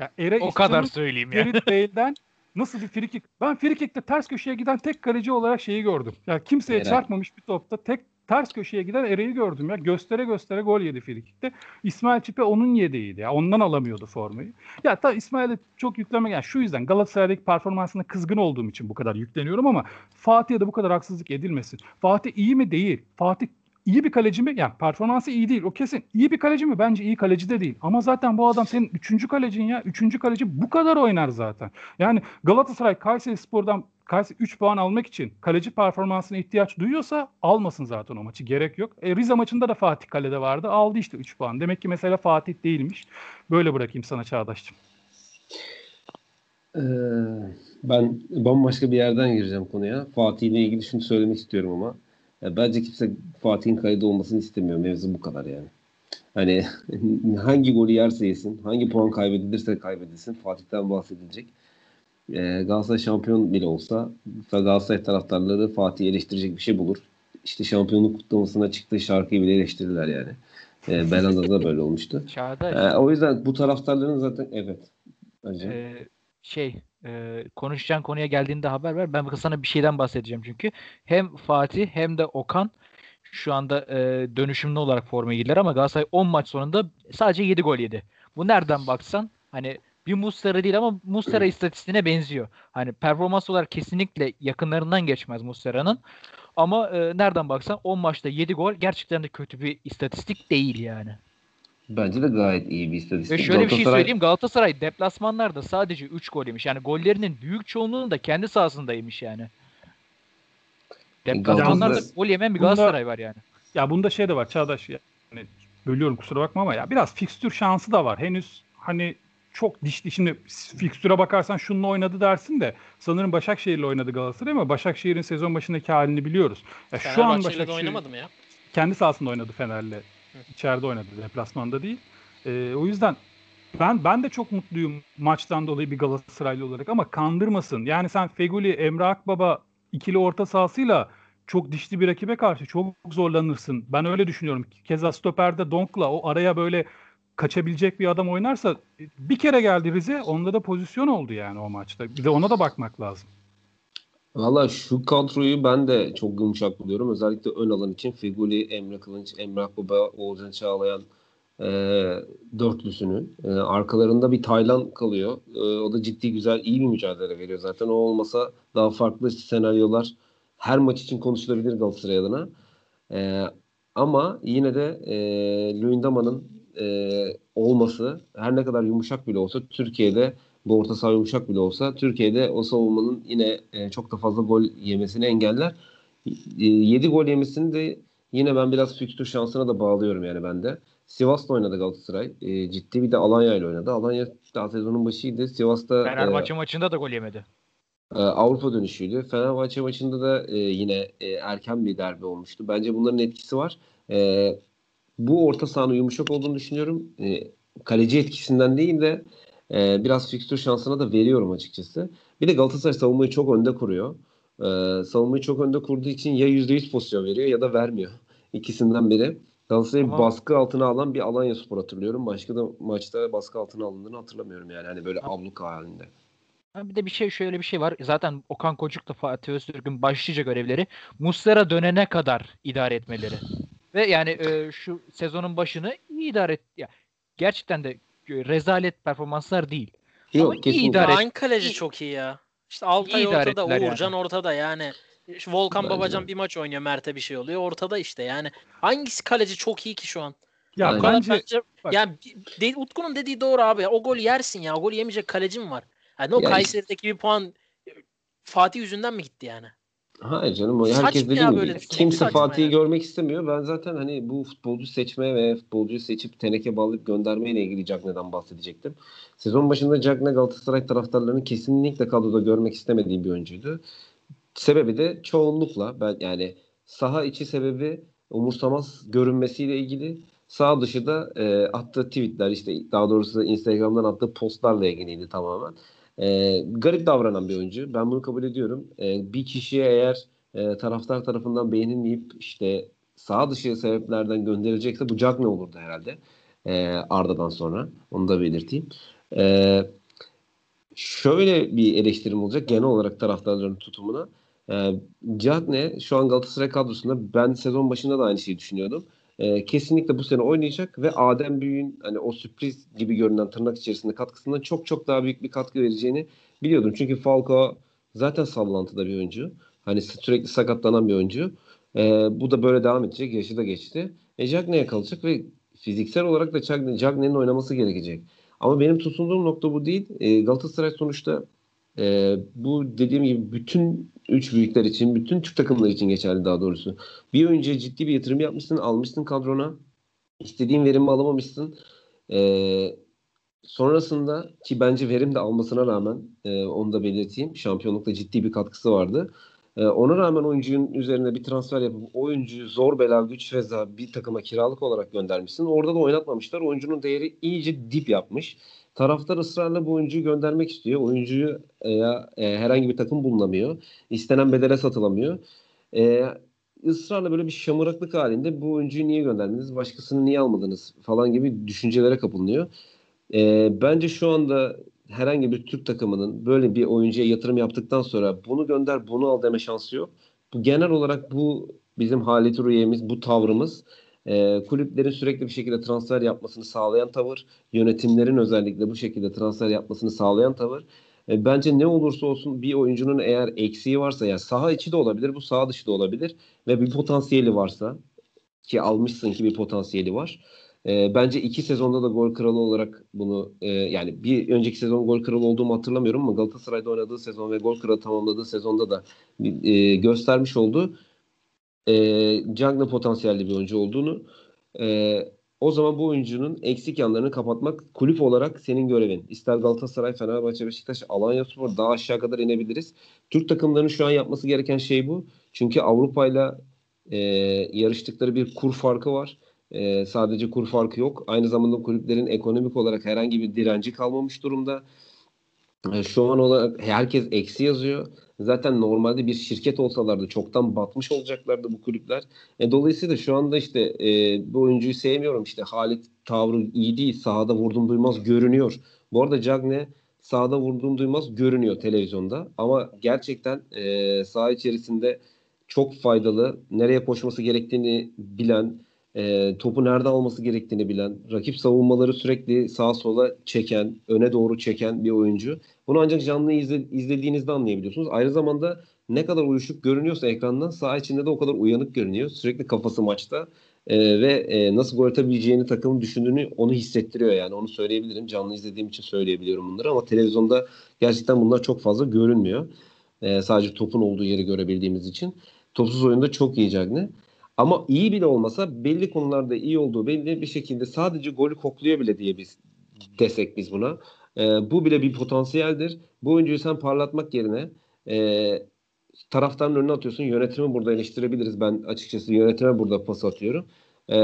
[0.00, 1.42] Ya Eray O İşcan'ın kadar söyleyeyim ya.
[1.42, 2.14] Gerrit Bale'den
[2.54, 3.24] nasıl bir frikik?
[3.40, 6.12] Ben frikikte ters köşeye giden tek kaleci olarak şeyi gördüm.
[6.26, 6.90] Ya kimseye Eray.
[6.90, 9.76] çarpmamış bir topta tek ters köşeye giden Eray'ı gördüm ya.
[9.76, 11.52] Göstere göstere gol yedi frikikte.
[11.82, 13.32] İsmail Çipe onun yedeğiydi ya.
[13.32, 14.52] Ondan alamıyordu formayı.
[14.84, 19.14] Ya ta İsmail'e çok yükleme yani şu yüzden Galatasaray'daki performansına kızgın olduğum için bu kadar
[19.14, 21.78] yükleniyorum ama Fatih'e de bu kadar haksızlık edilmesin.
[22.00, 22.70] Fatih iyi mi?
[22.70, 23.02] Değil.
[23.16, 23.46] Fatih
[23.86, 24.54] iyi bir kaleci mi?
[24.56, 25.62] Yani performansı iyi değil.
[25.62, 26.04] O kesin.
[26.14, 26.78] İyi bir kaleci mi?
[26.78, 27.74] Bence iyi kaleci de değil.
[27.80, 29.82] Ama zaten bu adam senin üçüncü kalecin ya.
[29.82, 31.70] Üçüncü kaleci bu kadar oynar zaten.
[31.98, 38.16] Yani Galatasaray Kayseri Spor'dan Kayseri 3 puan almak için kaleci performansına ihtiyaç duyuyorsa almasın zaten
[38.16, 38.44] o maçı.
[38.44, 38.96] Gerek yok.
[39.02, 40.68] E, Rize maçında da Fatih kalede vardı.
[40.68, 41.60] Aldı işte 3 puan.
[41.60, 43.04] Demek ki mesela Fatih değilmiş.
[43.50, 44.76] Böyle bırakayım sana Çağdaş'cığım.
[46.76, 46.80] Ee,
[47.82, 50.06] ben bambaşka bir yerden gireceğim konuya.
[50.14, 51.96] Fatih ile ilgili şunu söylemek istiyorum ama.
[52.42, 54.78] Ya bence kimse Fatih'in kalede olmasını istemiyor.
[54.78, 55.66] Mevzu bu kadar yani.
[56.34, 56.64] Hani
[57.42, 61.46] hangi golü yerse yesin, hangi puan kaybedilirse kaybedilsin Fatih'ten bahsedilecek.
[62.32, 64.08] Ee, Galatasaray şampiyon bile olsa
[64.50, 66.96] Galatasaray taraftarları Fatih'i eleştirecek bir şey bulur.
[67.44, 70.32] İşte şampiyonluk kutlamasına çıktığı şarkıyı bile eleştirirler yani.
[70.88, 72.24] Ee, Belanda'da da böyle olmuştu.
[72.34, 72.74] Çağdaş.
[72.74, 74.78] Ee, o yüzden bu taraftarların zaten evet.
[75.44, 75.68] Bence.
[75.68, 76.08] Ee,
[76.42, 76.74] şey
[77.04, 79.12] e, konuşacağın konuya geldiğinde haber ver.
[79.12, 80.70] Ben sana bir şeyden bahsedeceğim çünkü.
[81.04, 82.70] Hem Fatih hem de Okan
[83.22, 87.78] şu anda e, dönüşümlü olarak formaya girdiler ama Galatasaray 10 maç sonunda sadece 7 gol
[87.78, 88.02] yedi.
[88.36, 92.48] Bu nereden baksan hani bir Muslera değil ama Muslera istatistiğine benziyor.
[92.72, 95.98] Hani performans olarak kesinlikle yakınlarından geçmez Muslera'nın.
[96.56, 101.10] Ama e, nereden baksan 10 maçta 7 gol gerçekten de kötü bir istatistik değil yani.
[101.88, 103.38] Bence de gayet iyi bir istatistik.
[103.38, 104.18] Ve şöyle bir şey söyleyeyim.
[104.18, 106.66] Galatasaray deplasmanlarda sadece 3 gol yemiş.
[106.66, 109.46] Yani gollerinin büyük çoğunluğunu da kendi sahasındaymış yani.
[111.26, 113.36] Deplasmanlarda Galatasaray- gol yemen bir Bunda- Galatasaray var yani.
[113.74, 114.88] Ya bunda şey de var Çağdaş.
[114.88, 115.46] Yani
[115.86, 118.18] bölüyorum kusura bakma ama ya biraz fikstür şansı da var.
[118.18, 119.14] Henüz hani
[119.56, 120.10] çok dişli.
[120.10, 120.36] Şimdi
[120.76, 126.24] fikstüre bakarsan şununla oynadı dersin de sanırım Başakşehir'le oynadı Galatasaray ama Başakşehir'in sezon başındaki halini
[126.24, 126.64] biliyoruz.
[126.92, 128.28] Ya şu an Başakşehir oynamadı mı ya?
[128.72, 130.02] kendi sahasında oynadı Fener'le.
[130.50, 131.98] İçeride oynadı, deplasmanda değil.
[132.46, 133.16] Ee, o yüzden
[133.80, 137.84] ben ben de çok mutluyum maçtan dolayı bir Galatasaraylı olarak ama kandırmasın.
[137.84, 139.58] Yani sen Feguli, Emre Akbaba
[139.92, 141.08] ikili orta sahasıyla
[141.46, 143.84] çok dişli bir rakibe karşı çok zorlanırsın.
[143.88, 144.66] Ben öyle düşünüyorum.
[144.84, 146.84] Keza stoperde Donk'la o araya böyle
[147.36, 148.76] kaçabilecek bir adam oynarsa
[149.18, 152.04] bir kere geldi Rize onda da pozisyon oldu yani o maçta.
[152.16, 153.28] Bir de ona da bakmak lazım.
[154.36, 157.10] Valla şu kadroyu ben de çok yumuşak buluyorum.
[157.10, 161.02] Özellikle ön alan için Figuli, Emre Kılınç, Emrah Baba, Oğuzhan Çağlayan
[161.60, 161.66] e,
[162.58, 163.26] dörtlüsünü.
[163.44, 165.38] E, arkalarında bir Taylan kalıyor.
[165.54, 167.86] E, o da ciddi güzel, iyi bir mücadele veriyor zaten.
[167.86, 170.14] O olmasa daha farklı senaryolar
[170.56, 172.48] her maç için konuşulabilir Galatasaray adına.
[173.12, 173.44] E,
[173.94, 175.16] ama yine de e,
[175.80, 180.32] Luyendama'nın e, olması her ne kadar yumuşak bile olsa Türkiye'de
[180.66, 184.62] bu orta saha yumuşak bile olsa Türkiye'de o savunmanın yine e, çok da fazla gol
[184.80, 185.74] yemesini engeller.
[186.26, 186.32] E,
[186.64, 187.98] 7 gol yemesini de
[188.32, 190.78] yine ben biraz fikstür şansına da bağlıyorum yani ben de.
[191.06, 192.32] Sivas'ta oynadı Galatasaray.
[192.42, 193.92] E, ciddi bir de Alanya ile oynadı.
[193.92, 195.48] Alanya daha sezonun başıydı.
[195.48, 197.44] Sivas'ta Fenerbahçe e, maçında da gol yemedi.
[198.14, 199.22] e, Avrupa dönüşüydü.
[199.30, 202.68] Fenerbahçe maçında da e, yine e, erken bir derbi olmuştu.
[202.68, 203.78] Bence bunların etkisi var.
[204.10, 204.48] E,
[205.18, 207.02] bu orta sahanın yumuşak olduğunu düşünüyorum.
[207.20, 207.50] E,
[207.84, 209.24] kaleci etkisinden değil de
[209.70, 212.10] e, biraz fikstür şansına da veriyorum açıkçası.
[212.40, 214.14] Bir de Galatasaray savunmayı çok önde kuruyor.
[214.60, 218.10] E, savunmayı çok önde kurduğu için ya %100 pozisyon veriyor ya da vermiyor.
[218.52, 219.38] İkisinden biri.
[219.68, 222.26] Galatasaray'ı Ama- baskı altına alan bir Alanya Spor hatırlıyorum.
[222.26, 224.86] Başka da maçta baskı altına alındığını hatırlamıyorum yani.
[224.86, 226.04] Hani böyle abluka halinde.
[226.72, 227.94] Ha, bir de bir şey şöyle bir şey var.
[228.00, 230.86] Zaten Okan Koçuk da Fatih Öztürk'ün başlıca görevleri
[231.18, 233.34] Muslera dönene kadar idare etmeleri.
[233.96, 236.60] Ve yani e, şu sezonun başını iyi idare et.
[236.76, 236.88] Ya,
[237.36, 239.90] gerçekten de e, rezalet performanslar değil.
[240.32, 242.40] Yok Ama iyi idare et- Aynı kaleci çok iyi ya.
[242.70, 243.90] İşte Altay İyi ortada, ettiler yani.
[243.90, 244.92] Uğurcan ortada yani.
[245.38, 247.60] Şu Volkan Bence Babacan bir maç oynuyor, Mert'e bir şey oluyor.
[247.60, 248.50] Ortada işte yani.
[248.80, 250.34] Hangisi kaleci çok iyi ki şu an?
[250.76, 251.02] Ya Aynen.
[251.02, 252.16] bence Bence, bak- yani
[252.60, 253.88] de, Utku'nun dediği doğru abi.
[253.88, 254.76] O gol yersin ya.
[254.76, 255.84] O gol yemeyecek kalecim var.
[256.20, 257.54] Yani o Ya- Kayseri'deki bir puan
[258.44, 259.66] Fatih yüzünden mi gitti yani?
[260.20, 261.74] Hayır canım o herkes ya dediğim böyle gibi.
[261.80, 262.70] düşünmek, Kimse Fatih'i yani.
[262.70, 263.46] görmek istemiyor.
[263.46, 268.94] Ben zaten hani bu futbolcu seçme ve futbolcuyu seçip teneke bağlayıp göndermeyle ilgili Cagney'den bahsedecektim.
[269.36, 273.80] Sezon başında Cagney Galatasaray taraftarlarının kesinlikle kadroda görmek istemediği bir oyuncuydu.
[274.54, 276.54] Sebebi de çoğunlukla ben yani
[276.86, 278.00] saha içi sebebi
[278.30, 280.20] umursamaz görünmesiyle ilgili.
[280.48, 285.74] Sağ dışı da e, attığı tweetler işte daha doğrusu Instagram'dan attığı postlarla ilgiliydi tamamen.
[286.18, 287.94] E, garip davranan bir oyuncu.
[287.94, 288.88] Ben bunu kabul ediyorum.
[288.98, 290.16] E, bir kişiye eğer
[290.54, 296.18] e, taraftar tarafından beğenilmeyip işte sağ dışı sebeplerden gönderilecekse bu Cagney olurdu herhalde.
[296.66, 297.88] E, Arda'dan sonra.
[298.10, 298.88] Onu da belirteyim.
[299.36, 299.82] E,
[300.94, 304.28] şöyle bir eleştirim olacak genel olarak taraftarların tutumuna.
[304.70, 304.92] E,
[305.36, 309.04] Cagney şu an Galatasaray kadrosunda ben sezon başında da aynı şeyi düşünüyordum.
[309.38, 314.14] E, kesinlikle bu sene oynayacak ve Adem Büyük'ün hani o sürpriz gibi görünen tırnak içerisinde
[314.14, 316.26] katkısından çok çok daha büyük bir katkı vereceğini
[316.62, 316.92] biliyordum.
[316.96, 317.76] Çünkü Falcao
[318.14, 319.52] zaten sallantıda bir oyuncu.
[319.84, 321.52] Hani sürekli sakatlanan bir oyuncu.
[321.96, 323.34] E, bu da böyle devam edecek.
[323.34, 324.12] Yaşı da geçti.
[324.38, 325.42] E Cagney'e kalacak ve
[325.78, 328.22] fiziksel olarak da Cagney, Cagney'in oynaması gerekecek.
[328.60, 330.06] Ama benim tutunduğum nokta bu değil.
[330.20, 331.44] E, Galatasaray sonuçta
[331.98, 336.96] e, bu dediğim gibi bütün üç büyükler için, bütün Türk takımları için geçerli daha doğrusu.
[337.32, 339.74] Bir oyuncuya ciddi bir yatırım yapmışsın, almışsın kadrona.
[340.40, 341.78] İstediğin verimi alamamışsın.
[342.32, 342.96] E,
[343.62, 347.56] sonrasında ki bence verim de almasına rağmen e, onu da belirteyim.
[347.56, 349.34] Şampiyonlukta ciddi bir katkısı vardı.
[349.76, 353.62] E, ona rağmen oyuncunun üzerine bir transfer yapıp oyuncuyu zor bela güç ve
[353.98, 355.66] bir takıma kiralık olarak göndermişsin.
[355.66, 356.60] Orada da oynatmamışlar.
[356.60, 358.56] Oyuncunun değeri iyice dip yapmış.
[358.96, 361.00] Taraftar ısrarla bu oyuncuyu göndermek istiyor.
[361.00, 363.82] Oyuncuyu e, ya, e, herhangi bir takım bulunamıyor.
[364.10, 365.38] İstenen bedele satılamıyor.
[365.96, 366.24] E,
[366.86, 372.18] ısrarla böyle bir şamıraklık halinde bu oyuncuyu niye gönderdiniz, başkasını niye almadınız falan gibi düşüncelere
[372.18, 372.66] kapılınıyor.
[373.34, 374.76] E, bence şu anda
[375.08, 379.58] herhangi bir Türk takımının böyle bir oyuncuya yatırım yaptıktan sonra bunu gönder, bunu al deme
[379.58, 380.10] şansı yok.
[380.54, 381.68] Bu genel olarak bu
[381.98, 383.84] bizim haleti rüyemiz, bu tavrımız
[384.26, 390.10] e, kulüplerin sürekli bir şekilde transfer yapmasını sağlayan tavır, yönetimlerin özellikle bu şekilde transfer yapmasını
[390.10, 390.84] sağlayan tavır.
[391.28, 395.34] E, bence ne olursa olsun bir oyuncunun eğer eksiği varsa yani saha içi de olabilir,
[395.34, 397.98] bu saha dışı da olabilir ve bir potansiyeli varsa
[398.62, 400.40] ki almışsın ki bir potansiyeli var.
[400.86, 405.22] E, bence iki sezonda da gol kralı olarak bunu e, yani bir önceki sezon gol
[405.22, 409.04] kralı olduğumu hatırlamıyorum ama Galatasaray'da oynadığı sezon ve gol kralı tamamladığı sezonda da
[409.68, 410.96] e, göstermiş oldu.
[411.88, 411.94] E,
[412.54, 414.22] Cagney potansiyelli bir oyuncu olduğunu.
[414.80, 415.18] E,
[415.60, 419.26] o zaman bu oyuncunun eksik yanlarını kapatmak kulüp olarak senin görevin.
[419.28, 422.94] İster Galatasaray, Fenerbahçe, Beşiktaş, Alanyaspor daha aşağı kadar inebiliriz.
[423.30, 425.26] Türk takımlarının şu an yapması gereken şey bu.
[425.52, 426.60] Çünkü Avrupa'yla
[427.10, 427.16] e,
[427.72, 429.38] yarıştıkları bir kur farkı var.
[429.70, 431.24] E, sadece kur farkı yok.
[431.26, 434.82] Aynı zamanda kulüplerin ekonomik olarak herhangi bir direnci kalmamış durumda.
[435.92, 438.06] E, Şu an olarak herkes eksi yazıyor.
[438.40, 442.22] Zaten normalde bir şirket olsalardı çoktan batmış olacaklardı bu kulüpler.
[442.60, 445.42] E, dolayısıyla şu anda işte e, bu oyuncuyu sevmiyorum.
[445.42, 447.12] İşte Halit tavrı iyi değil.
[447.20, 448.80] Sahada vurdum duymaz görünüyor.
[449.12, 449.88] Bu arada Cagne
[450.20, 452.48] sahada vurduğum duymaz görünüyor televizyonda.
[452.58, 455.20] Ama gerçekten e, saha içerisinde
[455.68, 458.80] çok faydalı, nereye koşması gerektiğini bilen,
[459.16, 465.04] e, topu nerede alması gerektiğini bilen, rakip savunmaları sürekli sağa sola çeken, öne doğru çeken
[465.04, 465.58] bir oyuncu.
[465.86, 468.08] Bunu ancak canlı izle, izlediğinizde anlayabiliyorsunuz.
[468.10, 472.28] Aynı zamanda ne kadar uyuşuk görünüyorsa ekrandan saha içinde de o kadar uyanık görünüyor.
[472.28, 473.46] Sürekli kafası maçta
[473.86, 478.26] e, ve e, nasıl gol atabileceğini takımın düşündüğünü onu hissettiriyor yani onu söyleyebilirim.
[478.26, 480.66] Canlı izlediğim için söyleyebiliyorum bunları ama televizyonda
[481.00, 482.68] gerçekten bunlar çok fazla görünmüyor.
[483.22, 485.34] E, sadece topun olduğu yeri görebildiğimiz için.
[485.74, 487.08] Topsuz oyunda çok iyi Cagne.
[487.56, 492.18] Ama iyi bile olmasa belli konularda iyi olduğu belli bir şekilde sadece golü kokluyor bile
[492.18, 492.58] diye biz
[493.18, 493.98] desek biz buna.
[494.38, 495.98] E, bu bile bir potansiyeldir.
[496.22, 497.70] Bu oyuncuyu sen parlatmak yerine
[498.08, 498.66] e,
[499.30, 500.24] taraftarın önüne atıyorsun.
[500.24, 501.60] Yönetimi burada eleştirebiliriz.
[501.60, 503.66] Ben açıkçası yönetime burada pas atıyorum.
[504.08, 504.16] E,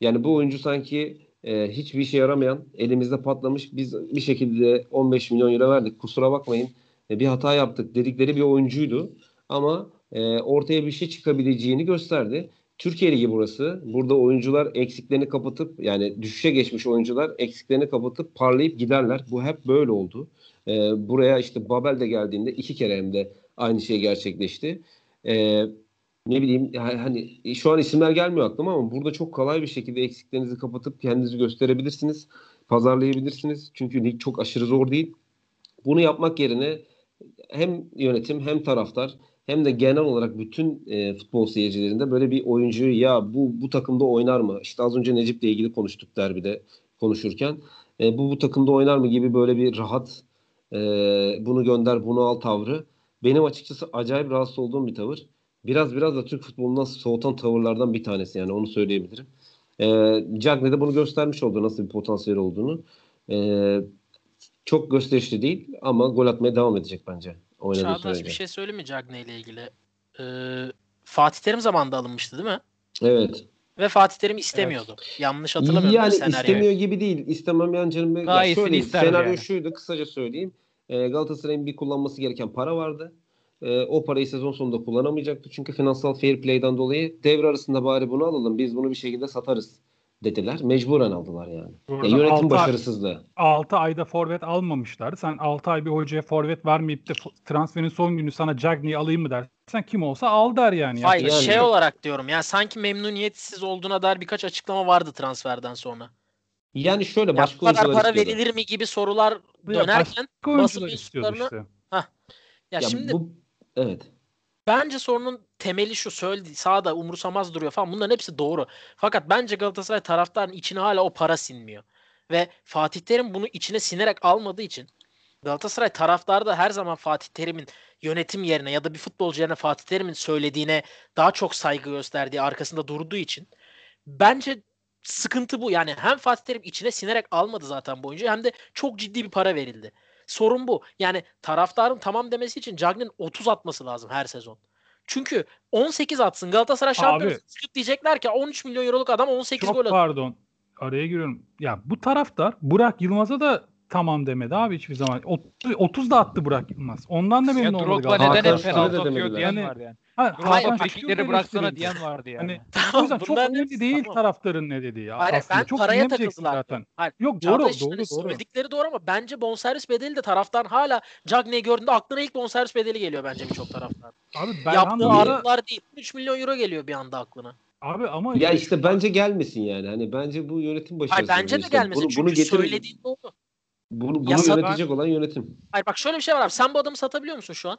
[0.00, 3.68] yani bu oyuncu sanki e, hiçbir işe yaramayan, elimizde patlamış.
[3.72, 5.98] Biz bir şekilde 15 milyon euro verdik.
[5.98, 6.68] Kusura bakmayın.
[7.10, 9.12] E, bir hata yaptık dedikleri bir oyuncuydu.
[9.48, 12.48] Ama e, ortaya bir şey çıkabileceğini gösterdi.
[12.78, 13.82] Türkiye Ligi burası.
[13.84, 19.24] Burada oyuncular eksiklerini kapatıp yani düşüşe geçmiş oyuncular eksiklerini kapatıp parlayıp giderler.
[19.30, 20.28] Bu hep böyle oldu.
[20.68, 20.72] E,
[21.08, 24.80] buraya işte Babel de geldiğinde iki kere hem de aynı şey gerçekleşti.
[25.26, 25.64] E,
[26.26, 30.02] ne bileyim yani hani şu an isimler gelmiyor aklıma ama burada çok kolay bir şekilde
[30.02, 32.28] eksiklerinizi kapatıp kendinizi gösterebilirsiniz.
[32.68, 33.70] Pazarlayabilirsiniz.
[33.74, 35.12] Çünkü lig çok aşırı zor değil.
[35.84, 36.78] Bunu yapmak yerine
[37.48, 39.14] hem yönetim hem taraftar
[39.52, 44.04] hem de genel olarak bütün e, futbol seyircilerinde böyle bir oyuncuyu ya bu bu takımda
[44.04, 44.58] oynar mı?
[44.62, 46.62] İşte az önce Necip'le ilgili konuştuk derbide
[47.00, 47.56] konuşurken.
[48.00, 50.22] E, bu bu takımda oynar mı gibi böyle bir rahat
[50.72, 50.78] e,
[51.40, 52.84] bunu gönder bunu al tavrı.
[53.24, 55.26] Benim açıkçası acayip rahatsız olduğum bir tavır.
[55.66, 59.26] Biraz biraz da Türk futbolundan soğutan tavırlardan bir tanesi yani onu söyleyebilirim.
[59.80, 59.86] E,
[60.38, 62.82] Cagne de bunu göstermiş oldu nasıl bir potansiyel olduğunu.
[63.30, 63.36] E,
[64.64, 67.36] çok gösterişli değil ama gol atmaya devam edecek bence.
[67.62, 68.24] Oynadığı Çağdaş sürece.
[68.24, 69.70] bir şey söyleyeyim mi Cagne ile ilgili?
[70.20, 70.72] Ee,
[71.04, 72.60] Fatih Terim zamanında alınmıştı değil mi?
[73.02, 73.44] Evet.
[73.78, 74.96] Ve Fatih Terim istemiyordu.
[75.18, 76.36] Yanlış hatırlamıyorum Yani senaryoyu?
[76.40, 77.24] istemiyor gibi değil.
[77.26, 78.16] İstemem yan canım.
[78.16, 79.38] Ya Daha şöyle, isterdi senaryo yani.
[79.38, 80.52] şuydu kısaca söyleyeyim.
[80.88, 83.12] Ee, Galatasaray'ın bir kullanması gereken para vardı.
[83.62, 85.50] Ee, o parayı sezon sonunda kullanamayacaktı.
[85.50, 88.58] Çünkü finansal fair play'den dolayı devre arasında bari bunu alalım.
[88.58, 89.80] Biz bunu bir şekilde satarız
[90.24, 90.58] dediler.
[90.62, 91.72] Mecburen aldılar yani.
[91.88, 93.24] Burada Ya yönetim altı- başarısızlığı.
[93.36, 95.14] 6 ayda forvet almamışlar.
[95.16, 97.12] Sen 6 ay bir hocaya forvet vermeyip de
[97.44, 101.02] transferin son günü sana Cagney'i alayım mı dersen kim olsa al der yani.
[101.02, 106.10] Hayır Yani- şey olarak diyorum ya sanki memnuniyetsiz olduğuna dair birkaç açıklama vardı transferden sonra.
[106.74, 108.38] Yani şöyle Ya başka bu kadar oyuncular para istiyordu.
[108.40, 111.56] verilir mi gibi sorular Ya dönerken Başka oyuncular basın istiyordu mensuplarını- işte.
[111.92, 112.04] ya,
[112.70, 113.32] Ya şimdi bu
[113.76, 114.02] evet.
[114.66, 118.66] Bence sorunun temeli şu söyledi sağda umursamaz duruyor falan bunların hepsi doğru.
[118.96, 121.84] Fakat bence Galatasaray taraftarın içine hala o para sinmiyor.
[122.30, 124.88] Ve Fatih Terim bunu içine sinerek almadığı için
[125.42, 127.66] Galatasaray taraftarı da her zaman Fatih Terim'in
[128.02, 130.82] yönetim yerine ya da bir futbolcu yerine Fatih Terim'in söylediğine
[131.16, 133.48] daha çok saygı gösterdiği arkasında durduğu için
[134.06, 134.62] bence
[135.02, 135.70] sıkıntı bu.
[135.70, 139.30] Yani hem Fatih Terim içine sinerek almadı zaten bu oyuncuyu hem de çok ciddi bir
[139.30, 139.92] para verildi.
[140.26, 140.82] Sorun bu.
[140.98, 144.58] Yani taraftarın tamam demesi için Cagney'in 30 atması lazım her sezon.
[145.06, 147.34] Çünkü 18 atsın Galatasaray şampiyon Abi.
[147.36, 147.46] olsun.
[147.54, 149.96] çıkıp diyecekler ki 13 milyon euroluk adam 18 Çok gol atıyor.
[149.96, 150.36] pardon.
[150.80, 151.42] Araya giriyorum.
[151.60, 155.20] Ya bu taraftar Burak Yılmaz'a da tamam demedi abi hiçbir zaman.
[155.24, 157.04] 30, 30 da attı Burak Yılmaz.
[157.08, 159.96] Ondan da memnun olmadı Drogba neden hep penaltı atıyor diyen Yani- var yani.
[160.16, 162.38] Ha, Hayır, frikikleri bıraksana diyen vardı yani.
[162.38, 164.14] Hani o Tamam, yüzden çok önemli hepsi değil tamam.
[164.14, 165.04] taraftarın ne dediği.
[165.06, 165.60] ya Hayır, aslında.
[165.60, 166.52] ben çok paraya takıldılar.
[166.52, 166.86] zaten.
[166.96, 168.06] Hayır, Yok doğru doğru doğru.
[168.06, 172.98] söyledikleri doğru ama bence bonservis bedeli de taraftan hala Cagney'i gördüğünde aklına ilk bonservis bedeli
[172.98, 174.12] geliyor bence birçok taraftan.
[174.36, 175.80] Abi Yaptığı Belhanda'da artılar değil.
[175.96, 177.56] 3 milyon euro geliyor bir anda aklına.
[177.80, 179.88] abi ama Ya işte bence gelmesin yani.
[179.88, 181.42] Hani bence bu yönetim Hayır başarısızlığı.
[181.42, 181.78] bence de işte.
[181.78, 183.32] gelmesin Bunu, çünkü bunu getirin- söylediğin doğru.
[183.92, 185.56] Bunu, bunu Yasa- yönetecek olan yönetim.
[185.72, 186.50] Hayır bak şöyle bir şey var abi.
[186.50, 187.78] Sen bu adamı satabiliyor musun şu an?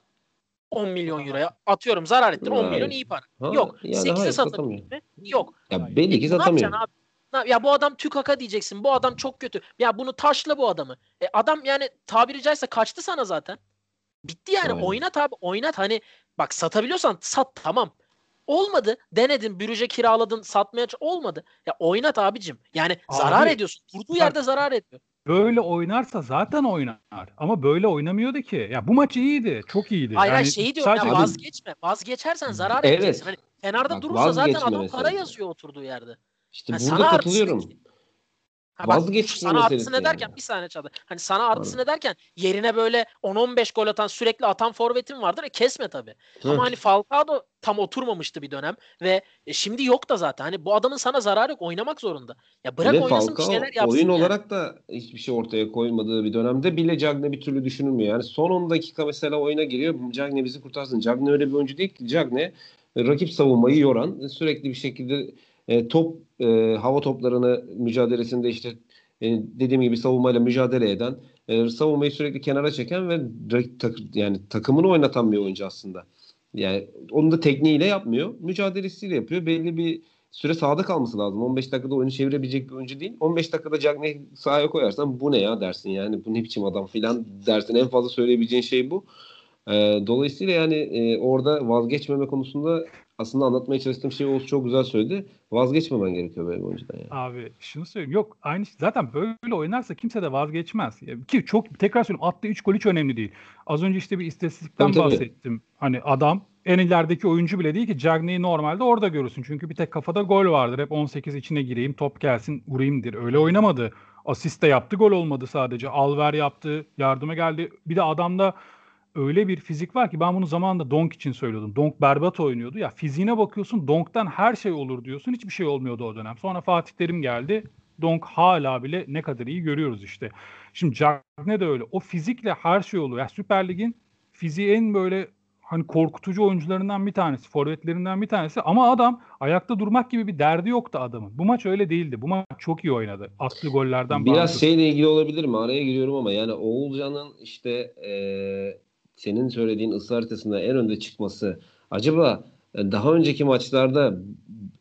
[0.72, 1.58] 10 milyon euroya.
[1.66, 2.52] Atıyorum zarar ettin.
[2.52, 2.70] 10 Hayır.
[2.72, 3.22] milyon iyi para.
[3.42, 3.76] Ha, Yok.
[3.84, 5.02] yani 8'e hayır, satabiliyor satamıyor.
[5.02, 5.28] mu?
[5.30, 5.54] Yok.
[5.72, 6.72] Ya belli ki E, ne satamıyor.
[6.74, 6.92] abi?
[7.34, 8.84] Na- Ya bu adam tükaka diyeceksin.
[8.84, 9.62] Bu adam çok kötü.
[9.80, 10.96] Ya bunu taşla bu adamı.
[11.22, 13.58] E adam yani tabiri caizse kaçtı sana zaten.
[14.24, 14.72] Bitti yani.
[14.74, 14.84] Aynen.
[14.84, 15.36] Oynat abi.
[15.42, 15.78] Oynat.
[15.78, 16.02] Hani
[16.38, 17.92] bak satabiliyorsan sat tamam.
[18.48, 18.98] Olmadı.
[19.12, 19.60] Denedin.
[19.60, 20.42] Bürüce kiraladın.
[20.42, 21.44] Satmaya olmadı.
[21.66, 22.60] Ya oynat abicim.
[22.74, 23.86] Yani Abi, zarar ediyorsun.
[23.96, 25.02] Durduğu yerde zarar ediyor.
[25.28, 26.98] Böyle oynarsa zaten oynar.
[27.38, 28.70] Ama böyle oynamıyordu ki.
[28.72, 29.62] Ya bu maç iyiydi.
[29.68, 30.16] Çok iyiydi.
[30.16, 31.76] Hayır Yani şeyi diyorum sadece- ya vazgeçme.
[31.84, 33.00] Vazgeçersen zarar Evet.
[33.00, 33.26] edeceksin.
[33.26, 36.18] Hani kenarda Bak, durursa zaten adam para yazıyor oturduğu yerde.
[36.52, 37.60] İşte Ha, burada katılıyorum.
[37.60, 37.84] artistik-
[38.88, 40.06] Bak, Vazgeçme sana meselesi artısı ne yani.
[40.06, 40.90] derken bir saniye çaldı.
[41.06, 45.44] Hani sana artısı ne derken yerine böyle 10-15 gol atan sürekli atan forvetin vardır.
[45.44, 46.14] E kesme tabii.
[46.42, 46.52] Hı.
[46.52, 50.44] Ama hani Falcao tam oturmamıştı bir dönem ve e, şimdi yok da zaten.
[50.44, 51.62] Hani bu adamın sana zararı yok.
[51.62, 52.36] Oynamak zorunda.
[52.64, 53.92] Ya bırak Ve oynasın bir Falcao şeyler yapsın.
[53.98, 54.12] oyun yani.
[54.12, 58.10] olarak da hiçbir şey ortaya koymadığı bir dönemde bile Cagne bir türlü düşünülmüyor.
[58.12, 59.96] Yani son 10 dakika mesela oyuna giriyor.
[60.12, 61.00] Cagne bizi kurtarsın.
[61.00, 62.08] Cagne öyle bir oyuncu değil ki.
[62.08, 62.54] Cagne
[62.98, 65.32] rakip savunmayı yoran, sürekli bir şekilde
[65.68, 68.70] e, top e, hava toplarını mücadelesinde işte
[69.22, 71.16] e, dediğim gibi savunmayla mücadele eden,
[71.48, 73.22] e, savunmayı sürekli kenara çeken ve
[73.80, 76.06] tak- yani takımını oynatan bir oyuncu aslında.
[76.54, 78.34] Yani onu da tekniğiyle yapmıyor.
[78.40, 79.46] Mücadelesiyle yapıyor.
[79.46, 81.44] Belli bir süre sahada kalması lazım.
[81.44, 83.14] 15 dakikada oyunu çevirebilecek bir oyuncu değil.
[83.20, 86.26] 15 dakikada Cagney'i sahaya koyarsan bu ne ya dersin yani.
[86.26, 87.76] Bu ne biçim adam filan dersin.
[87.76, 89.06] En fazla söyleyebileceğin şey bu.
[89.68, 92.86] Ee, dolayısıyla yani e, orada vazgeçmeme konusunda
[93.24, 95.26] aslında anlatmaya çalıştığım şey Oğuz çok güzel söyledi.
[95.52, 97.08] Vazgeçmemen gerekiyor böyle bir oyuncudan yani.
[97.12, 98.12] Abi şunu söyleyeyim.
[98.12, 101.00] Yok aynı şey- zaten böyle oynarsa kimse de vazgeçmez.
[101.28, 103.32] Ki çok tekrar söylüyorum attığı 3 gol hiç önemli değil.
[103.68, 105.06] Az önce işte bir istatistikten Tabii, tabii.
[105.06, 105.62] bahsettim.
[105.78, 109.44] Hani adam en ilerideki oyuncu bile değil ki Cagney'i normalde orada görürsün.
[109.44, 110.80] Çünkü bir tek kafada gol vardır.
[110.80, 113.14] Hep 18 içine gireyim, top gelsin, vurayımdır.
[113.14, 113.92] Öyle oynamadı.
[114.26, 115.90] Asist de yaptı, gol olmadı sadece.
[115.90, 117.70] Alver yaptı, yardıma geldi.
[117.86, 118.54] Bir de adamda
[119.16, 121.76] öyle bir fizik var ki ben bunu zamanında Donk için söylüyordum.
[121.76, 122.78] Donk berbat oynuyordu.
[122.78, 125.34] Ya fiziğine bakıyorsun Donk'tan her şey olur diyorsun.
[125.34, 126.38] Hiçbir şey olmuyordu o dönem.
[126.38, 127.64] Sonra Fatih Terim geldi.
[128.02, 130.30] Donk hala bile ne kadar iyi görüyoruz işte.
[130.74, 131.84] Şimdi Cagne de öyle.
[131.92, 133.20] O fizikle her şey oluyor.
[133.20, 133.96] Ya Süper Lig'in
[134.32, 135.28] fiziği en böyle
[135.62, 140.70] hani korkutucu oyuncularından bir tanesi, forvetlerinden bir tanesi ama adam ayakta durmak gibi bir derdi
[140.70, 141.38] yoktu adamın.
[141.38, 142.22] Bu maç öyle değildi.
[142.22, 143.32] Bu maç çok iyi oynadı.
[143.40, 144.60] Attığı gollerden Biraz bağımsız.
[144.60, 145.58] şeyle ilgili olabilir mi?
[145.58, 148.78] Araya giriyorum ama yani Oğulcan'ın işte eee,
[149.16, 151.60] senin söylediğin ısı haritasında en önde çıkması
[151.92, 152.44] acaba
[152.76, 154.18] e, daha önceki maçlarda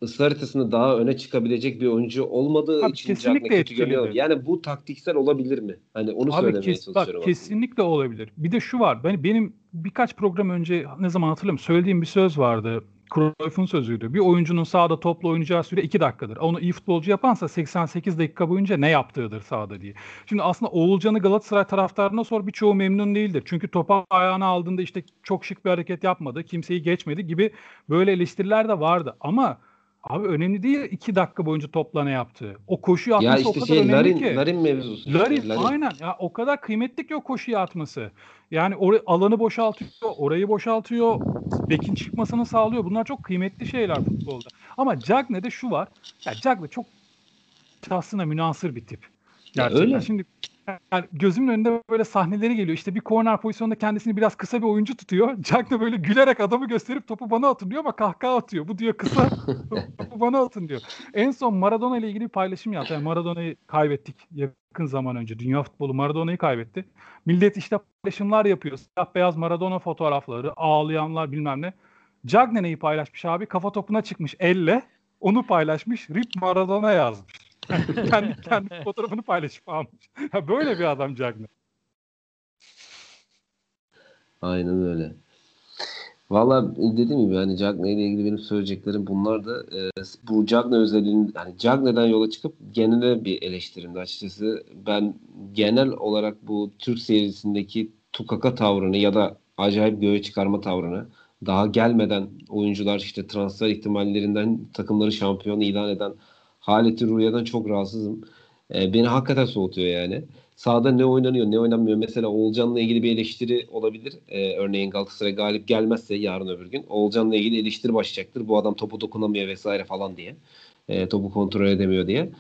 [0.02, 4.18] ısı haritasında daha öne çıkabilecek bir oyuncu olmadığı Abi için kesinlikle Cagney kötü etkiledi.
[4.18, 5.76] Yani bu taktiksel olabilir mi?
[5.94, 7.20] Hani onu Abi söylemeye kes, bak, çalışıyorum.
[7.20, 7.34] aslında.
[7.34, 8.28] kesinlikle olabilir.
[8.36, 9.04] Bir de şu var.
[9.04, 12.84] Ben, benim birkaç program önce ne zaman hatırlamıyorum söylediğim bir söz vardı.
[13.14, 14.14] Cruyff'un sözüydü.
[14.14, 16.36] Bir oyuncunun sahada topla oynayacağı süre 2 dakikadır.
[16.36, 19.94] Onu iyi futbolcu yapansa 88 dakika boyunca ne yaptığıdır sahada diye.
[20.26, 23.42] Şimdi aslında Oğulcan'ı Galatasaray taraftarına sor birçoğu memnun değildir.
[23.46, 27.52] Çünkü topa ayağına aldığında işte çok şık bir hareket yapmadı, kimseyi geçmedi gibi
[27.88, 29.16] böyle eleştiriler de vardı.
[29.20, 29.58] Ama
[30.02, 32.56] abi önemli değil 2 dakika boyunca topla ne yaptığı.
[32.66, 34.36] O koşuyu Ya atması o işte kadar şey önemli Larin, ki.
[34.36, 34.94] Larin mevzusu.
[35.08, 35.64] işte, Larin, Larin.
[35.64, 38.10] aynen ya o kadar kıymetli ki o koşuya atması.
[38.50, 41.20] Yani or- alanı boşaltıyor, orayı boşaltıyor,
[41.70, 42.84] bekin çıkmasını sağlıyor.
[42.84, 44.48] Bunlar çok kıymetli şeyler futbolda.
[44.76, 45.88] Ama Cagne'de şu var.
[46.26, 46.86] Ya Cagne çok
[47.90, 49.02] aslında münasır bir tip.
[49.02, 49.08] Ya
[49.54, 49.82] Gerçekten.
[49.86, 50.00] öyle.
[50.00, 50.24] Şimdi
[50.92, 52.76] yani gözümün önünde böyle sahneleri geliyor.
[52.76, 55.36] İşte bir corner pozisyonunda kendisini biraz kısa bir oyuncu tutuyor.
[55.40, 58.68] Cagne böyle gülerek adamı gösterip topu bana atın diyor ama kahkaha atıyor.
[58.68, 59.28] Bu diyor kısa,
[59.98, 60.80] topu bana atın diyor.
[61.14, 62.92] En son Maradona ile ilgili bir paylaşım yaptı.
[62.94, 65.38] Yani Maradona'yı kaybettik yakın zaman önce.
[65.38, 66.84] Dünya futbolu Maradona'yı kaybetti.
[67.26, 68.76] Millet işte paylaşımlar yapıyor.
[68.76, 71.72] Siyah beyaz Maradona fotoğrafları, ağlayanlar bilmem ne.
[72.26, 73.46] Cagne neyi paylaşmış abi?
[73.46, 74.82] Kafa topuna çıkmış elle.
[75.20, 76.10] Onu paylaşmış.
[76.10, 77.51] Rip Maradona yazmış.
[78.10, 80.10] kendi, kendi fotoğrafını paylaşıp almış.
[80.48, 81.46] Böyle bir adam Cagne.
[84.42, 85.12] Aynen öyle.
[86.30, 89.90] Valla dediğim gibi hani Cagney ile ilgili benim söyleyeceklerim bunlar da e,
[90.28, 94.64] bu Cagney özelliğinin hani Cagney'den yola çıkıp genele bir eleştirimdi açıkçası.
[94.86, 95.14] Ben
[95.52, 101.06] genel olarak bu Türk serisindeki tukaka tavrını ya da acayip göğe çıkarma tavrını
[101.46, 106.12] daha gelmeden oyuncular işte transfer ihtimallerinden takımları şampiyon ilan eden
[106.62, 108.20] Haleti Rüya'dan çok rahatsızım.
[108.74, 110.24] E, beni hakikaten soğutuyor yani.
[110.56, 111.96] Sahada ne oynanıyor ne oynanmıyor.
[111.96, 114.14] Mesela Oğulcan'la ilgili bir eleştiri olabilir.
[114.28, 118.48] Ee, örneğin Galatasaray galip gelmezse yarın öbür gün Oğulcan'la ilgili eleştiri başlayacaktır.
[118.48, 120.36] Bu adam topu dokunamıyor vesaire falan diye.
[120.88, 122.30] Ee, topu kontrol edemiyor diye.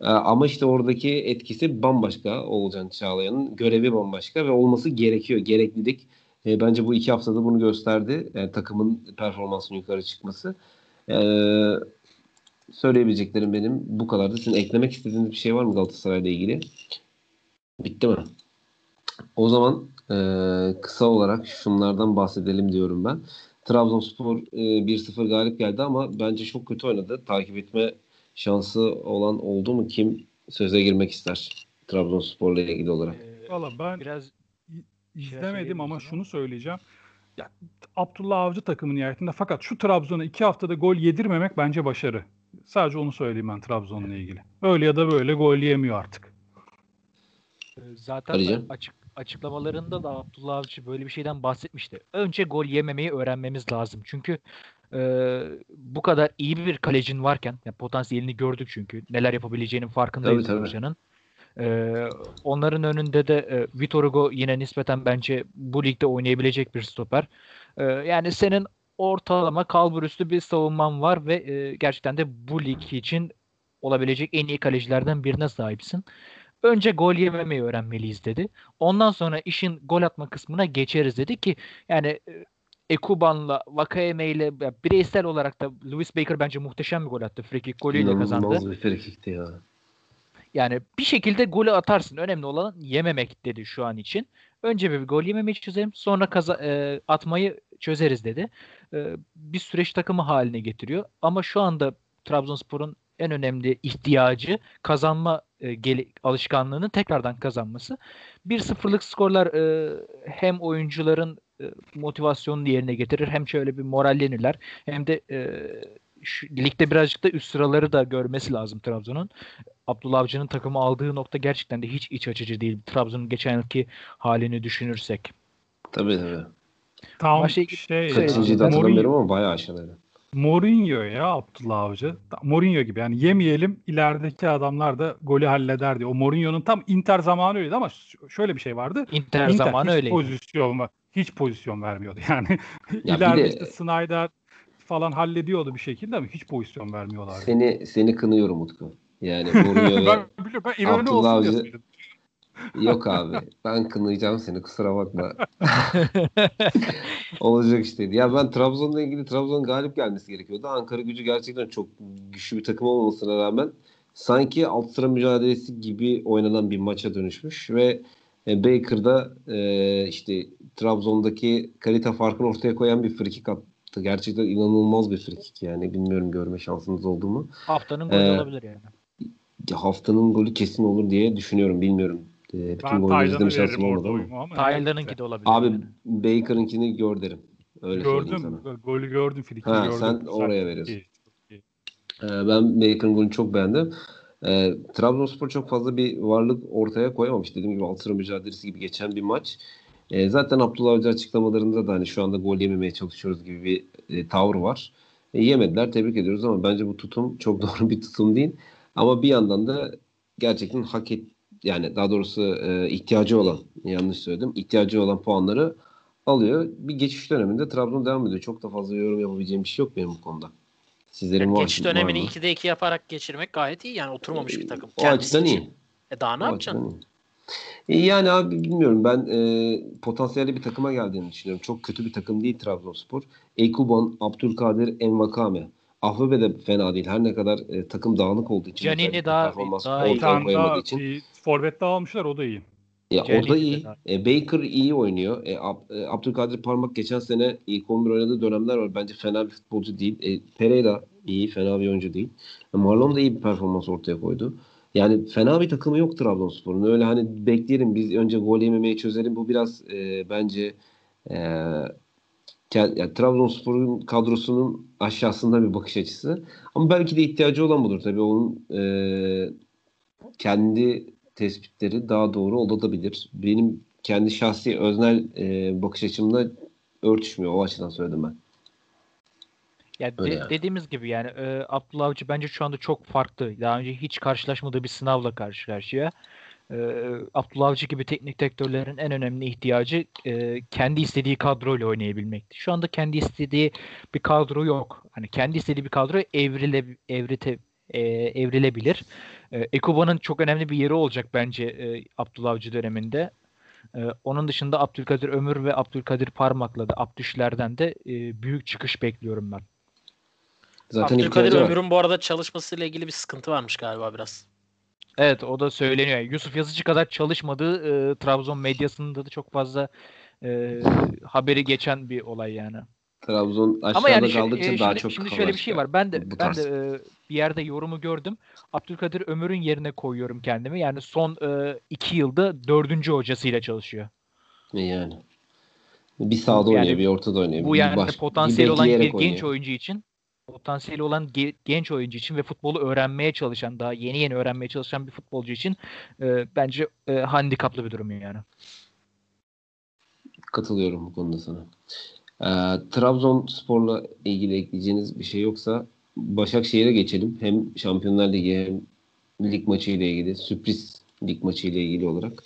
[0.00, 3.56] Ee, ama işte oradaki etkisi bambaşka Oğulcan Çağlayan'ın.
[3.56, 5.40] Görevi bambaşka ve olması gerekiyor.
[5.40, 6.06] Gereklilik.
[6.46, 8.28] Ee, bence bu iki haftada bunu gösterdi.
[8.34, 10.54] Yani takımın performansının yukarı çıkması.
[11.08, 11.14] Ee,
[12.72, 14.36] söyleyebileceklerim benim bu kadardı.
[14.36, 16.60] Sizin eklemek istediğiniz bir şey var mı Galatasaray'la ilgili?
[17.80, 18.24] Bitti mi?
[19.36, 20.16] O zaman e,
[20.80, 23.20] kısa olarak şunlardan bahsedelim diyorum ben.
[23.64, 27.22] Trabzonspor e, 1-0 galip geldi ama bence çok kötü oynadı.
[27.26, 27.94] Takip etme
[28.34, 29.86] şansı olan oldu mu?
[29.86, 33.16] Kim söze girmek ister Trabzonspor'la ilgili olarak?
[33.16, 34.30] Ee, Valla ben biraz
[35.14, 36.78] izlemedim söyleyelim o ama şunu söyleyeceğim.
[37.36, 37.50] Ya,
[37.96, 42.24] Abdullah Avcı takımı nihayetinde fakat şu Trabzon'a iki haftada gol yedirmemek bence başarı.
[42.64, 44.40] Sadece onu söyleyeyim ben Trabzon'la ilgili.
[44.62, 46.32] Öyle ya da böyle gol yemiyor artık.
[47.78, 48.66] Ee, Zaten Arayacağım.
[48.68, 52.00] açık açıklamalarında da Abdullah Avcı böyle bir şeyden bahsetmişti.
[52.12, 54.00] Önce gol yememeyi öğrenmemiz lazım.
[54.04, 54.38] Çünkü
[54.92, 54.98] e,
[55.76, 60.66] bu kadar iyi bir kalecin varken, yani potansiyelini gördük çünkü neler yapabileceğinin farkındayız Tabii, tabii.
[60.66, 60.96] Uğurcan'ın.
[61.60, 62.08] E,
[62.44, 67.28] onların önünde de e, Vitor Hugo yine nispeten bence bu ligde oynayabilecek bir stoper.
[67.76, 68.66] E, yani senin
[68.98, 73.32] ortalama kalbur üstü bir savunman var ve e, gerçekten de bu lig için
[73.82, 76.04] olabilecek en iyi kalecilerden birine sahipsin.
[76.62, 78.48] Önce gol yememeyi öğrenmeliyiz dedi.
[78.80, 81.56] Ondan sonra işin gol atma kısmına geçeriz dedi ki
[81.88, 82.44] yani e,
[82.90, 87.42] Ekuban'la, Vakayeme ile bireysel olarak da Lewis Baker bence muhteşem bir gol attı.
[87.42, 88.46] Free kick golüyle kazandı.
[88.46, 89.46] İnanılmaz bir frikikti ya.
[90.54, 92.16] Yani bir şekilde golü atarsın.
[92.16, 94.28] Önemli olan yememek dedi şu an için.
[94.62, 95.90] Önce bir gol yememeyi çözelim.
[95.94, 98.48] Sonra kaza, e, atmayı çözeriz dedi.
[98.94, 101.04] E, bir süreç takımı haline getiriyor.
[101.22, 101.92] Ama şu anda
[102.24, 107.98] Trabzonspor'un en önemli ihtiyacı kazanma e, gel- alışkanlığını tekrardan kazanması.
[108.46, 109.92] 1-0'lık skorlar e,
[110.26, 114.54] hem oyuncuların e, motivasyonunu yerine getirir hem şöyle bir morallenirler
[114.84, 115.66] hem de e,
[116.22, 119.30] şu, ligde birazcık da üst sıraları da görmesi lazım Trabzon'un.
[119.86, 122.78] Abdullah Avcı'nın takımı aldığı nokta gerçekten de hiç iç açıcı değil.
[122.86, 123.86] Trabzon'un geçen yılki
[124.18, 125.32] halini düşünürsek.
[125.92, 126.44] Tabii tabii.
[127.18, 129.98] Tam Maçla ilgili- şey, Kaçıncıydı hatırlamıyorum ama bayağı aşağıdaydı.
[130.34, 132.16] Mourinho ya Abdullah Avcı.
[132.42, 136.06] Mourinho gibi yani yemeyelim ilerideki adamlar da golü halleder diye.
[136.06, 137.88] O Mourinho'nun tam Inter zamanı öyleydi ama
[138.28, 139.06] şöyle bir şey vardı.
[139.10, 140.10] Inter, Inter zamanı öyleydi.
[140.10, 140.88] pozisyon.
[141.12, 142.58] Hiç pozisyon vermiyordu yani.
[143.04, 144.28] Ya İleride de- işte Snyder
[144.78, 147.40] falan hallediyordu bir şekilde ama hiç pozisyon vermiyorlardı.
[147.40, 148.94] Seni seni kınıyorum Utku.
[149.20, 151.80] Yani Mourinho ve ben biliyorum ben Abdullah Avcı-.
[152.80, 153.36] Yok abi.
[153.64, 155.32] Ben kınayacağım seni kusura bakma.
[157.40, 158.04] Olacak işte.
[158.04, 160.66] Ya ben Trabzon'la ilgili Trabzon galip gelmesi gerekiyordu.
[160.66, 161.88] Ankara gücü gerçekten çok
[162.32, 163.70] güçlü bir takım olmamasına rağmen
[164.14, 168.02] sanki alt sıra mücadelesi gibi oynanan bir maça dönüşmüş ve
[168.48, 170.46] e, Baker'da e, işte
[170.76, 174.02] Trabzon'daki kalite farkını ortaya koyan bir frikik attı.
[174.02, 175.94] Gerçekten inanılmaz bir frikik yani.
[175.94, 177.48] Bilmiyorum görme şansınız oldu mu?
[177.52, 178.78] Haftanın golü Ee, olabilir yani.
[179.70, 181.80] Ya haftanın golü kesin olur diye düşünüyorum.
[181.80, 182.20] Bilmiyorum.
[182.54, 184.54] E, bütün Ben şansım veririm orada olmadı ama.
[184.54, 185.50] Tyler'ınki de olabilir.
[185.50, 185.84] Abi yani.
[186.04, 187.38] Baker'ınkini gör derim.
[187.82, 188.20] Öyle sana.
[188.20, 188.60] Gördüm.
[188.84, 189.42] Golü gördüm.
[189.42, 189.98] Frik'i Ha, gördüm.
[190.00, 190.92] sen oraya veriyorsun.
[190.92, 191.62] İyi.
[192.22, 193.92] Ee, ben Baker'ın golünü çok beğendim.
[194.46, 197.50] Ee, Trabzonspor çok fazla bir varlık ortaya koyamamış.
[197.56, 199.58] Dediğim gibi alt sıra mücadelesi gibi geçen bir maç.
[200.10, 203.84] Ee, zaten Abdullah Avcı açıklamalarında da hani şu anda gol yememeye çalışıyoruz gibi bir
[204.16, 204.92] e, tavır var.
[205.34, 205.92] E, yemediler.
[205.92, 208.52] Tebrik ediyoruz ama bence bu tutum çok doğru bir tutum değil.
[208.94, 209.90] Ama bir yandan da
[210.38, 211.24] gerçekten hak et
[211.62, 214.52] yani daha doğrusu e, ihtiyacı olan yanlış söyledim.
[214.54, 215.74] ihtiyacı olan puanları
[216.26, 216.66] alıyor.
[216.78, 218.40] Bir geçiş döneminde Trabzon devam ediyor.
[218.40, 220.50] Çok da fazla yorum yapabileceğim bir şey yok benim bu konuda.
[221.10, 222.30] Sizlerin Yani var, geçiş dönemini var mı?
[222.30, 223.94] 2'de 2 yaparak geçirmek gayet iyi.
[223.94, 224.90] Yani oturmamış bir takım.
[224.96, 225.60] O Kendisi açıdan için.
[225.60, 225.70] iyi.
[226.10, 227.02] E daha ne O yapacaksın?
[227.88, 231.62] E, Yani abi bilmiyorum ben e, potansiyelli bir takıma geldiğini düşünüyorum.
[231.64, 233.22] Çok kötü bir takım değil Trabzonspor.
[233.56, 235.68] Ekuban, Abdülkadir, Envakame.
[236.02, 237.06] Ahvebe de fena değil.
[237.06, 238.84] Her ne kadar e, takım dağınık olduğu için.
[238.84, 239.54] Canini daha-
[239.84, 240.10] daha Bir
[240.50, 240.54] iyi.
[240.54, 241.22] daha için.
[241.46, 242.62] Forvet daha almışlar o da iyi.
[243.10, 243.84] Ya o da iyi.
[244.08, 245.46] E, Baker iyi oynuyor.
[245.46, 248.94] E, Ab- e, Abdülkadir Parmak geçen sene ilk 11 oynadığı dönemler var.
[248.94, 250.18] Bence fena bir futbolcu değil.
[250.22, 252.28] E, Pereira iyi, fena bir oyuncu değil.
[252.74, 254.54] E, Marlon da iyi bir performans ortaya koydu.
[254.94, 256.82] Yani fena bir takımı yok Trabzonspor'un.
[256.82, 259.36] Öyle hani bekleyelim biz önce gol yememeyi çözelim.
[259.36, 260.74] Bu biraz e, bence
[261.30, 261.36] e,
[262.74, 266.44] yani Trabzonspor'un kadrosunun aşağısında bir bakış açısı.
[266.74, 268.00] Ama belki de ihtiyacı olan budur.
[268.00, 268.80] Tabii onun e,
[270.38, 273.28] kendi tespitleri daha doğru olabilir.
[273.32, 276.46] Benim kendi şahsi öznel e, bakış açımla
[277.02, 277.54] örtüşmüyor.
[277.54, 278.36] O açıdan söyledim ben.
[279.98, 280.50] Ya Öyle de- yani.
[280.50, 283.60] dediğimiz gibi yani e, Abdullah Avcı bence şu anda çok farklı.
[283.60, 286.10] Daha önce hiç karşılaşmadığı bir sınavla karşı karşıya.
[286.70, 286.76] E,
[287.34, 292.58] Abdullah Avcı gibi teknik direktörlerin en önemli ihtiyacı e, kendi istediği kadroyla oynayabilmekti.
[292.58, 293.72] Şu anda kendi istediği
[294.14, 295.06] bir kadro yok.
[295.10, 297.58] Hani kendi istediği bir kadro evrile evrite
[297.90, 298.00] e,
[298.42, 299.02] evrilebilir.
[299.52, 303.30] E, Ekuba'nın çok önemli bir yeri olacak bence e, Abdullah Avcı döneminde.
[303.94, 309.52] E, onun dışında Abdülkadir Ömür ve Abdülkadir Parmak'la da Abdüşler'den de e, büyük çıkış bekliyorum
[309.52, 309.60] ben.
[310.90, 311.52] Zaten Abdülkadir.
[311.52, 314.46] Ömür'ün bu arada çalışmasıyla ilgili bir sıkıntı varmış galiba biraz.
[315.18, 316.18] Evet o da söyleniyor.
[316.18, 319.88] Yusuf Yazıcı kadar çalışmadığı e, Trabzon medyasında da çok fazla
[320.42, 320.80] e,
[321.24, 322.76] haberi geçen bir olay yani.
[323.26, 325.92] Trabzon aşağıda Ama yani kaldıkça e, daha şimdi, çok şimdi şöyle bir şey var.
[325.92, 327.00] Ben de ben de e,
[327.30, 328.38] bir yerde yorumu gördüm.
[328.72, 330.80] Abdülkadir Ömür'ün yerine koyuyorum kendimi.
[330.80, 334.08] Yani son e, iki yılda dördüncü hocasıyla çalışıyor.
[334.74, 335.14] E Yani.
[336.20, 337.64] Bir sağda Yani oynuyor, bir ortada oynuyor.
[337.64, 339.42] Bu bir yani baş- potansiyeli bir olan ge- genç oynuyor.
[339.42, 340.04] oyuncu için
[340.46, 345.06] potansiyeli olan ge- genç oyuncu için ve futbolu öğrenmeye çalışan daha yeni yeni öğrenmeye çalışan
[345.06, 345.76] bir futbolcu için
[346.20, 348.38] e, bence e, handikaplı bir durum yani.
[350.52, 351.66] Katılıyorum bu konuda sana.
[352.40, 352.44] Ee,
[352.90, 355.86] Trabzonspor'la ilgili ekleyeceğiniz bir şey yoksa
[356.16, 357.36] Başakşehir'e geçelim.
[357.40, 358.80] Hem Şampiyonlar Ligi hem
[359.52, 362.42] lig maçı ile ilgili sürpriz lig maçı ile ilgili olarak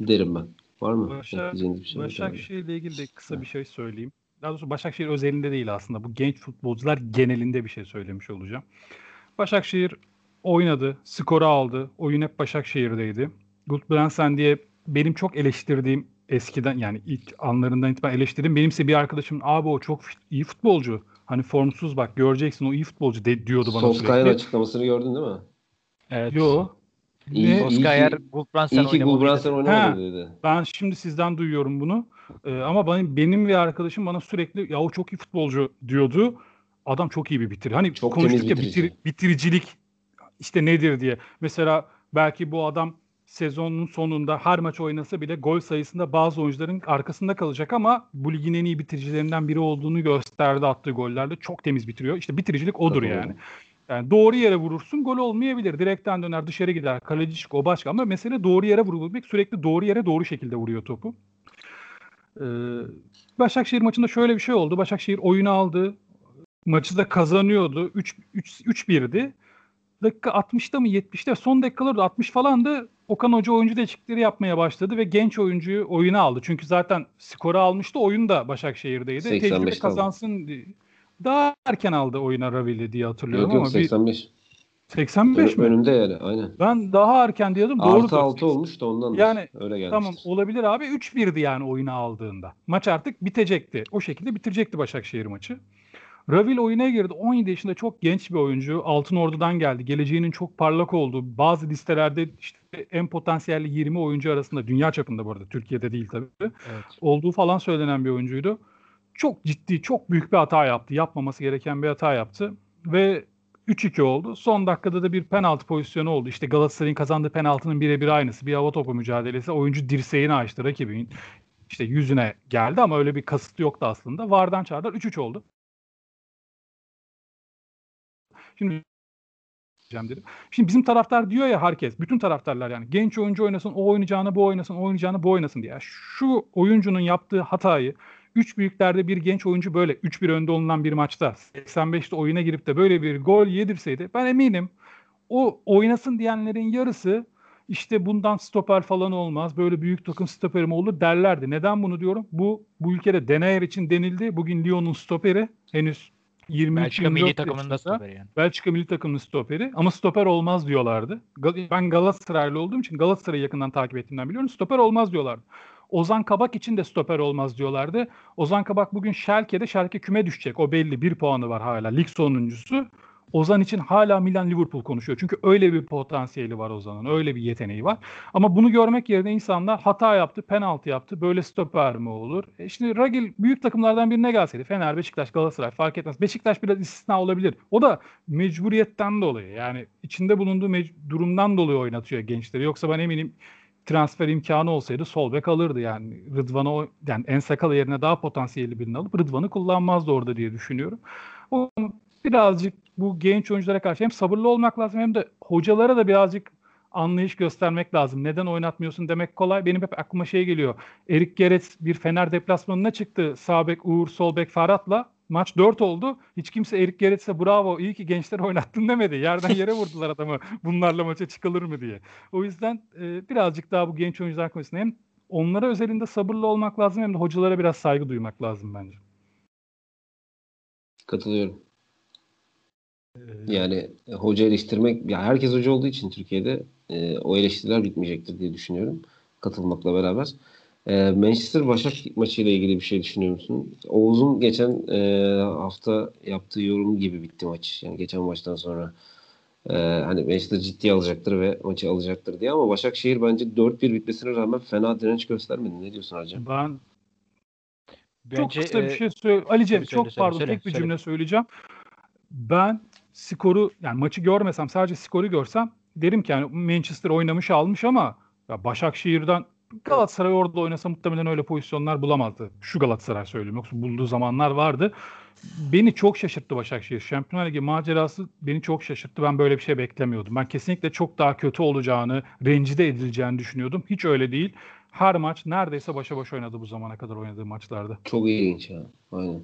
[0.00, 0.46] derim ben.
[0.80, 1.08] Var mı?
[1.10, 2.02] Başak- Ekleyeceğiniz bir şey?
[2.02, 4.12] Başakşehir ile ilgili de kısa bir şey söyleyeyim.
[4.42, 6.04] Daha doğrusu Başakşehir özelinde değil aslında.
[6.04, 8.62] Bu genç futbolcular genelinde bir şey söylemiş olacağım.
[9.38, 9.94] Başakşehir
[10.42, 11.90] oynadı, skoru aldı.
[11.98, 13.30] Oyun hep Başakşehir'deydi.
[13.66, 14.58] Gutbrandsen diye
[14.88, 20.00] benim çok eleştirdiğim eskiden yani ilk anlarından itibaren eleştirdiğim benimse bir arkadaşım abi o çok
[20.30, 21.02] iyi futbolcu.
[21.26, 24.34] Hani formsuz bak göreceksin o iyi futbolcu de, diyordu bana Solskjaer'in sürekli.
[24.34, 25.38] açıklamasını gördün değil mi?
[26.10, 26.32] Evet.
[26.34, 26.68] Yo.
[27.32, 29.02] İyi- Solskjaer, Gulbrandsen İyi ki.
[29.02, 30.28] Gulbrandsen oynamadı dedi.
[30.44, 32.06] Ben şimdi sizden duyuyorum bunu.
[32.44, 36.34] Ee, ama benim, benim ve arkadaşım bana sürekli ya o çok iyi futbolcu diyordu.
[36.86, 37.72] Adam çok iyi bir bitir.
[37.72, 38.82] Hani Çok konuştuk ya bitirici.
[38.82, 39.76] bitir- bitiricilik
[40.40, 41.16] işte nedir diye.
[41.40, 41.84] Mesela
[42.14, 42.94] belki bu adam
[43.26, 48.54] sezonun sonunda her maç oynasa bile gol sayısında bazı oyuncuların arkasında kalacak ama bu ligin
[48.54, 51.36] en iyi bitiricilerinden biri olduğunu gösterdi attığı gollerde.
[51.36, 52.16] Çok temiz bitiriyor.
[52.16, 53.30] İşte bitiricilik odur Katılıyorum.
[53.30, 53.36] yani.
[53.88, 55.78] Yani doğru yere vurursun gol olmayabilir.
[55.78, 57.00] Direkten döner dışarı gider.
[57.00, 59.26] Kaleci çık o başka ama mesele doğru yere vurabilmek.
[59.26, 61.14] Sürekli doğru yere doğru şekilde vuruyor topu.
[62.40, 62.44] Ee,
[63.38, 64.76] Başakşehir maçında şöyle bir şey oldu.
[64.76, 65.96] Başakşehir oyunu aldı.
[66.66, 67.90] Maçı da kazanıyordu.
[67.94, 69.34] 3 3 3-1'di.
[70.02, 72.88] Dakika 60'ta mı 70'te son dakikalarda 60 falandı.
[73.08, 76.40] Okan Hoca oyuncu değişiklikleri yapmaya başladı ve genç oyuncuyu oyuna aldı.
[76.42, 77.98] Çünkü zaten skoru almıştı.
[77.98, 79.28] Oyun da Başakşehir'deydi.
[79.28, 80.66] 85'te Tecrübe kazansın diye.
[81.24, 84.28] Daha erken aldı oyuna Ravil'i diye hatırlıyorum Yok yok ama bir 85.
[84.88, 85.66] 85 Ön- mi?
[85.66, 86.50] Önümde yani aynen.
[86.60, 87.78] Ben daha erken diyordum.
[87.78, 88.02] Doğru.
[88.04, 89.14] Artı 6 olmuş da ondan.
[89.14, 89.90] Yani öyle gelmiştir.
[89.90, 90.84] Tamam olabilir abi.
[90.84, 92.52] 3-1'di yani oyuna aldığında.
[92.66, 93.84] Maç artık bitecekti.
[93.92, 95.58] O şekilde bitirecekti Başakşehir maçı.
[96.30, 97.12] Ravil oyuna girdi.
[97.12, 98.82] 17 yaşında çok genç bir oyuncu.
[98.84, 99.84] Altın Ordu'dan geldi.
[99.84, 101.38] Geleceğinin çok parlak olduğu.
[101.38, 102.58] Bazı listelerde işte
[102.90, 106.26] en potansiyelli 20 oyuncu arasında dünya çapında bu arada Türkiye'de değil tabii.
[106.40, 106.84] Evet.
[107.00, 108.58] Olduğu falan söylenen bir oyuncuydu.
[109.14, 110.94] Çok ciddi, çok büyük bir hata yaptı.
[110.94, 112.54] Yapmaması gereken bir hata yaptı.
[112.86, 113.24] Ve
[113.68, 114.36] 3-2 oldu.
[114.36, 116.28] Son dakikada da bir penaltı pozisyonu oldu.
[116.28, 118.46] İşte Galatasaray'ın kazandığı penaltının birebir aynısı.
[118.46, 119.52] Bir hava topu mücadelesi.
[119.52, 121.08] Oyuncu dirseğini açtı rakibin.
[121.70, 124.30] İşte yüzüne geldi ama öyle bir kasıt yoktu aslında.
[124.30, 124.94] Vardan çağırdılar.
[124.94, 125.44] 3-3 oldu.
[128.58, 128.82] Şimdi
[129.92, 130.22] dedim.
[130.50, 134.44] Şimdi bizim taraftar diyor ya herkes, bütün taraftarlar yani genç oyuncu oynasın, o oynayacağını bu
[134.44, 135.78] oynasın, o oynayacağını bu oynasın diye.
[135.80, 137.94] Şu oyuncunun yaptığı hatayı
[138.36, 142.76] Üç büyüklerde bir genç oyuncu böyle 3-1 önde olunan bir maçta 85'te oyuna girip de
[142.76, 144.70] böyle bir gol yedirseydi ben eminim
[145.28, 147.26] o oynasın diyenlerin yarısı
[147.68, 149.56] işte bundan stoper falan olmaz.
[149.56, 151.50] Böyle büyük takım stoperi mi olur derlerdi.
[151.50, 152.26] Neden bunu diyorum?
[152.32, 154.36] Bu bu ülkede Denayer için denildi.
[154.36, 156.12] Bugün Lyon'un stoperi henüz
[156.48, 157.78] 23 Belçika milli 24 takımında yaşında.
[157.78, 158.26] stoper yani.
[158.36, 161.20] Belçika milli takımının stoperi ama stoper olmaz diyorlardı.
[161.70, 164.48] Ben Galatasaraylı olduğum için Galatasaray'ı yakından takip ettiğimden biliyorum.
[164.48, 165.42] Stoper olmaz diyorlardı.
[165.90, 168.08] Ozan Kabak için de stoper olmaz diyorlardı.
[168.36, 170.60] Ozan Kabak bugün Schalke'de Schalke küme düşecek.
[170.60, 171.02] O belli.
[171.02, 171.88] Bir puanı var hala.
[171.88, 172.86] Lig sonuncusu.
[173.32, 175.18] Ozan için hala Milan Liverpool konuşuyor.
[175.20, 177.06] Çünkü öyle bir potansiyeli var Ozan'ın.
[177.06, 177.98] Öyle bir yeteneği var.
[178.34, 181.20] Ama bunu görmek yerine insanlar hata yaptı, penaltı yaptı.
[181.20, 182.44] Böyle stoper mi olur?
[182.58, 184.64] E şimdi Ragil büyük takımlardan birine gelseydi.
[184.64, 186.20] Fener, Beşiktaş, Galatasaray fark etmez.
[186.20, 187.54] Beşiktaş biraz istisna olabilir.
[187.70, 189.52] O da mecburiyetten dolayı.
[189.52, 190.72] Yani içinde bulunduğu
[191.08, 192.62] durumdan dolayı oynatıyor gençleri.
[192.64, 193.34] Yoksa ben eminim
[193.86, 196.20] transfer imkanı olsaydı sol bek alırdı yani.
[196.36, 201.00] Rıdvan'ı yani en sakalı yerine daha potansiyelli birini alıp Rıdvan'ı kullanmazdı orada diye düşünüyorum.
[201.50, 201.70] O
[202.24, 206.52] birazcık bu genç oyunculara karşı hem sabırlı olmak lazım hem de hocalara da birazcık
[206.96, 208.24] anlayış göstermek lazım.
[208.24, 209.64] Neden oynatmıyorsun demek kolay.
[209.66, 210.74] Benim hep aklıma şey geliyor.
[211.08, 213.34] Erik Gerets bir Fener deplasmanına çıktı.
[213.36, 215.10] Sağ bek Uğur, sol bek Ferhat'la.
[215.28, 216.18] Maç 4 oldu.
[216.36, 219.14] Hiç kimse Erik Gerets'e bravo iyi ki gençler oynattın demedi.
[219.14, 222.00] Yerden yere vurdular adamı bunlarla maça çıkılır mı diye.
[222.32, 224.96] O yüzden e, birazcık daha bu genç oyuncular konusunda hem
[225.28, 228.98] onlara özelinde sabırlı olmak lazım hem de hocalara biraz saygı duymak lazım bence.
[231.06, 231.65] Katılıyorum.
[233.46, 238.54] Yani e, hoca eleştirmek, ya herkes hoca olduğu için Türkiye'de e, o eleştiriler bitmeyecektir diye
[238.54, 239.02] düşünüyorum.
[239.40, 240.28] Katılmakla beraber.
[240.86, 243.74] E, Manchester Başak maçı ile ilgili bir şey düşünüyor musun?
[243.88, 247.82] Oğuz'un geçen e, hafta yaptığı yorum gibi bitti maç.
[247.82, 248.92] Yani geçen maçtan sonra
[249.70, 254.60] e, hani Manchester ciddiye alacaktır ve maçı alacaktır diye ama Başakşehir bence 4-1 bitmesine rağmen
[254.60, 255.80] fena direnç göstermedi.
[255.80, 256.46] Ne diyorsun Hacı?
[256.48, 256.78] Ben
[258.24, 259.44] Bence, çok kısa bir e, şey söyle.
[259.48, 260.82] Tabii söyle, çok söyle, pardon söyle, tek bir söyle.
[260.82, 261.44] cümle söyleyeceğim.
[262.30, 262.80] Ben
[263.16, 268.18] skoru yani maçı görmesem sadece skoru görsem derim ki yani Manchester oynamış almış ama
[268.48, 269.44] ya Başakşehir'den
[269.84, 272.50] Galatasaray orada oynasa muhtemelen öyle pozisyonlar bulamazdı.
[272.60, 274.92] Şu Galatasaray söylüyorum yoksa bulduğu zamanlar vardı.
[275.72, 277.00] Beni çok şaşırttı Başakşehir.
[277.00, 279.22] Şampiyonlar Ligi macerası beni çok şaşırttı.
[279.22, 280.36] Ben böyle bir şey beklemiyordum.
[280.36, 283.82] Ben kesinlikle çok daha kötü olacağını, rencide edileceğini düşünüyordum.
[283.90, 284.52] Hiç öyle değil.
[284.90, 287.98] Her maç neredeyse başa baş oynadı bu zamana kadar oynadığı maçlarda.
[288.04, 288.82] Çok ilginç ya.
[289.12, 289.42] Aynen.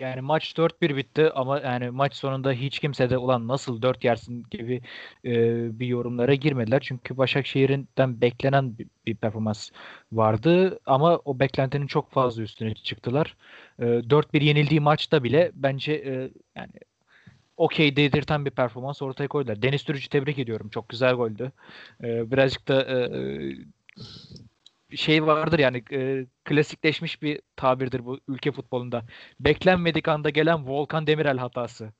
[0.00, 4.46] Yani maç 4-1 bitti ama yani maç sonunda hiç kimse de ulan nasıl 4 yersin
[4.50, 4.80] gibi
[5.24, 5.30] e,
[5.80, 6.80] bir yorumlara girmediler.
[6.80, 9.70] Çünkü Başakşehir'den beklenen bir, bir performans
[10.12, 13.36] vardı ama o beklentinin çok fazla üstüne çıktılar.
[13.78, 16.72] E, 4-1 yenildiği maçta bile bence e, yani
[17.56, 19.62] okey dedirten bir performans ortaya koydular.
[19.62, 20.68] Deniz Türücü tebrik ediyorum.
[20.68, 21.52] Çok güzel goldü.
[22.04, 22.96] E, birazcık da e,
[24.96, 29.02] şey vardır yani e, klasikleşmiş bir tabirdir bu ülke futbolunda.
[29.40, 31.92] Beklenmedik anda gelen Volkan Demirel hatası.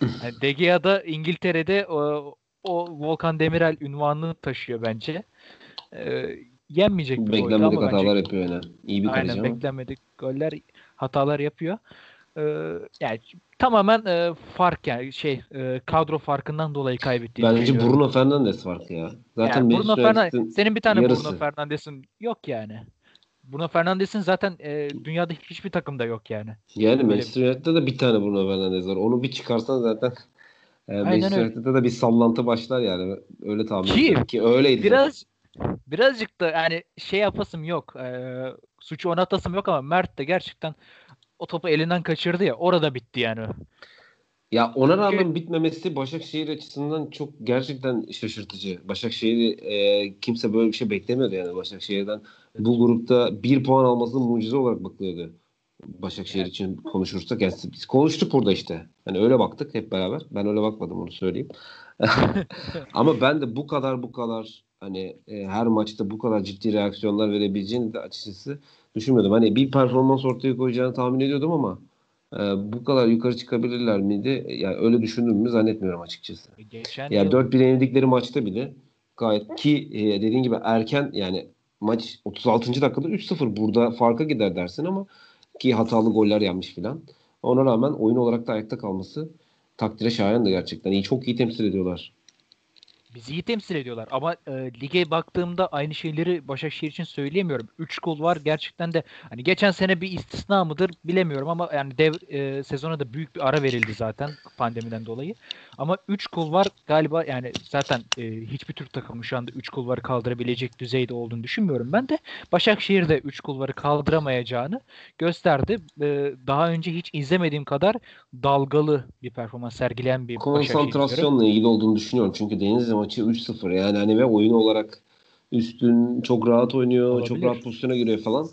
[0.22, 5.22] Yani De Gea'da İngiltere'de o, o Volkan Demirel ünvanını taşıyor bence.
[5.92, 6.28] E,
[6.68, 8.64] yenmeyecek bir Beklenmedik ama bence hatalar yapıyor yani.
[8.84, 9.56] İyi bir kaleci aynen ama.
[9.56, 10.52] beklenmedik goller
[10.96, 11.78] hatalar yapıyor.
[12.38, 13.20] Ee, yani
[13.58, 17.92] tamamen e, fark yani şey e, kadro farkından dolayı kaybettiğini Bence düşünüyorum.
[17.92, 19.10] Bruno Fernandes farkı ya.
[19.36, 21.24] Zaten Yani Bruno Fernandes senin bir tane yarısı.
[21.24, 22.80] Bruno Fernandes'in yok yani.
[23.44, 26.50] Bruno Fernandes'in zaten e, dünyada hiçbir takımda yok yani.
[26.74, 28.96] Yani Manchester United'da da bir tane Bruno Fernandes var.
[28.96, 30.12] Onu bir çıkarsan zaten
[30.88, 31.42] e, Manchester.
[31.42, 33.16] United'da da bir sallantı başlar yani.
[33.42, 34.88] Öyle tahmin Ki- ediyorum ki öyleydi.
[34.88, 34.96] zaten.
[34.96, 35.24] Biraz
[35.86, 37.96] birazcık da yani şey yapasım yok.
[37.96, 38.44] E,
[38.80, 40.74] suçu ona atasım yok ama Mert de gerçekten
[41.38, 43.46] o topu elinden kaçırdı ya orada bitti yani.
[44.52, 48.80] Ya ona rağmen bitmemesi Başakşehir açısından çok gerçekten şaşırtıcı.
[48.88, 52.20] Başakşehir'i e, kimse böyle bir şey beklemiyordu yani Başakşehir'den.
[52.58, 55.32] Bu grupta bir puan alması mucize olarak bakılıyordu.
[55.86, 56.50] Başakşehir Evet.
[56.50, 57.40] için konuşursak.
[57.40, 58.86] Yani biz konuştuk burada işte.
[59.04, 60.22] Hani öyle baktık hep beraber.
[60.30, 61.48] Ben öyle bakmadım onu söyleyeyim.
[62.92, 67.30] Ama ben de bu kadar bu kadar hani e, her maçta bu kadar ciddi reaksiyonlar
[67.30, 68.58] verebileceğini de açıkçası
[68.94, 69.32] düşünmüyordum.
[69.32, 71.78] Hani bir performans ortaya koyacağını tahmin ediyordum ama
[72.34, 72.38] e,
[72.72, 74.46] bu kadar yukarı çıkabilirler miydi?
[74.48, 76.50] Yani öyle düşündüğümü zannetmiyorum açıkçası.
[76.70, 78.72] Geçen Yani yıl 4-1 yenildikleri maçta bile
[79.16, 81.46] gayet ki e, dediğin gibi erken yani
[81.80, 82.80] maç 36.
[82.80, 85.06] dakikada 3-0 burada farka gider dersin ama
[85.58, 87.00] ki hatalı goller yanmış filan.
[87.42, 89.28] Ona rağmen oyun olarak da ayakta kalması
[89.76, 90.92] takdire şayan da gerçekten.
[90.92, 92.12] iyi çok iyi temsil ediyorlar.
[93.14, 97.68] Bizi iyi temsil ediyorlar ama e, lige baktığımda aynı şeyleri Başakşehir için söyleyemiyorum.
[97.78, 102.14] 3 gol var gerçekten de hani geçen sene bir istisna mıdır bilemiyorum ama yani dev
[102.28, 105.34] e, sezona da büyük bir ara verildi zaten pandemiden dolayı.
[105.78, 110.00] Ama 3 gol var galiba yani zaten e, hiçbir Türk takımı şu anda 3 kulvarı
[110.00, 112.18] kaldırabilecek düzeyde olduğunu düşünmüyorum ben de.
[112.52, 114.80] Başakşehir de 3 kulvarı kaldıramayacağını
[115.18, 115.76] gösterdi.
[116.00, 117.96] E, daha önce hiç izlemediğim kadar
[118.42, 120.72] dalgalı bir performans sergileyen bir Başakşehir.
[120.74, 122.32] Konsantrasyonla ilgili olduğunu düşünüyorum.
[122.36, 125.02] Çünkü Denizli maçı 3-0 yani hani ve oyun olarak
[125.52, 127.46] üstün çok rahat oynuyor, çok Olabilir.
[127.46, 128.48] rahat pozisyona giriyor falan.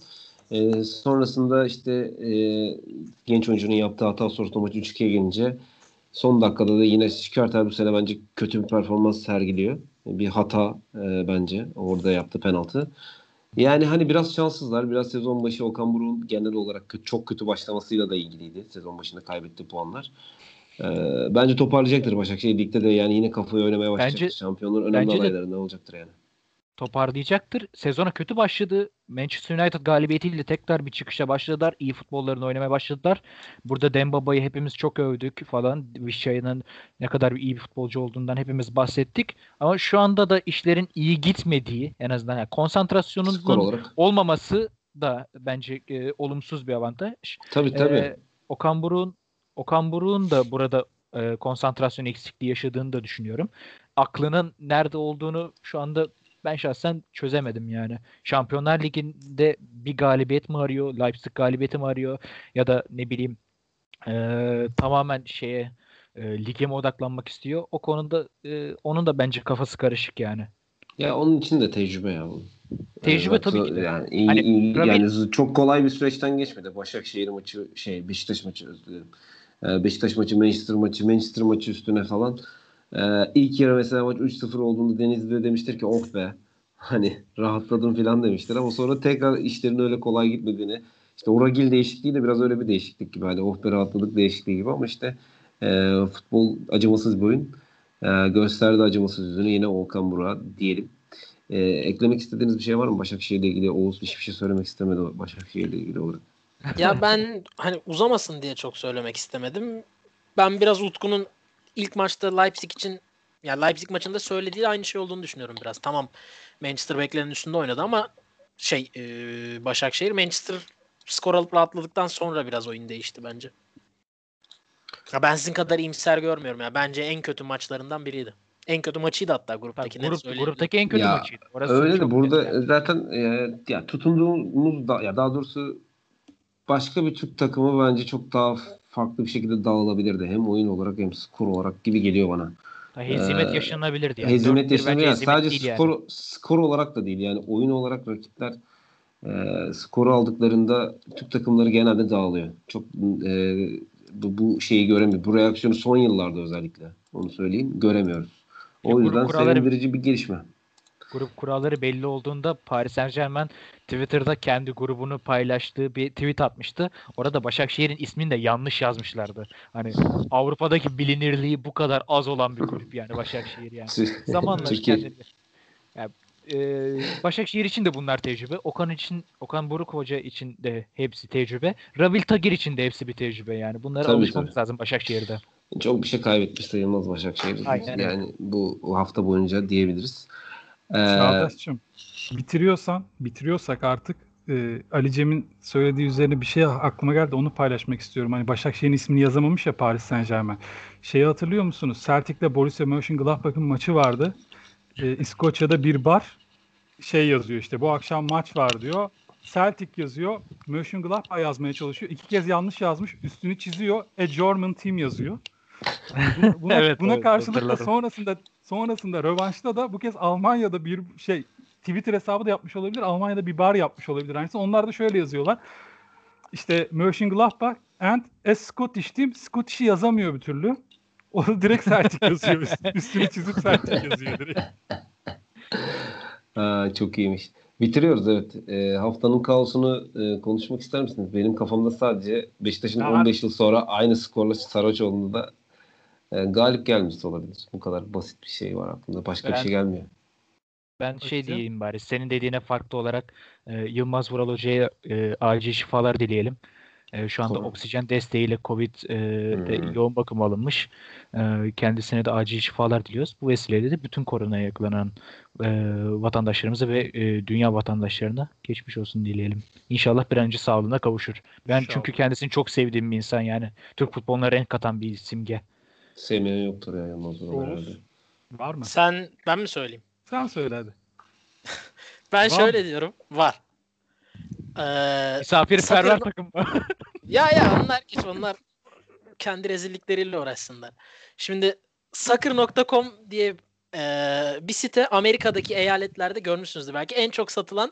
[0.52, 1.92] Ee, sonrasında işte
[2.26, 2.30] e,
[3.26, 5.58] genç oyuncunun yaptığı hata sonrasında maç 3-2'ye gelince
[6.16, 9.78] son dakikada da yine Şikörtel bu sene bence kötü bir performans sergiliyor.
[10.06, 12.92] Bir hata e, bence orada yaptığı penaltı.
[13.58, 14.92] Yani hani biraz şanssızlar.
[14.92, 18.66] Biraz sezon başı Okan Buruk'un genel olarak kötü, çok kötü başlamasıyla da ilgiliydi.
[18.70, 20.12] Sezon başında kaybettiği puanlar.
[20.82, 20.86] Ee,
[21.30, 22.58] bence toparlayacaktır Başakşehir.
[22.58, 24.26] Ligde de yani yine kafayı oynamaya başlayacaktır.
[24.26, 26.12] Bence- Şampiyonluğun önemli bence de- adaylarından olacaktır yani.
[26.78, 27.68] Toparlayacaktır.
[27.74, 28.90] Sezona kötü başladı.
[29.08, 31.74] Manchester United galibiyetiyle tekrar bir çıkışa başladılar.
[31.80, 33.22] İyi futbollarını oynamaya başladılar.
[33.66, 35.86] Burada Dembaba'yı hepimiz çok övdük falan.
[35.98, 36.64] Vişay'ın
[37.00, 39.36] ne kadar iyi bir futbolcu olduğundan hepimiz bahsettik.
[39.60, 43.42] Ama şu anda da işlerin iyi gitmediği en azından yani konsantrasyonun
[43.98, 44.70] olmaması
[45.02, 47.14] da bence e, olumsuz bir avantaj.
[47.52, 47.98] Tabii tabii.
[47.98, 48.18] Ee,
[48.50, 49.16] Okan Buruk'un
[49.56, 53.50] Okan Buruk'un da burada e, konsantrasyon eksikliği yaşadığını da düşünüyorum.
[53.96, 56.08] Aklının nerede olduğunu şu anda
[56.46, 57.98] ben şahsen çözemedim yani.
[58.24, 60.94] Şampiyonlar Ligi'nde bir galibiyet mi arıyor?
[60.94, 62.20] Leipzig galibiyeti mi arıyor?
[62.56, 63.38] Ya da ne bileyim
[64.08, 64.14] e,
[64.78, 65.72] tamamen şeye
[66.16, 67.64] e, lige mi odaklanmak istiyor?
[67.72, 70.48] O konuda e, onun da bence kafası karışık yani.
[70.98, 72.44] Ya onun için de tecrübe ya bu.
[73.02, 73.80] Tecrübe Yani tabii ki de.
[73.80, 76.76] Yani, iyi, Hani iyi- Premier- yani çok kolay bir süreçten geçmedi.
[76.76, 79.08] Başakşehir maçı, şey Beşiktaş maçı özür dilerim.
[79.64, 82.40] Ee, Beşiktaş maçı, Manchester maçı, Manchester maçı üstüne falan.
[82.94, 86.36] Ee, ilk yarı mesela maç 3-0 olduğunda Denizli'de demiştir ki oh be
[86.76, 90.82] hani rahatladım falan demiştir ama sonra tekrar işlerin öyle kolay gitmediğini
[91.18, 94.56] işte o Ragil değişikliği de biraz öyle bir değişiklik gibi hani oh be rahatladık değişikliği
[94.56, 95.16] gibi ama işte
[95.62, 97.52] e, futbol acımasız bir oyun.
[98.04, 100.90] E, gösterdi acımasız yüzünü yine Volkan Burak'a diyelim.
[101.50, 103.72] E, eklemek istediğiniz bir şey var mı Başakşehir'le ilgili?
[103.72, 106.22] Oğuz hiçbir şey söylemek istemedi Başakşehir'le ilgili olarak.
[106.78, 109.84] Ya ben hani uzamasın diye çok söylemek istemedim.
[110.38, 111.26] Ben biraz Utku'nun
[111.76, 113.00] ilk maçta Leipzig için
[113.44, 115.78] ya Leipzig maçında söylediği aynı şey olduğunu düşünüyorum biraz.
[115.78, 116.10] Tamam
[116.62, 118.10] Manchester beklenenin üstünde oynadı ama
[118.58, 119.02] şey e,
[119.66, 120.56] Başakşehir Manchester
[121.06, 123.52] skor alıp rahatladıktan sonra biraz oyun değişti bence.
[125.14, 126.74] Ya ben sizin kadar iyimser görmüyorum ya.
[126.74, 128.34] Bence en kötü maçlarından biriydi.
[128.68, 130.46] En kötü maçıydı hatta grup, söyleyebilirim.
[130.46, 131.46] gruptaki en kötü Ya, maçıydı.
[131.54, 132.66] Orası Öyle de burada yani.
[132.66, 135.82] zaten e, ya tutunduğumuz da ya daha doğrusu
[136.68, 138.56] başka bir Türk takımı bence çok daha
[138.96, 140.26] farklı bir şekilde dağılabilirdi.
[140.26, 142.52] Hem oyun olarak hem skor olarak gibi geliyor bana.
[142.96, 144.34] Hezimet Ee, yaşanabilirdi yani.
[144.34, 144.96] Hezimet 4-1 yaşanıyor.
[144.98, 145.76] bence Yani sadece değil yani.
[145.78, 147.20] skor, skor olarak da değil.
[147.20, 148.54] Yani oyun olarak rakipler
[149.26, 149.30] e,
[149.74, 152.48] skoru aldıklarında Türk takımları genelde dağılıyor.
[152.68, 152.84] Çok
[153.26, 153.58] e,
[154.14, 155.24] bu, bu şeyi göremiyor.
[155.24, 158.30] Bu reaksiyonu son yıllarda özellikle onu söyleyeyim göremiyoruz.
[158.84, 160.38] O yüzden kuralları- sevindirici bir gelişme.
[161.18, 163.50] Grup kuralları belli olduğunda Paris Saint Germain
[163.88, 166.90] Twitter'da kendi grubunu paylaştığı bir tweet atmıştı.
[167.18, 169.48] Orada Başakşehir'in ismini de yanlış yazmışlardı.
[169.74, 169.94] Hani
[170.32, 173.90] Avrupa'daki bilinirliği bu kadar az olan bir kulüp yani Başakşehir yani.
[174.26, 175.14] Zamanla kendini.
[175.96, 176.10] Ya,
[176.54, 176.58] e,
[177.24, 178.58] Başakşehir için de bunlar tecrübe.
[178.58, 181.76] Okan için, Okan Buruk Hoca için de hepsi tecrübe.
[182.00, 183.84] Rabil Tagir için de hepsi bir tecrübe yani.
[183.84, 184.62] Bunlara Tabii, alışmamız tabii.
[184.62, 185.38] lazım Başakşehir'de.
[185.80, 187.66] Çok bir şey kaybetmiş sayılmaz Başakşehir.
[187.66, 190.28] Aynen yani bu hafta boyunca diyebiliriz.
[190.90, 191.80] Ee, Çağdaş'cığım
[192.32, 194.18] bitiriyorsan, bitiriyorsak artık
[194.50, 197.36] e, Ali Cem'in söylediği üzerine bir şey aklıma geldi.
[197.36, 198.32] Onu paylaşmak istiyorum.
[198.34, 200.60] Hani Başakşehir'in ismini yazamamış ya Paris Saint Germain.
[201.02, 202.04] Şeyi hatırlıyor musunuz?
[202.06, 204.36] Celtic'le Borussia Mönchengladbach'ın maçı vardı.
[204.98, 206.38] E, İskoçya'da bir bar
[207.02, 209.10] şey yazıyor işte bu akşam maç var diyor.
[209.42, 210.42] Celtic yazıyor.
[210.68, 212.12] Mönchengladbach yazmaya çalışıyor.
[212.12, 213.16] İki kez yanlış yazmış.
[213.24, 214.04] Üstünü çiziyor.
[214.18, 215.40] A German team yazıyor.
[216.38, 218.38] Buna, buna, Evet, buna evet, karşılık da sonrasında
[218.70, 221.44] sonrasında rövanşta da bu kez Almanya'da bir şey
[221.80, 223.02] Twitter hesabı da yapmış olabilir.
[223.02, 224.36] Almanya'da bir bar yapmış olabilir.
[224.36, 224.60] Aynısı.
[224.60, 225.58] Onlar da şöyle yazıyorlar.
[226.52, 229.34] İşte Mönchengladbach and a Scottish team.
[229.34, 230.76] Scottish'i yazamıyor bir türlü.
[231.32, 232.62] O da direkt Celtic yazıyor.
[232.62, 234.60] Üst- Üstünü çizip Celtic yazıyor direkt.
[236.56, 237.52] Aa, çok iyiymiş.
[237.82, 238.70] Bitiriyoruz evet.
[238.70, 241.34] Ee, haftanın kaosunu e, konuşmak ister misiniz?
[241.34, 245.52] Benim kafamda sadece Beşiktaş'ın Ya- 15 yıl sonra aynı skorla Saraçoğlu'nda da
[246.32, 247.58] e, galip gelmiş olabilir.
[247.74, 249.26] Bu kadar basit bir şey var aklımda.
[249.26, 250.04] Başka bir Ben- şey gelmiyor.
[251.00, 251.58] Ben şey Bakacağım.
[251.58, 252.00] diyeyim bari.
[252.00, 253.34] Senin dediğine farklı olarak
[253.68, 256.58] e, Yılmaz Vural Hoca'ya e, acil şifalar dileyelim.
[257.14, 257.70] E, şu anda Tamam.
[257.70, 259.16] oksijen desteğiyle Covid e,
[259.68, 259.92] de hı.
[259.96, 260.90] yoğun bakım alınmış.
[261.34, 263.36] E, kendisine de acil şifalar diliyoruz.
[263.42, 265.12] Bu vesileyle de bütün koronaya yakalanan
[265.64, 265.70] e,
[266.22, 269.64] vatandaşlarımıza ve e, dünya vatandaşlarına geçmiş olsun dileyelim.
[269.90, 271.42] İnşallah bir an önce sağlığına kavuşur.
[271.68, 271.94] Ben İnşallah.
[271.94, 273.70] çünkü kendisini çok sevdiğim bir insan yani.
[273.98, 275.62] Türk futboluna renk katan bir simge.
[276.16, 277.86] Sevmeyen yoktur ya Yılmaz Vural Oğuz.
[277.88, 277.98] herhalde.
[278.52, 278.86] Var mı?
[278.86, 280.04] Sen ben mi söyleyeyim?
[280.30, 280.94] Sen söyle hadi.
[282.32, 282.86] Ben Var şöyle mı?
[282.86, 283.14] diyorum.
[283.32, 283.62] Var.
[284.80, 286.52] Ee, Misafirperver Satır- takım.
[287.24, 288.56] ya ya onlar geç onlar
[289.40, 290.92] kendi rezillikleriyle uğraşsınlar.
[291.38, 291.80] Şimdi
[292.14, 293.56] Soccer.com diye
[293.96, 294.00] e,
[294.62, 297.92] bir site Amerika'daki eyaletlerde görmüşsünüzdür belki en çok satılan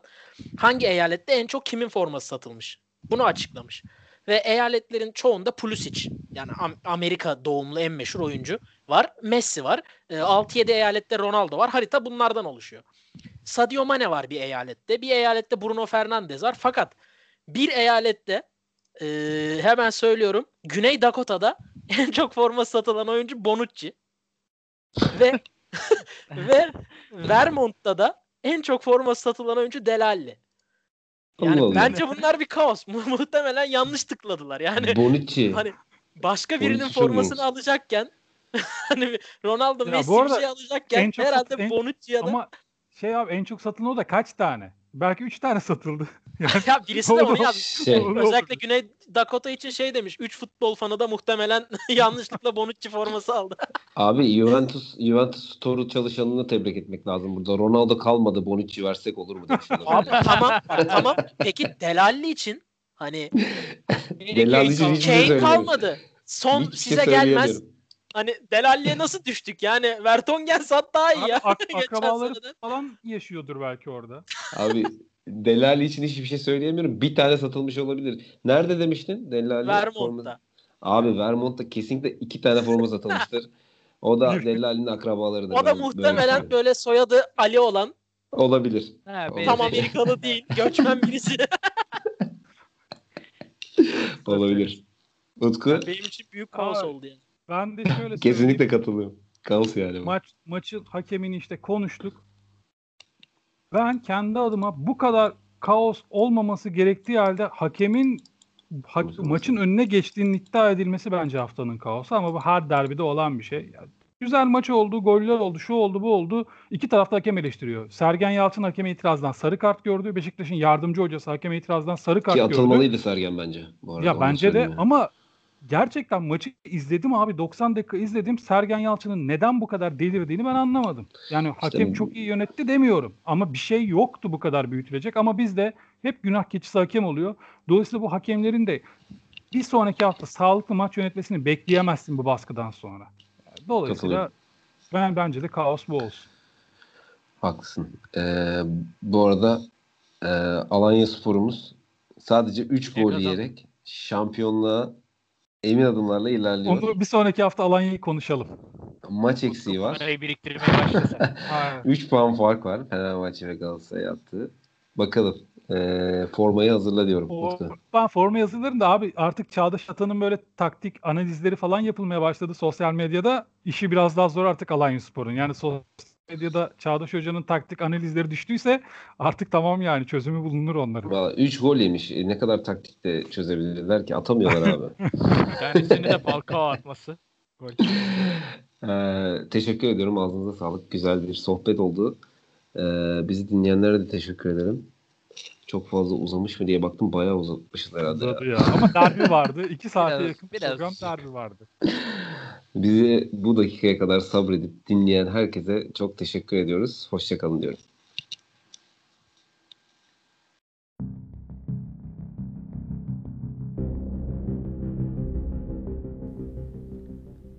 [0.58, 2.80] hangi eyalette en çok kimin forması satılmış.
[3.04, 3.84] Bunu açıklamış.
[4.28, 9.14] Ve eyaletlerin çoğunda Pulisic yani Am- Amerika doğumlu en meşhur oyuncu var.
[9.22, 9.82] Messi var.
[10.10, 11.70] E, 6-7 eyalette Ronaldo var.
[11.70, 12.84] Harita bunlardan oluşuyor.
[13.46, 15.02] Sadio Mane var bir eyalette.
[15.02, 16.56] Bir eyalette Bruno Fernandes var.
[16.60, 16.94] Fakat
[17.48, 18.44] bir eyalette
[19.02, 19.06] e,
[19.62, 20.46] hemen söylüyorum.
[20.64, 21.58] Güney Dakota'da
[21.90, 23.94] en çok forma satılan oyuncu Bonucci.
[25.20, 25.40] Ve
[26.32, 26.72] ve
[27.12, 30.43] Vermont'ta da en çok forma satılan oyuncu Delalli.
[31.42, 31.76] Yani Allah Allah.
[31.76, 32.88] bence bunlar bir kaos.
[32.88, 34.62] Mu- Muhtemelen yanlış tıkladılar.
[34.62, 35.52] Yani Bonucci.
[35.56, 35.74] hani
[36.16, 37.40] başka birinin Bonucci çok formasını ilginç.
[37.52, 38.12] alacakken
[38.90, 42.50] hani Ronaldo Ya Messi bir şey alacakken herhalde en- Bonucci ya da Ama
[42.90, 44.74] şey abi en çok satılan o da kaç tane?
[44.94, 46.08] Belki 3 tane satıldı.
[46.40, 47.64] Yani ya birisi de onu yazmış.
[47.86, 48.04] Şey.
[48.16, 50.18] Özellikle Güney Dakota için şey demiş.
[50.20, 53.56] 3 futbol fanı da muhtemelen yanlışlıkla Bonucci forması aldı.
[53.96, 57.58] abi Juventus Juventus Store'u çalışanını tebrik etmek lazım burada.
[57.58, 59.80] Ronaldo kalmadı Bonucci versek olur mu demişler.
[59.86, 60.52] Abi tamam
[60.90, 61.16] tamam.
[61.38, 62.64] Peki Delalli için
[62.96, 63.30] hani
[64.20, 66.00] Delalli için şey Kane kalmadı.
[66.26, 67.62] Son Hiçbir şey size gelmez.
[68.14, 69.64] Hani Delalli'ye nasıl düştük?
[69.64, 71.40] Yani Vertonghen sat daha iyi ya.
[71.44, 74.24] ak- akrabaları falan yaşıyordur belki orada.
[74.58, 74.86] Abi
[75.28, 77.02] Delali için hiçbir şey söyleyemiyorum.
[77.02, 78.26] Bir tane satılmış olabilir.
[78.46, 79.32] Nerede demiştin?
[79.32, 80.40] Delali Vermont'ta.
[80.82, 83.50] Abi Vermont'ta kesinlikle iki tane forma satılmıştır.
[84.02, 85.54] O da Delali'nin akrabalarıdır.
[85.54, 86.52] O da Ben böyle muhtemelen söyleyeyim.
[86.52, 87.94] böyle soyadı Ali olan
[88.32, 88.94] olabilir.
[89.06, 89.62] Ha, Tam.
[89.62, 90.46] Amerikalı değil.
[90.56, 91.38] Göçmen birisi.
[94.26, 94.84] Olabilir.
[95.40, 97.20] Utku Benim için büyük kaos Aa, oldu yani.
[97.50, 99.16] Ben de şöyle kesinlikle katılıyorum.
[99.44, 100.00] Kaos yani.
[100.00, 100.06] bu.
[100.06, 102.26] Maç maçın hakemini işte konuştuk.
[103.74, 108.18] Ben kendi adıma bu kadar kaos olmaması gerektiği halde hakemin
[108.86, 113.44] ha- maçın önüne geçtiğinin iddia edilmesi bence haftanın kaosu ama bu her derbide olan bir
[113.44, 113.60] şey.
[113.74, 113.88] Yani
[114.20, 116.46] güzel maç oldu, goller oldu, şu oldu, bu oldu.
[116.72, 117.90] İki tarafta hakem eleştiriyor.
[117.90, 120.16] Sergen Yalçın hakeme itirazdan sarı kart gördü.
[120.16, 122.54] Beşiktaş'ın yardımcı hocası hakeme itirazdan sarı kart Ki gördü.
[122.54, 123.66] atılmalıydı Sergen bence.
[123.84, 124.76] Bu arada, Ya bence de yani.
[124.78, 125.10] ama
[125.70, 128.38] gerçekten maçı izledim abi 90 dakika izledim.
[128.38, 131.08] Sergen Yalçın'ın neden bu kadar delirdiğini ben anlamadım.
[131.30, 135.38] Yani hakem bu- çok iyi yönetti demiyorum ama bir şey yoktu bu kadar büyütülecek ama
[135.38, 137.36] bizde hep günah keçisi hakem oluyor.
[137.70, 138.82] Dolayısıyla bu hakemlerin de
[139.54, 143.08] bir sonraki hafta sağlıklı maç yönetmesini bekleyemezsin bu baskıdan sonra.
[143.68, 144.30] Dolayısıyla
[144.94, 146.32] ben bence de kaos bu olsun.
[147.42, 148.00] Haklısın.
[148.18, 148.62] Ee,
[149.02, 149.62] bu arada
[150.22, 150.28] e,
[150.70, 151.76] Alanya Spor'umuz
[152.20, 154.94] sadece 3 Ne gol yiyerek şampiyonluğa
[155.64, 156.78] emin adımlarla ilerliyor.
[156.78, 158.48] Onu bir sonraki hafta Alanya'yı konuşalım.
[159.10, 159.98] Maç eksiği var.
[159.98, 161.18] Parayı biriktirmeye başlasın.
[161.52, 161.82] Aynen.
[161.86, 164.52] 3 puan fark var Fenerbahçe ve Galatasaray yaptığı.
[164.96, 165.36] Bakalım.
[165.70, 167.30] Ee, formayı hazırla diyorum.
[167.30, 167.60] O,
[167.94, 172.94] ben forma yazılarım da abi artık Çağdaş Atan'ın böyle taktik analizleri falan yapılmaya başladı sosyal
[172.94, 173.48] medyada.
[173.66, 175.32] İşi biraz daha zor artık Alanya Spor'un.
[175.32, 175.82] Yani sosyal
[176.30, 178.82] medyada Çağdaş Hoca'nın taktik analizleri düştüyse
[179.20, 181.12] artık tamam yani çözümü bulunur onların.
[181.12, 182.12] Valla 3 gol yemiş.
[182.12, 184.16] E, ne kadar taktikte çözebilirler ki?
[184.16, 184.86] Atamıyorlar abi.
[185.52, 187.18] Bir tanesini de Falcao atması.
[187.60, 187.72] Gol.
[188.90, 190.18] Ee, teşekkür ediyorum.
[190.18, 190.92] Ağzınıza sağlık.
[190.92, 192.18] Güzel bir sohbet oldu.
[192.76, 192.82] Ee,
[193.30, 194.88] bizi dinleyenlere de teşekkür ederim.
[195.68, 197.14] Çok fazla uzamış mı diye baktım.
[197.14, 198.26] Bayağı uzatmışız herhalde.
[198.26, 198.58] Uzadı ya.
[198.74, 199.68] Ama derbi vardı.
[199.70, 200.70] İki saate Biraz- yakın biraz.
[200.72, 201.68] program derbi vardı.
[202.76, 207.08] Bizi bu dakikaya kadar sabredip dinleyen herkese çok teşekkür ediyoruz.
[207.10, 207.80] Hoşçakalın diyorum.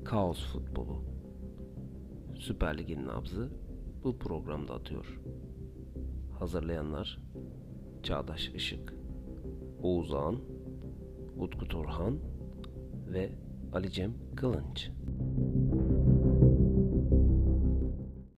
[0.05, 1.05] Kaos futbolu.
[2.39, 3.49] Süper Lig'in nabzı
[4.05, 5.21] bu programda atıyor.
[6.39, 7.19] Hazırlayanlar
[8.05, 8.95] Çağdaş Işık,
[9.83, 10.41] Oğuz Ağan,
[11.37, 12.19] Utku Turhan
[13.13, 13.33] ve
[13.73, 14.91] Ali Cem Kılınç.